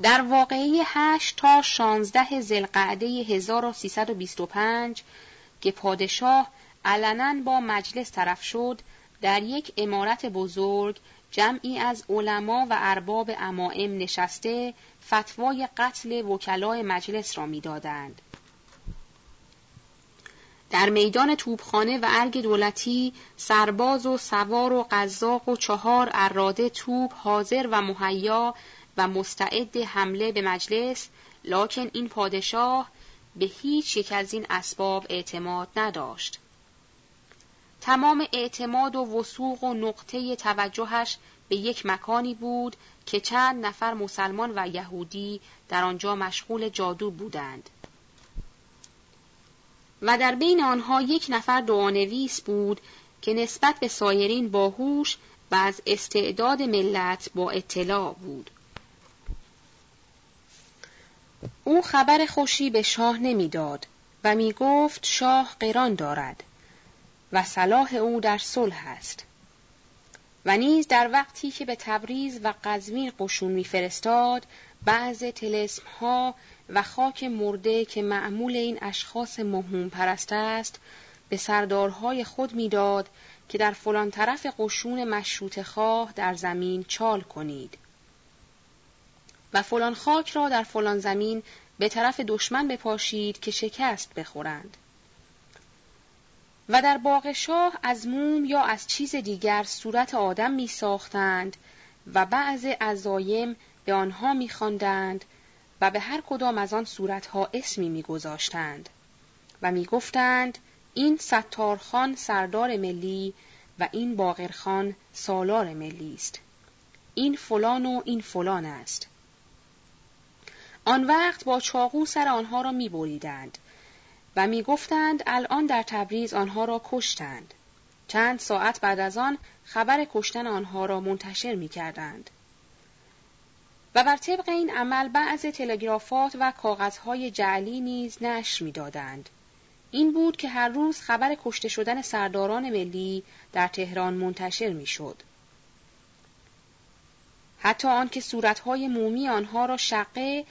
در 0.01 0.21
واقعی 0.21 0.81
8 0.85 1.35
تا 1.35 1.61
16 1.61 2.41
زلقعده 2.41 3.05
1325 3.05 5.03
که 5.61 5.71
پادشاه 5.71 6.51
علنا 6.85 7.35
با 7.45 7.59
مجلس 7.59 8.11
طرف 8.11 8.43
شد 8.43 8.81
در 9.21 9.43
یک 9.43 9.73
امارت 9.77 10.25
بزرگ 10.25 10.99
جمعی 11.31 11.79
از 11.79 12.03
علما 12.09 12.67
و 12.69 12.77
ارباب 12.79 13.31
امائم 13.37 13.97
نشسته 13.97 14.73
فتوای 15.07 15.67
قتل 15.77 16.21
وکلای 16.25 16.81
مجلس 16.81 17.37
را 17.37 17.45
می‌دادند. 17.45 18.21
در 20.69 20.89
میدان 20.89 21.35
توبخانه 21.35 21.97
و 21.97 22.05
ارگ 22.09 22.41
دولتی 22.41 23.13
سرباز 23.37 24.05
و 24.05 24.17
سوار 24.17 24.73
و 24.73 24.87
قزاق 24.91 25.49
و 25.49 25.55
چهار 25.55 26.09
اراده 26.13 26.69
توب 26.69 27.11
حاضر 27.11 27.67
و 27.71 27.81
مهیا 27.81 28.55
و 28.97 29.07
مستعد 29.07 29.77
حمله 29.77 30.31
به 30.31 30.41
مجلس 30.41 31.09
لکن 31.43 31.89
این 31.93 32.09
پادشاه 32.09 32.89
به 33.35 33.45
هیچ 33.45 33.97
یک 33.97 34.11
از 34.11 34.33
این 34.33 34.45
اسباب 34.49 35.05
اعتماد 35.09 35.67
نداشت. 35.75 36.39
تمام 37.81 38.27
اعتماد 38.33 38.95
و 38.95 39.19
وسوق 39.19 39.63
و 39.63 39.73
نقطه 39.73 40.35
توجهش 40.35 41.17
به 41.49 41.55
یک 41.55 41.85
مکانی 41.85 42.33
بود 42.33 42.75
که 43.05 43.19
چند 43.19 43.65
نفر 43.65 43.93
مسلمان 43.93 44.51
و 44.55 44.67
یهودی 44.67 45.41
در 45.69 45.83
آنجا 45.83 46.15
مشغول 46.15 46.69
جادو 46.69 47.11
بودند. 47.11 47.69
و 50.01 50.17
در 50.17 50.35
بین 50.35 50.63
آنها 50.63 51.01
یک 51.01 51.25
نفر 51.29 51.61
دعانویس 51.61 52.41
بود 52.41 52.81
که 53.21 53.33
نسبت 53.33 53.79
به 53.79 53.87
سایرین 53.87 54.49
باهوش 54.49 55.17
و 55.51 55.55
از 55.55 55.81
استعداد 55.87 56.61
ملت 56.61 57.29
با 57.35 57.51
اطلاع 57.51 58.13
بود. 58.13 58.49
او 61.63 61.81
خبر 61.81 62.25
خوشی 62.25 62.69
به 62.69 62.81
شاه 62.81 63.17
نمی‌داد 63.17 63.87
و 64.23 64.35
می 64.35 64.53
گفت 64.53 65.05
شاه 65.05 65.55
قران 65.59 65.95
دارد 65.95 66.43
و 67.31 67.43
صلاح 67.43 67.95
او 67.95 68.19
در 68.19 68.37
صلح 68.37 68.83
است. 68.87 69.25
و 70.45 70.57
نیز 70.57 70.87
در 70.87 71.09
وقتی 71.13 71.51
که 71.51 71.65
به 71.65 71.75
تبریز 71.75 72.39
و 72.43 72.53
قزوین 72.63 73.11
قشون 73.19 73.51
میفرستاد 73.51 74.45
بعض 74.85 75.23
تلسم 75.23 75.83
ها 75.99 76.35
و 76.69 76.81
خاک 76.83 77.23
مرده 77.23 77.85
که 77.85 78.01
معمول 78.01 78.55
این 78.55 78.77
اشخاص 78.81 79.39
مهم 79.39 79.89
پرست 79.89 80.33
است 80.33 80.79
به 81.29 81.37
سردارهای 81.37 82.23
خود 82.23 82.53
می‌داد 82.53 83.09
که 83.49 83.57
در 83.57 83.71
فلان 83.71 84.11
طرف 84.11 84.45
قشون 84.59 85.03
مشروط 85.03 85.61
خواه 85.61 86.13
در 86.15 86.33
زمین 86.33 86.83
چال 86.87 87.21
کنید 87.21 87.77
و 89.53 89.61
فلان 89.61 89.93
خاک 89.93 90.29
را 90.29 90.49
در 90.49 90.63
فلان 90.63 90.99
زمین 90.99 91.43
به 91.79 91.89
طرف 91.89 92.19
دشمن 92.19 92.67
بپاشید 92.67 93.39
که 93.39 93.51
شکست 93.51 94.13
بخورند 94.13 94.77
و 96.69 96.81
در 96.81 96.97
باغ 96.97 97.31
شاه 97.31 97.79
از 97.83 98.07
موم 98.07 98.45
یا 98.45 98.61
از 98.61 98.87
چیز 98.87 99.15
دیگر 99.15 99.63
صورت 99.63 100.13
آدم 100.13 100.51
می 100.51 100.67
ساختند 100.67 101.57
و 102.13 102.25
بعض 102.25 102.65
عزایم 102.65 103.55
به 103.85 103.93
آنها 103.93 104.33
می 104.33 104.49
خواندند 104.49 105.25
و 105.81 105.91
به 105.91 105.99
هر 105.99 106.21
کدام 106.21 106.57
از 106.57 106.73
آن 106.73 106.85
صورتها 106.85 107.49
اسمی 107.53 107.89
میگذاشتند 107.89 108.89
و 109.61 109.71
می‌گفتند 109.71 110.57
این 110.93 111.17
ستارخان 111.17 112.15
سردار 112.15 112.77
ملی 112.77 113.33
و 113.79 113.89
این 113.91 114.15
باقرخان 114.15 114.95
سالار 115.13 115.73
ملی 115.73 116.13
است. 116.15 116.39
این 117.13 117.35
فلان 117.35 117.85
و 117.85 118.01
این 118.05 118.21
فلان 118.21 118.65
است. 118.65 119.07
آن 120.85 121.03
وقت 121.03 121.43
با 121.43 121.59
چاقو 121.59 122.05
سر 122.05 122.27
آنها 122.27 122.61
را 122.61 122.71
میبریدند 122.71 123.57
و 124.35 124.47
می‌گفتند 124.47 125.23
الان 125.27 125.65
در 125.65 125.83
تبریز 125.83 126.33
آنها 126.33 126.65
را 126.65 126.81
کشتند 126.91 127.53
چند 128.07 128.39
ساعت 128.39 128.81
بعد 128.81 128.99
از 128.99 129.17
آن 129.17 129.37
خبر 129.63 130.07
کشتن 130.13 130.47
آنها 130.47 130.85
را 130.85 130.99
منتشر 130.99 131.55
می 131.55 131.67
کردند. 131.67 132.29
و 133.95 134.03
بر 134.03 134.17
طبق 134.17 134.49
این 134.49 134.69
عمل 134.69 135.07
بعض 135.07 135.41
تلگرافات 135.41 136.35
و 136.39 136.51
کاغذهای 136.51 137.31
جعلی 137.31 137.81
نیز 137.81 138.23
نشر 138.23 138.65
می‌دادند. 138.65 139.29
این 139.91 140.13
بود 140.13 140.37
که 140.37 140.49
هر 140.49 140.69
روز 140.69 140.99
خبر 141.01 141.35
کشته 141.43 141.67
شدن 141.67 142.01
سرداران 142.01 142.69
ملی 142.69 143.23
در 143.53 143.67
تهران 143.67 144.13
منتشر 144.13 144.69
می‌شد. 144.69 145.23
حتی 147.59 147.87
آنکه 147.87 148.21
صورتهای 148.21 148.87
مومی 148.87 149.29
آنها 149.29 149.65
را 149.65 149.77
شقه 149.77 150.45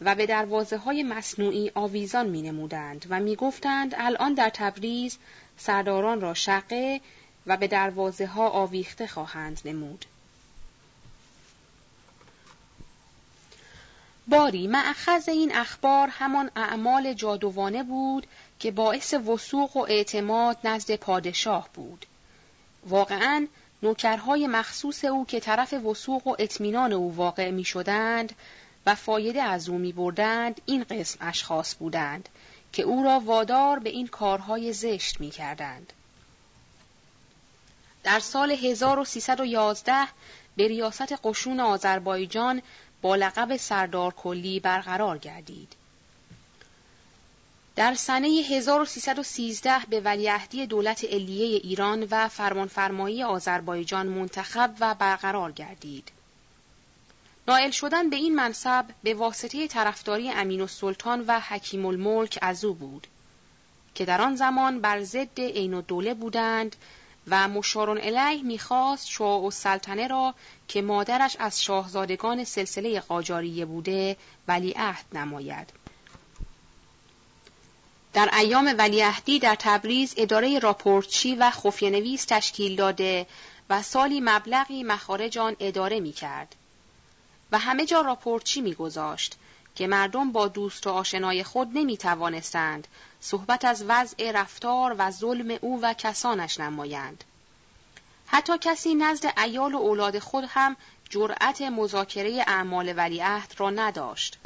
و 0.00 0.14
به 0.14 0.26
دروازه 0.26 0.76
های 0.76 1.02
مصنوعی 1.02 1.70
آویزان 1.74 2.28
می 2.28 2.42
نمودند 2.42 3.06
و 3.08 3.20
می 3.20 3.36
گفتند 3.36 3.94
الان 3.96 4.34
در 4.34 4.50
تبریز 4.50 5.18
سرداران 5.56 6.20
را 6.20 6.34
شقه 6.34 7.00
و 7.46 7.56
به 7.56 7.66
دروازه 7.66 8.26
ها 8.26 8.48
آویخته 8.48 9.06
خواهند 9.06 9.60
نمود. 9.64 10.04
باری 14.28 14.66
معخذ 14.66 15.28
این 15.28 15.56
اخبار 15.56 16.08
همان 16.08 16.50
اعمال 16.56 17.12
جادوانه 17.12 17.82
بود 17.82 18.26
که 18.58 18.70
باعث 18.70 19.14
وسوق 19.14 19.76
و 19.76 19.86
اعتماد 19.88 20.58
نزد 20.64 20.96
پادشاه 20.96 21.68
بود. 21.74 22.06
واقعا 22.86 23.46
نوکرهای 23.82 24.46
مخصوص 24.46 25.04
او 25.04 25.26
که 25.26 25.40
طرف 25.40 25.72
وسوق 25.72 26.26
و 26.26 26.36
اطمینان 26.38 26.92
او 26.92 27.16
واقع 27.16 27.50
می 27.50 27.64
شدند 27.64 28.32
و 28.86 28.94
فایده 28.94 29.42
از 29.42 29.68
او 29.68 29.78
می 29.78 29.92
بردند 29.92 30.60
این 30.66 30.84
قسم 30.84 31.18
اشخاص 31.28 31.74
بودند 31.74 32.28
که 32.72 32.82
او 32.82 33.04
را 33.04 33.20
وادار 33.20 33.78
به 33.78 33.90
این 33.90 34.06
کارهای 34.06 34.72
زشت 34.72 35.20
می 35.20 35.30
کردند. 35.30 35.92
در 38.02 38.20
سال 38.20 38.50
1311 38.50 40.08
به 40.56 40.68
ریاست 40.68 41.14
قشون 41.24 41.60
آذربایجان 41.60 42.62
با 43.02 43.16
لقب 43.16 43.56
سردار 43.56 44.14
کلی 44.14 44.60
برقرار 44.60 45.18
گردید. 45.18 45.72
در 47.76 47.94
سنه 47.94 48.28
1313 48.28 49.78
به 49.90 50.00
ولیعهدی 50.00 50.66
دولت 50.66 51.04
علیه 51.04 51.60
ایران 51.64 52.06
و 52.10 52.28
فرمانفرمایی 52.28 53.22
آذربایجان 53.22 54.06
منتخب 54.06 54.74
و 54.80 54.94
برقرار 54.94 55.52
گردید. 55.52 56.12
نائل 57.48 57.70
شدن 57.70 58.10
به 58.10 58.16
این 58.16 58.34
منصب 58.34 58.86
به 59.02 59.14
واسطه 59.14 59.68
طرفداری 59.68 60.30
امین 60.30 60.60
السلطان 60.60 61.24
و 61.26 61.40
حکیم 61.40 61.86
الملک 61.86 62.38
از 62.42 62.64
او 62.64 62.74
بود 62.74 63.06
که 63.94 64.04
در 64.04 64.22
آن 64.22 64.36
زمان 64.36 64.80
بر 64.80 65.02
ضد 65.02 65.40
عین 65.40 65.74
الدوله 65.74 66.14
بودند 66.14 66.76
و 67.28 67.48
مشارون 67.48 67.98
الیه 68.02 68.42
می‌خواست 68.42 69.08
شاه 69.08 69.44
السلطنه 69.44 70.06
را 70.06 70.34
که 70.68 70.82
مادرش 70.82 71.36
از 71.38 71.62
شاهزادگان 71.62 72.44
سلسله 72.44 73.00
قاجاریه 73.00 73.64
بوده 73.64 74.16
ولیعهد 74.48 75.04
نماید. 75.12 75.84
در 78.12 78.30
ایام 78.38 78.74
ولیعهدی 78.78 79.38
در 79.38 79.56
تبریز 79.58 80.14
اداره 80.16 80.58
راپورتچی 80.58 81.34
و 81.34 81.50
خفیه 81.50 81.90
نویس 81.90 82.24
تشکیل 82.24 82.76
داده 82.76 83.26
و 83.70 83.82
سالی 83.82 84.20
مبلغی 84.20 84.82
مخارج 84.82 85.38
آن 85.38 85.56
اداره 85.60 86.00
می 86.00 86.12
کرد. 86.12 86.54
و 87.52 87.58
همه 87.58 87.86
جا 87.86 88.00
راپورچی 88.00 88.60
میگذاشت 88.60 89.36
که 89.74 89.86
مردم 89.86 90.32
با 90.32 90.48
دوست 90.48 90.86
و 90.86 90.90
آشنای 90.90 91.44
خود 91.44 91.70
نمی 91.74 91.96
توانستند 91.96 92.88
صحبت 93.20 93.64
از 93.64 93.84
وضع 93.88 94.30
رفتار 94.30 94.94
و 94.98 95.10
ظلم 95.10 95.58
او 95.60 95.80
و 95.82 95.94
کسانش 95.94 96.60
نمایند. 96.60 97.24
حتی 98.26 98.58
کسی 98.58 98.94
نزد 98.94 99.38
ایال 99.38 99.74
و 99.74 99.78
اولاد 99.78 100.18
خود 100.18 100.44
هم 100.48 100.76
جرأت 101.10 101.62
مذاکره 101.62 102.44
اعمال 102.46 102.94
ولیعهد 102.96 103.54
را 103.58 103.70
نداشت. 103.70 104.38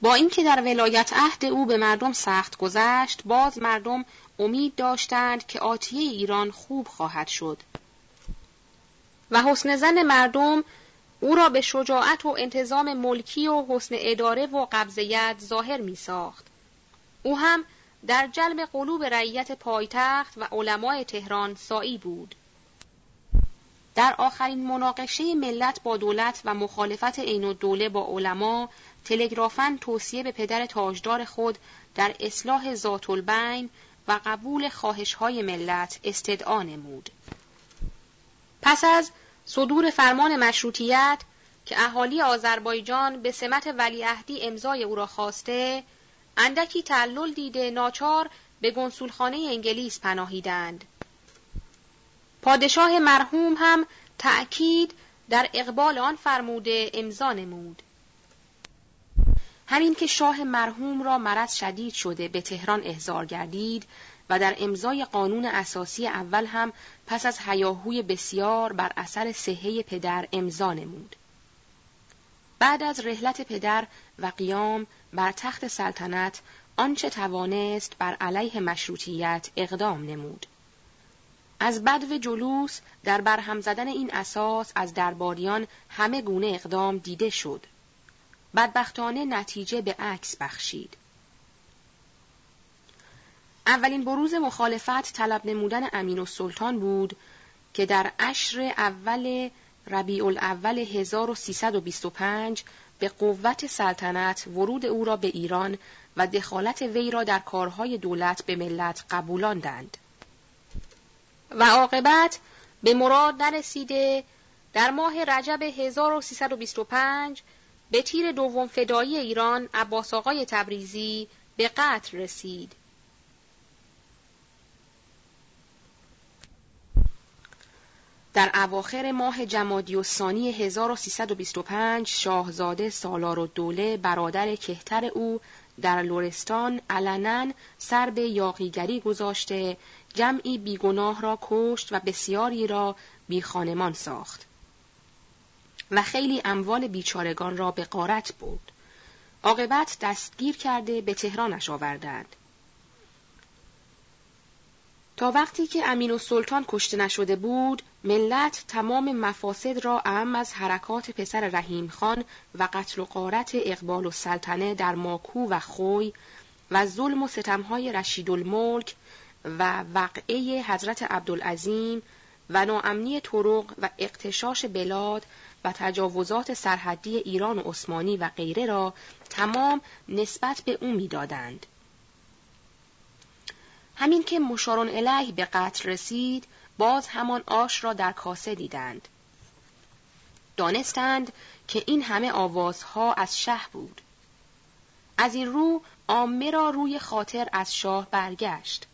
با 0.00 0.14
اینکه 0.14 0.44
در 0.44 0.60
ولایت 0.60 1.12
عهد 1.12 1.44
او 1.44 1.66
به 1.66 1.76
مردم 1.76 2.12
سخت 2.12 2.56
گذشت، 2.56 3.22
باز 3.24 3.58
مردم 3.58 4.04
امید 4.38 4.74
داشتند 4.74 5.46
که 5.46 5.60
آتیه 5.60 6.10
ایران 6.10 6.50
خوب 6.50 6.88
خواهد 6.88 7.28
شد. 7.28 7.62
و 9.30 9.42
حسن 9.42 9.76
زن 9.76 10.02
مردم 10.02 10.64
او 11.24 11.34
را 11.34 11.48
به 11.48 11.60
شجاعت 11.60 12.26
و 12.26 12.36
انتظام 12.38 12.92
ملکی 12.92 13.48
و 13.48 13.64
حسن 13.68 13.94
اداره 13.98 14.46
و 14.46 14.66
قبضیت 14.72 15.36
ظاهر 15.40 15.80
می 15.80 15.96
ساخت. 15.96 16.46
او 17.22 17.38
هم 17.38 17.64
در 18.06 18.28
جلب 18.32 18.60
قلوب 18.72 19.04
رعیت 19.04 19.52
پایتخت 19.52 20.32
و 20.36 20.44
علمای 20.52 21.04
تهران 21.04 21.54
سایی 21.54 21.98
بود. 21.98 22.34
در 23.94 24.14
آخرین 24.18 24.66
مناقشه 24.66 25.34
ملت 25.34 25.82
با 25.82 25.96
دولت 25.96 26.40
و 26.44 26.54
مخالفت 26.54 27.18
عین 27.18 27.52
دوله 27.52 27.88
با 27.88 28.06
علما 28.06 28.68
تلگرافن 29.04 29.76
توصیه 29.76 30.22
به 30.22 30.32
پدر 30.32 30.66
تاجدار 30.66 31.24
خود 31.24 31.58
در 31.94 32.14
اصلاح 32.20 32.74
ذات 32.74 33.10
البین 33.10 33.70
و 34.08 34.20
قبول 34.24 34.68
خواهش 34.68 35.14
های 35.14 35.42
ملت 35.42 36.00
استدعا 36.04 36.62
نمود. 36.62 37.10
پس 38.62 38.84
از 38.84 39.10
صدور 39.46 39.90
فرمان 39.90 40.36
مشروطیت 40.36 41.18
که 41.66 41.82
اهالی 41.84 42.22
آذربایجان 42.22 43.22
به 43.22 43.30
سمت 43.30 43.74
ولیعهدی 43.78 44.42
امضای 44.42 44.82
او 44.82 44.94
را 44.94 45.06
خواسته 45.06 45.82
اندکی 46.36 46.82
تعلل 46.82 47.32
دیده 47.32 47.70
ناچار 47.70 48.30
به 48.60 48.70
گنسولخانه 48.70 49.36
انگلیس 49.36 50.00
پناهیدند. 50.00 50.84
پادشاه 52.42 52.98
مرحوم 52.98 53.54
هم 53.58 53.86
تأکید 54.18 54.94
در 55.30 55.48
اقبال 55.54 55.98
آن 55.98 56.16
فرموده 56.16 56.90
امضا 56.94 57.32
نمود. 57.32 57.82
همین 59.66 59.94
که 59.94 60.06
شاه 60.06 60.44
مرحوم 60.44 61.02
را 61.02 61.18
مرض 61.18 61.54
شدید 61.54 61.94
شده 61.94 62.28
به 62.28 62.40
تهران 62.40 62.82
احضار 62.84 63.26
گردید 63.26 63.86
و 64.30 64.38
در 64.38 64.56
امضای 64.58 65.04
قانون 65.04 65.44
اساسی 65.44 66.06
اول 66.06 66.46
هم 66.46 66.72
پس 67.06 67.26
از 67.26 67.38
هیاهوی 67.38 68.02
بسیار 68.02 68.72
بر 68.72 68.92
اثر 68.96 69.32
صحه 69.32 69.82
پدر 69.82 70.28
امضا 70.32 70.72
نمود. 70.72 71.16
بعد 72.58 72.82
از 72.82 73.06
رحلت 73.06 73.40
پدر 73.40 73.86
و 74.18 74.26
قیام 74.26 74.86
بر 75.12 75.32
تخت 75.32 75.68
سلطنت 75.68 76.40
آنچه 76.76 77.10
توانست 77.10 77.96
بر 77.98 78.14
علیه 78.14 78.60
مشروطیت 78.60 79.50
اقدام 79.56 80.04
نمود. 80.04 80.46
از 81.60 81.84
بدو 81.84 82.18
جلوس 82.18 82.80
در 83.04 83.20
برهم 83.20 83.60
زدن 83.60 83.88
این 83.88 84.14
اساس 84.14 84.72
از 84.74 84.94
درباریان 84.94 85.66
همه 85.88 86.22
گونه 86.22 86.46
اقدام 86.46 86.98
دیده 86.98 87.30
شد. 87.30 87.66
بدبختانه 88.56 89.24
نتیجه 89.24 89.80
به 89.80 89.94
عکس 89.98 90.36
بخشید. 90.36 90.96
اولین 93.66 94.04
بروز 94.04 94.34
مخالفت 94.34 95.12
طلب 95.12 95.46
نمودن 95.46 95.88
امین 95.92 96.18
السلطان 96.18 96.78
بود 96.78 97.16
که 97.74 97.86
در 97.86 98.12
عشر 98.18 98.60
اول 98.60 99.50
ربیع 99.86 100.26
الاول 100.26 100.78
1325 100.78 102.64
به 102.98 103.08
قوت 103.08 103.66
سلطنت 103.66 104.46
ورود 104.46 104.86
او 104.86 105.04
را 105.04 105.16
به 105.16 105.28
ایران 105.28 105.78
و 106.16 106.26
دخالت 106.26 106.82
وی 106.82 107.10
را 107.10 107.24
در 107.24 107.38
کارهای 107.38 107.98
دولت 107.98 108.42
به 108.44 108.56
ملت 108.56 109.04
قبولاندند. 109.10 109.96
و 111.50 111.64
عاقبت 111.64 112.38
به 112.82 112.94
مراد 112.94 113.42
نرسیده 113.42 114.24
در 114.72 114.90
ماه 114.90 115.24
رجب 115.24 115.62
1325 115.62 117.42
به 117.90 118.02
تیر 118.02 118.32
دوم 118.32 118.66
فدایی 118.66 119.16
ایران 119.16 119.68
عباس 119.74 120.14
آقای 120.14 120.44
تبریزی 120.44 121.28
به 121.56 121.70
قتل 121.76 122.18
رسید. 122.18 122.72
در 128.34 128.50
اواخر 128.54 129.12
ماه 129.12 129.46
جمادی 129.46 129.96
الثانی 129.96 130.52
1325 130.52 132.08
شاهزاده 132.08 132.90
سالار 132.90 133.38
و 133.38 133.46
دوله 133.46 133.96
برادر 133.96 134.56
کهتر 134.56 135.04
او 135.04 135.40
در 135.80 136.02
لورستان 136.02 136.80
علنا 136.90 137.52
سر 137.78 138.10
به 138.10 138.22
یاقیگری 138.22 139.00
گذاشته 139.00 139.76
جمعی 140.14 140.58
بیگناه 140.58 141.20
را 141.20 141.38
کشت 141.42 141.92
و 141.92 142.00
بسیاری 142.06 142.66
را 142.66 142.96
بیخانمان 143.28 143.92
ساخت. 143.92 144.46
و 145.90 146.02
خیلی 146.02 146.42
اموال 146.44 146.88
بیچارگان 146.88 147.56
را 147.56 147.70
به 147.70 147.84
قارت 147.84 148.34
برد. 148.40 148.72
عاقبت 149.42 149.96
دستگیر 150.00 150.56
کرده 150.56 151.00
به 151.00 151.14
تهرانش 151.14 151.70
آوردند. 151.70 152.36
تا 155.16 155.30
وقتی 155.30 155.66
که 155.66 155.88
امین 155.88 156.10
و 156.10 156.18
سلطان 156.18 156.64
کشته 156.68 156.96
نشده 156.96 157.36
بود، 157.36 157.82
ملت 158.04 158.64
تمام 158.68 159.12
مفاسد 159.12 159.84
را 159.84 160.02
اهم 160.04 160.34
از 160.34 160.54
حرکات 160.54 161.10
پسر 161.10 161.48
رحیم 161.48 161.88
خان 161.88 162.24
و 162.58 162.68
قتل 162.72 163.02
و 163.02 163.04
قارت 163.04 163.50
اقبال 163.54 164.06
و 164.06 164.10
سلطنه 164.10 164.74
در 164.74 164.94
ماکو 164.94 165.48
و 165.48 165.60
خوی 165.60 166.12
و 166.70 166.86
ظلم 166.86 167.22
و 167.22 167.28
ستمهای 167.28 167.92
رشید 167.92 168.30
الملک 168.30 168.94
و 169.44 169.84
وقعه 169.94 170.62
حضرت 170.62 171.02
عبدالعظیم 171.02 172.02
و 172.50 172.66
ناامنی 172.66 173.20
طرق 173.20 173.64
و 173.82 173.90
اقتشاش 173.98 174.64
بلاد 174.64 175.26
و 175.64 175.72
تجاوزات 175.72 176.54
سرحدی 176.54 177.16
ایران 177.16 177.58
و 177.58 177.62
عثمانی 177.70 178.16
و 178.16 178.30
غیره 178.36 178.66
را 178.66 178.94
تمام 179.30 179.80
نسبت 180.08 180.62
به 180.66 180.78
او 180.80 180.92
می‌دادند. 180.92 181.66
همین 183.96 184.22
که 184.22 184.38
مشارون 184.38 184.88
الیه 184.88 185.32
به 185.32 185.44
قتل 185.44 185.88
رسید 185.88 186.46
باز 186.78 187.08
همان 187.08 187.42
آش 187.46 187.84
را 187.84 187.92
در 187.92 188.12
کاسه 188.12 188.54
دیدند. 188.54 189.08
دانستند 190.56 191.32
که 191.68 191.84
این 191.86 192.02
همه 192.02 192.32
آوازها 192.32 193.12
از 193.12 193.40
شه 193.40 193.60
بود. 193.72 194.00
از 195.18 195.34
این 195.34 195.52
رو 195.52 195.82
عامه 196.08 196.50
را 196.50 196.70
روی 196.70 196.98
خاطر 196.98 197.48
از 197.52 197.76
شاه 197.76 198.10
برگشت. 198.10 198.86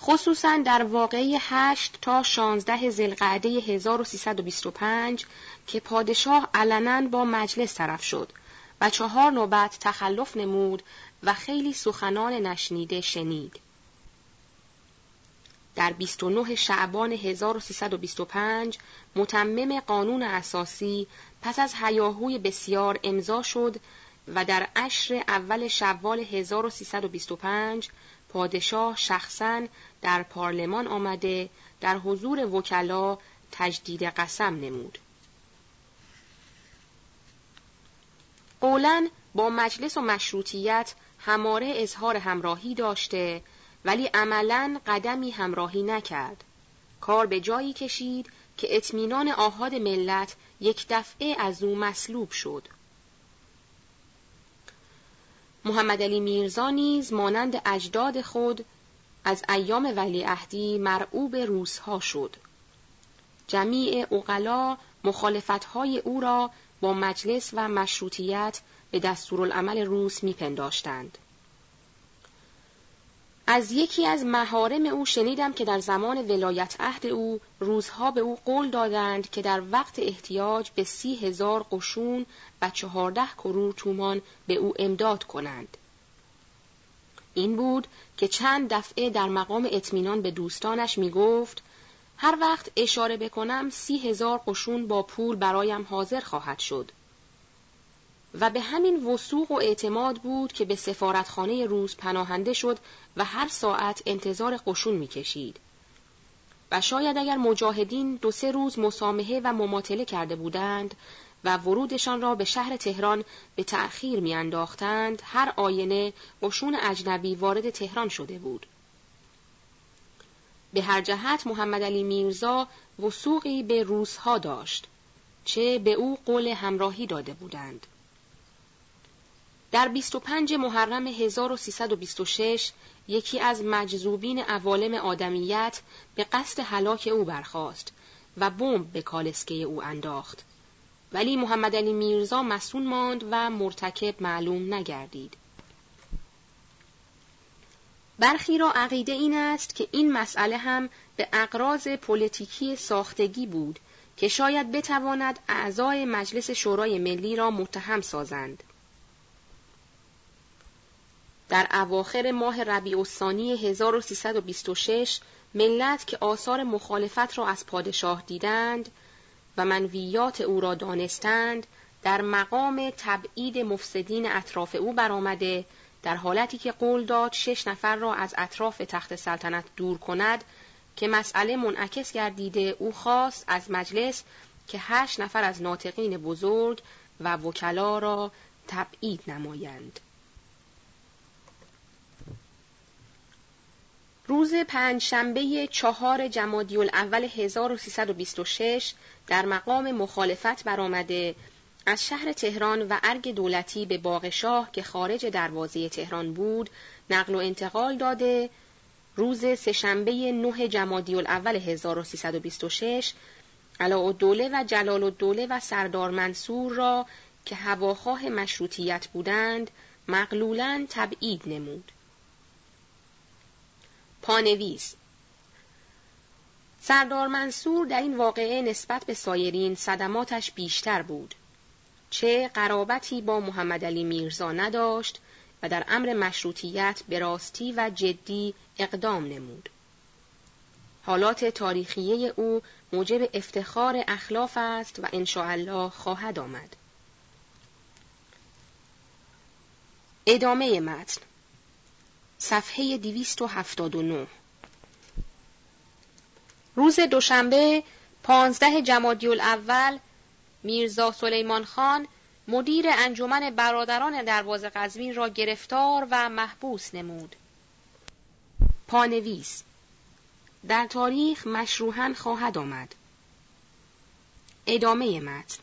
خصوصا 0.00 0.62
در 0.64 0.82
واقعه 0.82 1.38
8 1.40 1.98
تا 2.02 2.22
16 2.22 2.90
زلقعده 2.90 3.48
1325 3.48 5.26
که 5.66 5.80
پادشاه 5.80 6.48
علنا 6.54 7.08
با 7.08 7.24
مجلس 7.24 7.74
طرف 7.74 8.04
شد 8.04 8.32
و 8.80 8.90
چهار 8.90 9.32
نوبت 9.32 9.76
تخلف 9.80 10.36
نمود 10.36 10.82
و 11.22 11.34
خیلی 11.34 11.72
سخنان 11.72 12.32
نشنیده 12.32 13.00
شنید. 13.00 13.60
در 15.74 15.92
29 15.92 16.54
شعبان 16.54 17.12
1325 17.12 18.78
متمم 19.16 19.80
قانون 19.80 20.22
اساسی 20.22 21.06
پس 21.42 21.58
از 21.58 21.74
هیاهوی 21.82 22.38
بسیار 22.38 23.00
امضا 23.04 23.42
شد 23.42 23.76
و 24.34 24.44
در 24.44 24.68
عشر 24.76 25.24
اول 25.28 25.68
شوال 25.68 26.20
1325 26.20 27.88
پادشاه 28.28 28.96
شخصا 28.96 29.62
در 30.02 30.22
پارلمان 30.22 30.86
آمده 30.86 31.48
در 31.80 31.98
حضور 31.98 32.54
وکلا 32.54 33.18
تجدید 33.52 34.02
قسم 34.02 34.54
نمود. 34.54 34.98
قولا 38.60 39.08
با 39.34 39.50
مجلس 39.50 39.96
و 39.96 40.00
مشروطیت 40.00 40.94
هماره 41.24 41.72
اظهار 41.76 42.16
همراهی 42.16 42.74
داشته 42.74 43.42
ولی 43.84 44.06
عملا 44.06 44.80
قدمی 44.86 45.30
همراهی 45.30 45.82
نکرد. 45.82 46.44
کار 47.00 47.26
به 47.26 47.40
جایی 47.40 47.72
کشید 47.72 48.30
که 48.56 48.76
اطمینان 48.76 49.28
آهاد 49.28 49.74
ملت 49.74 50.36
یک 50.60 50.86
دفعه 50.90 51.36
از 51.38 51.62
او 51.62 51.76
مسلوب 51.76 52.30
شد. 52.30 52.68
محمد 55.64 56.02
علی 56.02 56.20
میرزا 56.20 56.70
نیز 56.70 57.12
مانند 57.12 57.62
اجداد 57.66 58.20
خود 58.20 58.64
از 59.24 59.42
ایام 59.48 59.92
ولیعهدی 59.96 60.78
مرعوب 60.78 61.36
روسها 61.36 62.00
شد. 62.00 62.36
جمیع 63.46 64.06
اقلا 64.14 64.76
مخالفتهای 65.04 65.98
او 65.98 66.20
را 66.20 66.50
با 66.80 66.92
مجلس 66.92 67.50
و 67.52 67.68
مشروطیت 67.68 68.60
به 68.92 68.98
دستورالعمل 68.98 69.78
روس 69.78 70.22
میپنداشتند. 70.22 71.18
از 73.46 73.72
یکی 73.72 74.06
از 74.06 74.24
مهارم 74.24 74.86
او 74.86 75.06
شنیدم 75.06 75.52
که 75.52 75.64
در 75.64 75.78
زمان 75.78 76.18
ولایت 76.18 76.76
عهد 76.80 77.06
او 77.06 77.40
روزها 77.60 78.10
به 78.10 78.20
او 78.20 78.38
قول 78.44 78.70
دادند 78.70 79.30
که 79.30 79.42
در 79.42 79.62
وقت 79.70 79.98
احتیاج 79.98 80.70
به 80.70 80.84
سی 80.84 81.14
هزار 81.16 81.66
قشون 81.70 82.26
و 82.62 82.70
چهارده 82.70 83.26
کرور 83.38 83.72
تومان 83.72 84.22
به 84.46 84.54
او 84.54 84.74
امداد 84.78 85.24
کنند. 85.24 85.76
این 87.34 87.56
بود 87.56 87.86
که 88.16 88.28
چند 88.28 88.72
دفعه 88.72 89.10
در 89.10 89.28
مقام 89.28 89.68
اطمینان 89.70 90.22
به 90.22 90.30
دوستانش 90.30 90.98
می 90.98 91.10
گفت 91.10 91.62
هر 92.16 92.38
وقت 92.40 92.70
اشاره 92.76 93.16
بکنم 93.16 93.70
سی 93.70 93.98
هزار 93.98 94.40
قشون 94.46 94.86
با 94.86 95.02
پول 95.02 95.36
برایم 95.36 95.86
حاضر 95.90 96.20
خواهد 96.20 96.58
شد. 96.58 96.92
و 98.40 98.50
به 98.50 98.60
همین 98.60 99.06
وسوق 99.06 99.50
و 99.50 99.54
اعتماد 99.54 100.18
بود 100.18 100.52
که 100.52 100.64
به 100.64 100.76
سفارتخانه 100.76 101.66
روز 101.66 101.96
پناهنده 101.96 102.52
شد 102.52 102.78
و 103.16 103.24
هر 103.24 103.48
ساعت 103.48 104.02
انتظار 104.06 104.56
قشون 104.66 104.94
می‌کشید. 104.94 105.60
و 106.72 106.80
شاید 106.80 107.18
اگر 107.18 107.36
مجاهدین 107.36 108.16
دو 108.16 108.30
سه 108.30 108.50
روز 108.50 108.78
مسامحه 108.78 109.40
و 109.44 109.52
مماطله 109.52 110.04
کرده 110.04 110.36
بودند 110.36 110.94
و 111.44 111.56
ورودشان 111.56 112.20
را 112.20 112.34
به 112.34 112.44
شهر 112.44 112.76
تهران 112.76 113.24
به 113.56 113.64
تأخیر 113.64 114.20
میانداختند 114.20 115.22
هر 115.24 115.52
آینه 115.56 116.12
قشون 116.42 116.76
اجنبی 116.82 117.34
وارد 117.34 117.70
تهران 117.70 118.08
شده 118.08 118.38
بود. 118.38 118.66
به 120.72 120.82
هر 120.82 121.00
جهت 121.00 121.46
محمد 121.46 121.82
علی 121.82 122.02
میرزا 122.02 122.68
وسوقی 122.98 123.62
به 123.62 123.82
روزها 123.82 124.38
داشت 124.38 124.86
چه 125.44 125.78
به 125.78 125.92
او 125.92 126.18
قول 126.26 126.46
همراهی 126.48 127.06
داده 127.06 127.32
بودند. 127.32 127.86
در 129.72 129.88
25 129.88 130.54
محرم 130.54 131.06
1326 131.06 132.72
یکی 133.08 133.40
از 133.40 133.62
مجذوبین 133.62 134.38
عوالم 134.38 134.94
آدمیت 134.94 135.80
به 136.14 136.24
قصد 136.24 136.62
هلاک 136.62 137.08
او 137.12 137.24
برخاست 137.24 137.92
و 138.36 138.50
بمب 138.50 138.92
به 138.92 139.02
کالسکه 139.02 139.54
او 139.54 139.82
انداخت. 139.82 140.44
ولی 141.12 141.36
محمد 141.36 141.76
علی 141.76 141.92
میرزا 141.92 142.42
مسون 142.42 142.86
ماند 142.86 143.24
و 143.30 143.50
مرتکب 143.50 144.22
معلوم 144.22 144.74
نگردید. 144.74 145.36
برخی 148.18 148.58
را 148.58 148.72
عقیده 148.72 149.12
این 149.12 149.34
است 149.34 149.74
که 149.74 149.88
این 149.92 150.12
مسئله 150.12 150.56
هم 150.56 150.88
به 151.16 151.28
اقراض 151.32 151.88
پلیتیکی 151.88 152.76
ساختگی 152.76 153.46
بود 153.46 153.78
که 154.16 154.28
شاید 154.28 154.72
بتواند 154.72 155.38
اعضای 155.48 156.04
مجلس 156.04 156.50
شورای 156.50 156.98
ملی 156.98 157.36
را 157.36 157.50
متهم 157.50 158.00
سازند. 158.00 158.62
در 161.52 161.66
اواخر 161.72 162.30
ماه 162.30 162.62
ربیع 162.62 162.98
الثانی 162.98 163.52
1326 163.52 165.20
ملت 165.54 166.06
که 166.06 166.18
آثار 166.20 166.62
مخالفت 166.62 167.38
را 167.38 167.46
از 167.46 167.66
پادشاه 167.66 168.22
دیدند 168.26 168.88
و 169.56 169.64
منویات 169.64 170.40
او 170.40 170.60
را 170.60 170.74
دانستند 170.74 171.66
در 172.02 172.20
مقام 172.20 172.92
تبعید 172.96 173.58
مفسدین 173.58 174.32
اطراف 174.32 174.74
او 174.74 174.92
برآمده 174.92 175.64
در 176.02 176.16
حالتی 176.16 176.58
که 176.58 176.72
قول 176.72 177.04
داد 177.04 177.32
شش 177.32 177.66
نفر 177.68 177.96
را 177.96 178.14
از 178.14 178.34
اطراف 178.38 178.78
تخت 178.78 179.16
سلطنت 179.16 179.64
دور 179.76 179.98
کند 179.98 180.44
که 180.96 181.08
مسئله 181.08 181.56
منعکس 181.56 182.12
گردیده 182.12 182.76
او 182.78 182.92
خواست 182.92 183.44
از 183.46 183.70
مجلس 183.70 184.24
که 184.68 184.78
هشت 184.80 185.20
نفر 185.20 185.44
از 185.44 185.62
ناطقین 185.62 186.16
بزرگ 186.16 186.82
و 187.20 187.36
وکلا 187.36 187.98
را 187.98 188.32
تبعید 188.68 189.22
نمایند. 189.26 190.00
روز 194.26 194.54
پنج 194.54 195.00
شنبه 195.02 195.68
چهار 195.70 196.28
جمادی 196.28 196.76
الاول 196.76 197.24
1326 197.24 198.94
در 199.26 199.46
مقام 199.46 199.92
مخالفت 199.92 200.64
برآمده 200.64 201.34
از 201.86 202.06
شهر 202.06 202.32
تهران 202.32 202.82
و 202.82 202.98
ارگ 203.02 203.34
دولتی 203.34 203.86
به 203.86 203.98
باغ 203.98 204.28
شاه 204.28 204.72
که 204.72 204.82
خارج 204.82 205.26
دروازه 205.26 205.88
تهران 205.88 206.34
بود 206.34 206.70
نقل 207.10 207.34
و 207.34 207.38
انتقال 207.38 207.96
داده 207.96 208.50
روز 209.16 209.58
سهشنبه 209.58 210.12
نه 210.32 210.68
جمادی 210.68 211.14
الاول 211.14 211.56
1326 211.56 213.12
علاءالدوله 213.80 214.50
و 214.52 214.64
جلال 214.64 215.02
الدوله 215.02 215.46
و 215.46 215.60
سردار 215.60 216.10
منصور 216.10 216.72
را 216.72 217.06
که 217.44 217.54
هواخواه 217.54 218.28
مشروطیت 218.28 219.06
بودند 219.06 219.70
مقلولا 220.08 220.86
تبعید 220.90 221.42
نمود. 221.46 221.92
پانویس 224.22 224.94
سردار 226.80 227.26
منصور 227.26 227.86
در 227.86 228.00
این 228.00 228.16
واقعه 228.16 228.62
نسبت 228.62 229.04
به 229.04 229.14
سایرین 229.14 229.74
صدماتش 229.74 230.52
بیشتر 230.52 231.02
بود. 231.02 231.34
چه 232.10 232.50
قرابتی 232.54 233.20
با 233.20 233.40
محمد 233.40 233.84
علی 233.84 234.04
میرزا 234.04 234.52
نداشت 234.52 235.20
و 235.62 235.68
در 235.68 235.84
امر 235.88 236.12
مشروطیت 236.12 237.02
به 237.08 237.18
راستی 237.18 237.72
و 237.72 237.90
جدی 237.94 238.54
اقدام 238.78 239.24
نمود. 239.24 239.68
حالات 241.02 241.44
تاریخیه 241.44 242.32
او 242.36 242.62
موجب 242.92 243.28
افتخار 243.34 244.04
اخلاف 244.08 244.52
است 244.56 244.98
و 244.98 245.08
انشاءالله 245.12 245.88
خواهد 245.88 246.38
آمد. 246.38 246.76
ادامه 250.26 250.80
متن 250.80 251.20
صفحه 252.42 252.98
279 252.98 254.26
روز 256.76 257.00
دوشنبه 257.00 257.82
پانزده 258.22 258.82
جمادی 258.82 259.28
الاول 259.28 259.98
میرزا 260.62 261.12
سلیمان 261.12 261.64
خان 261.64 262.08
مدیر 262.48 262.86
انجمن 262.88 263.50
برادران 263.50 264.22
دروازه 264.22 264.68
قزوین 264.68 265.14
را 265.14 265.28
گرفتار 265.28 266.06
و 266.10 266.28
محبوس 266.28 266.94
نمود. 266.94 267.36
پانویس 268.88 269.62
در 270.68 270.86
تاریخ 270.86 271.46
مشروحاً 271.46 272.14
خواهد 272.16 272.58
آمد. 272.58 272.94
ادامه 274.66 275.20
متن 275.20 275.58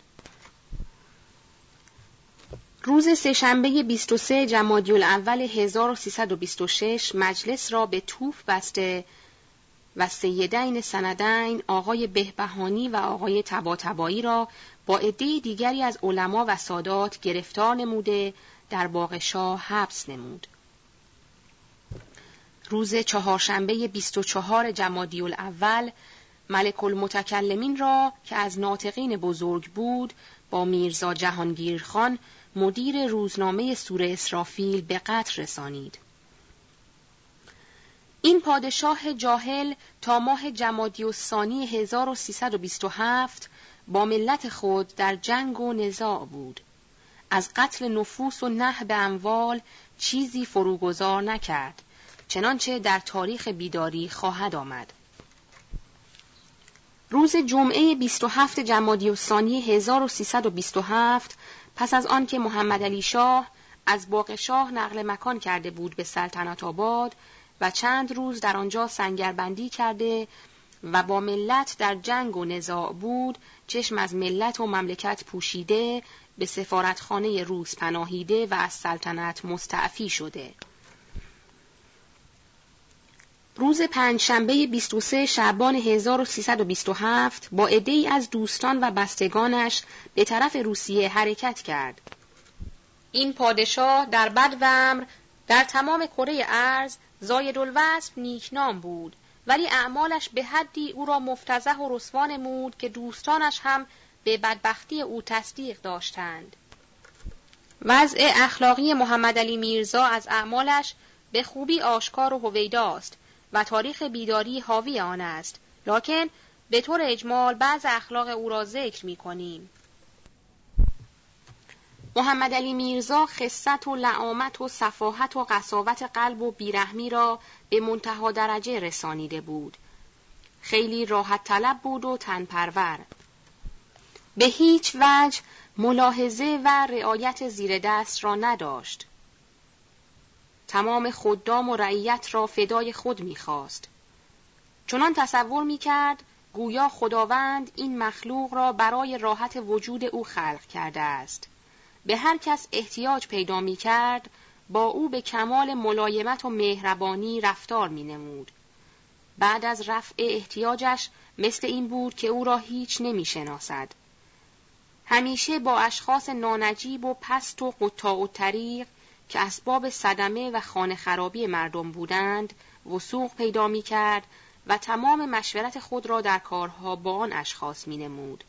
روز 2.84 3.18
سهشنبه 3.18 3.84
23 3.84 4.46
جمادی 4.46 4.92
الاول 4.92 5.42
1326 5.42 7.16
مجلس 7.16 7.74
را 7.74 7.86
به 7.86 8.00
توف 8.00 8.44
بسته 8.48 9.06
و 9.96 10.08
سیدین 10.08 10.82
سندین 10.82 11.64
آقای 11.68 12.08
بهبهانی 12.08 12.88
و 12.88 12.96
آقای 12.96 13.44
تباتبایی 13.44 14.22
را 14.22 14.48
با 14.86 14.98
عده 14.98 15.40
دیگری 15.40 15.84
از 15.84 16.00
علما 16.04 16.46
و 16.48 16.58
سادات 16.58 17.20
گرفتار 17.20 17.76
نموده 17.76 18.34
در 18.70 18.88
باغ 18.88 19.18
شاه 19.18 19.60
حبس 19.60 20.10
نمود. 20.10 20.48
روز 22.70 22.96
چهارشنبه 22.96 23.88
24 23.88 24.72
جمادی 24.72 25.22
الاول 25.22 25.92
ملک 26.50 26.84
المتکلمین 26.84 27.78
را 27.78 28.14
که 28.26 28.36
از 28.36 28.60
ناطقین 28.60 29.18
بزرگ 29.18 29.70
بود 29.72 30.14
با 30.50 30.66
میرزا 30.66 31.14
جهانگیر 31.14 31.84
خان 31.84 32.20
مدیر 32.56 33.08
روزنامه 33.08 33.76
سور 33.76 34.04
اسرافیل 34.04 34.82
به 34.82 35.02
قتل 35.06 35.42
رسانید. 35.42 36.00
این 38.22 38.42
پادشاه 38.42 39.14
جاهل 39.14 39.74
تا 40.02 40.20
ماه 40.20 40.52
جمادی 40.52 41.04
و 41.04 41.12
ثانی 41.12 41.66
1327 41.68 43.50
با 43.88 44.06
ملت 44.06 44.50
خود 44.50 44.96
در 44.96 45.16
جنگ 45.16 45.60
و 45.60 45.74
نزاع 45.74 46.26
بود. 46.26 46.62
از 47.32 47.50
قتل 47.56 47.88
نفوس 47.88 48.44
و 48.44 48.50
نه 48.50 48.84
به 48.84 48.96
اموال 48.96 49.62
چیزی 49.98 50.46
فروگذار 50.46 51.22
نکرد. 51.22 51.82
چنانچه 52.28 52.80
در 52.80 53.00
تاریخ 53.00 53.48
بیداری 53.48 54.10
خواهد 54.10 54.56
آمد. 54.56 54.94
روز 57.10 57.36
جمعه 57.36 57.96
27 57.96 58.60
جمادی 58.60 59.10
و 59.10 59.16
ثانی 59.16 59.62
1327 59.62 61.38
پس 61.80 61.94
از 61.94 62.06
آنکه 62.06 62.40
محمد 62.40 62.84
علی 62.84 63.02
شاه 63.02 63.48
از 63.86 64.10
باغ 64.10 64.36
شاه 64.36 64.72
نقل 64.72 65.04
مکان 65.12 65.40
کرده 65.40 65.72
بود 65.72 65.96
به 65.96 66.04
سلطنت 66.04 66.64
آباد 66.64 67.16
و 67.62 67.72
چند 67.72 68.12
روز 68.12 68.42
در 68.42 68.58
آنجا 68.58 68.88
سنگربندی 68.88 69.70
کرده 69.70 70.28
و 70.84 71.04
با 71.04 71.20
ملت 71.20 71.76
در 71.80 71.96
جنگ 71.96 72.38
و 72.38 72.46
نزاع 72.46 72.94
بود 72.94 73.38
چشم 73.68 73.98
از 73.98 74.16
ملت 74.16 74.60
و 74.60 74.68
مملکت 74.68 75.24
پوشیده 75.24 76.04
به 76.38 76.46
سفارتخانه 76.46 77.44
روس 77.44 77.76
پناهیده 77.76 78.46
و 78.46 78.54
از 78.54 78.74
سلطنت 78.74 79.46
مستعفی 79.46 80.10
شده. 80.10 80.54
روز 83.60 83.82
پنجشنبه 83.82 84.68
23 84.68 85.26
شعبان 85.26 85.76
1327 85.76 87.50
با 87.52 87.68
عدهای 87.68 88.08
از 88.08 88.30
دوستان 88.30 88.84
و 88.84 88.92
بستگانش 88.92 89.82
به 90.16 90.24
طرف 90.24 90.56
روسیه 90.56 91.10
حرکت 91.10 91.62
کرد. 91.62 92.02
این 93.12 93.34
پادشاه 93.34 94.06
در 94.06 94.30
بد 94.30 94.58
و 94.62 94.96
در 95.48 95.64
تمام 95.64 96.06
کره 96.06 96.46
ارز 96.48 96.98
زاید 97.22 97.58
الوصف 97.58 98.18
نیکنام 98.18 98.80
بود 98.80 99.16
ولی 99.48 99.68
اعمالش 99.68 100.30
به 100.30 100.44
حدی 100.44 100.92
او 100.92 101.06
را 101.06 101.20
مفتزه 101.20 101.74
و 101.74 101.96
رسوا 101.96 102.26
نمود 102.26 102.78
که 102.78 102.90
دوستانش 102.90 103.60
هم 103.64 103.86
به 104.24 104.38
بدبختی 104.38 105.02
او 105.02 105.22
تصدیق 105.22 105.82
داشتند. 105.82 106.56
وضع 107.82 108.32
اخلاقی 108.36 108.94
محمد 108.94 109.40
علی 109.40 109.58
میرزا 109.58 110.04
از 110.04 110.28
اعمالش 110.28 110.94
به 111.32 111.44
خوبی 111.44 111.82
آشکار 111.82 112.34
و 112.34 112.40
هویداست 112.40 113.18
و 113.54 113.64
تاریخ 113.64 114.02
بیداری 114.02 114.60
حاوی 114.60 115.00
آن 115.00 115.22
است 115.22 115.60
لکن 115.88 116.26
به 116.70 116.82
طور 116.82 117.00
اجمال 117.04 117.54
بعض 117.54 117.82
اخلاق 117.86 118.28
او 118.28 118.50
را 118.50 118.66
ذکر 118.66 119.06
می 119.06 119.16
کنیم. 119.16 119.70
محمد 122.16 122.54
علی 122.54 122.74
میرزا 122.74 123.26
خصت 123.26 123.88
و 123.88 123.96
لعامت 123.96 124.62
و 124.62 124.68
صفاحت 124.68 125.36
و 125.36 125.46
قصاوت 125.50 126.04
قلب 126.14 126.42
و 126.42 126.52
بیرحمی 126.52 127.10
را 127.10 127.40
به 127.70 127.80
منتها 127.80 128.32
درجه 128.32 128.80
رسانیده 128.80 129.42
بود. 129.42 129.78
خیلی 130.62 131.06
راحت 131.06 131.44
طلب 131.44 131.80
بود 131.84 132.06
و 132.06 132.18
تنپرور. 132.18 133.00
به 134.38 134.46
هیچ 134.46 134.96
وجه 134.96 135.42
ملاحظه 135.78 136.62
و 136.66 136.88
رعایت 136.90 137.50
زیر 137.50 137.80
دست 137.80 138.24
را 138.24 138.36
نداشت. 138.36 139.09
تمام 140.70 141.12
خدام 141.12 141.70
و 141.70 141.76
رعیت 141.76 142.28
را 142.32 142.48
فدای 142.48 142.94
خود 142.94 143.22
می‌خواست. 143.22 143.88
چنان 144.88 145.14
تصور 145.14 145.64
می‌کرد 145.64 146.24
گویا 146.54 146.90
خداوند 146.90 147.72
این 147.76 147.98
مخلوق 147.98 148.54
را 148.54 148.72
برای 148.72 149.18
راحت 149.18 149.64
وجود 149.68 150.06
او 150.06 150.24
خلق 150.24 150.62
کرده 150.74 151.02
است. 151.02 151.48
به 152.06 152.18
هر 152.18 152.38
کس 152.38 152.68
احتیاج 152.72 153.28
پیدا 153.28 153.60
می 153.60 153.76
کرد 153.76 154.30
با 154.70 154.84
او 154.84 155.10
به 155.10 155.22
کمال 155.22 155.74
ملایمت 155.74 156.46
و 156.46 156.50
مهربانی 156.50 157.42
رفتار 157.42 157.90
می 157.90 158.04
نمود. 158.04 158.52
بعد 159.38 159.66
از 159.66 159.90
رفع 159.90 160.16
احتیاجش 160.18 161.10
مثل 161.38 161.68
این 161.68 161.88
بود 161.88 162.14
که 162.14 162.28
او 162.28 162.44
را 162.44 162.58
هیچ 162.58 163.02
نمی 163.02 163.26
شناسد. 163.26 163.90
همیشه 165.06 165.60
با 165.60 165.80
اشخاص 165.80 166.30
نانجیب 166.30 167.06
و 167.06 167.14
پست 167.22 167.62
و 167.62 167.74
قطاع 167.82 168.16
و 168.16 168.28
طریق 168.28 168.88
که 169.30 169.40
اسباب 169.40 169.90
صدمه 169.90 170.52
و 170.52 170.60
خانه 170.60 170.96
خرابی 170.96 171.48
مردم 171.48 171.92
بودند 171.92 172.54
وسوق 172.94 173.36
پیدا 173.36 173.68
می 173.68 173.82
کرد 173.82 174.24
و 174.68 174.78
تمام 174.78 175.30
مشورت 175.30 175.80
خود 175.80 176.06
را 176.06 176.22
در 176.22 176.40
کارها 176.40 176.96
با 176.96 177.18
آن 177.18 177.34
اشخاص 177.34 177.88
می 177.88 177.98
نمود. 177.98 178.44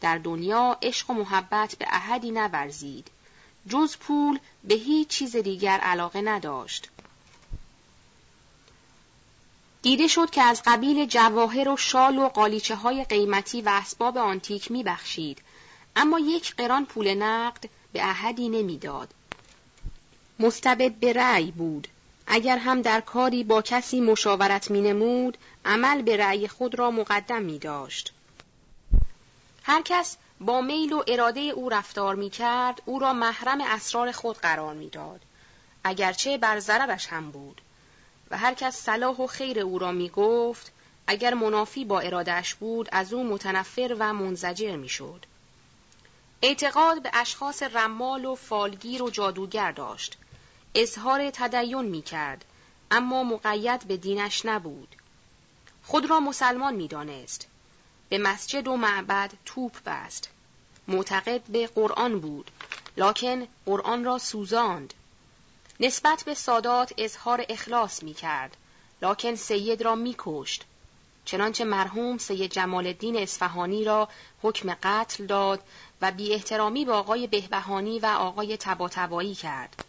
در 0.00 0.18
دنیا 0.18 0.78
عشق 0.82 1.10
و 1.10 1.14
محبت 1.14 1.74
به 1.78 1.86
احدی 1.88 2.30
نورزید. 2.30 3.10
جز 3.68 3.96
پول 3.96 4.38
به 4.64 4.74
هیچ 4.74 5.08
چیز 5.08 5.36
دیگر 5.36 5.78
علاقه 5.78 6.20
نداشت. 6.20 6.88
دیده 9.82 10.06
شد 10.06 10.30
که 10.30 10.42
از 10.42 10.62
قبیل 10.66 11.06
جواهر 11.06 11.68
و 11.68 11.76
شال 11.76 12.18
و 12.18 12.28
قالیچه 12.28 12.74
های 12.74 13.04
قیمتی 13.04 13.62
و 13.62 13.68
اسباب 13.68 14.18
آنتیک 14.18 14.70
می 14.70 14.82
بخشید. 14.82 15.42
اما 15.96 16.18
یک 16.18 16.54
قران 16.54 16.86
پول 16.86 17.14
نقد 17.14 17.68
به 17.92 18.04
احدی 18.04 18.48
نمی‌داد. 18.48 19.14
مستبد 20.40 20.92
به 20.92 21.12
رأی 21.12 21.50
بود. 21.50 21.88
اگر 22.26 22.58
هم 22.58 22.82
در 22.82 23.00
کاری 23.00 23.44
با 23.44 23.62
کسی 23.62 24.00
مشاورت 24.00 24.70
می 24.70 24.80
نمود، 24.80 25.38
عمل 25.64 26.02
به 26.02 26.16
رأی 26.16 26.48
خود 26.48 26.78
را 26.78 26.90
مقدم 26.90 27.42
می 27.42 27.58
داشت. 27.58 28.12
هر 29.62 29.82
کس 29.82 30.16
با 30.40 30.60
میل 30.60 30.92
و 30.92 31.02
اراده 31.06 31.40
او 31.40 31.68
رفتار 31.68 32.14
می 32.14 32.30
کرد، 32.30 32.82
او 32.84 32.98
را 32.98 33.12
محرم 33.12 33.60
اسرار 33.60 34.12
خود 34.12 34.38
قرار 34.38 34.74
می 34.74 34.88
داد. 34.88 35.20
اگرچه 35.84 36.38
بر 36.38 36.60
ضررش 36.60 37.06
هم 37.06 37.30
بود. 37.30 37.60
و 38.30 38.38
هر 38.38 38.54
کس 38.54 38.76
صلاح 38.76 39.16
و 39.16 39.26
خیر 39.26 39.60
او 39.60 39.78
را 39.78 39.92
می 39.92 40.08
گفت، 40.08 40.72
اگر 41.06 41.34
منافی 41.34 41.84
با 41.84 42.00
ارادش 42.00 42.54
بود، 42.54 42.88
از 42.92 43.12
او 43.12 43.24
متنفر 43.24 43.96
و 43.98 44.12
منزجر 44.12 44.76
می 44.76 44.88
شد. 44.88 45.26
اعتقاد 46.42 47.02
به 47.02 47.10
اشخاص 47.12 47.62
رمال 47.62 48.24
و 48.24 48.34
فالگیر 48.34 49.02
و 49.02 49.10
جادوگر 49.10 49.72
داشت. 49.72 50.16
اظهار 50.74 51.30
تدین 51.30 51.82
می 51.82 52.02
کرد، 52.02 52.44
اما 52.90 53.24
مقید 53.24 53.84
به 53.88 53.96
دینش 53.96 54.46
نبود. 54.46 54.96
خود 55.82 56.10
را 56.10 56.20
مسلمان 56.20 56.74
می 56.74 56.88
دانست. 56.88 57.46
به 58.08 58.18
مسجد 58.18 58.68
و 58.68 58.76
معبد 58.76 59.32
توپ 59.44 59.72
بست. 59.86 60.28
معتقد 60.88 61.42
به 61.42 61.66
قرآن 61.66 62.20
بود، 62.20 62.50
لکن 62.96 63.46
قرآن 63.66 64.04
را 64.04 64.18
سوزاند. 64.18 64.94
نسبت 65.80 66.22
به 66.22 66.34
سادات 66.34 66.92
اظهار 66.98 67.44
اخلاص 67.48 68.02
می 68.02 68.14
کرد، 68.14 68.56
لکن 69.02 69.34
سید 69.34 69.82
را 69.82 69.94
می 69.94 70.14
کشت. 70.18 70.64
چنانچه 71.24 71.64
مرحوم 71.64 72.18
سید 72.18 72.50
جمال 72.50 72.86
الدین 72.86 73.16
اصفهانی 73.16 73.84
را 73.84 74.08
حکم 74.42 74.76
قتل 74.82 75.26
داد 75.26 75.62
و 76.00 76.12
بی 76.12 76.34
احترامی 76.34 76.84
به 76.84 76.92
آقای 76.92 77.26
بهبهانی 77.26 77.98
و 77.98 78.06
آقای 78.06 78.56
تباتبایی 78.56 79.34
کرد. 79.34 79.84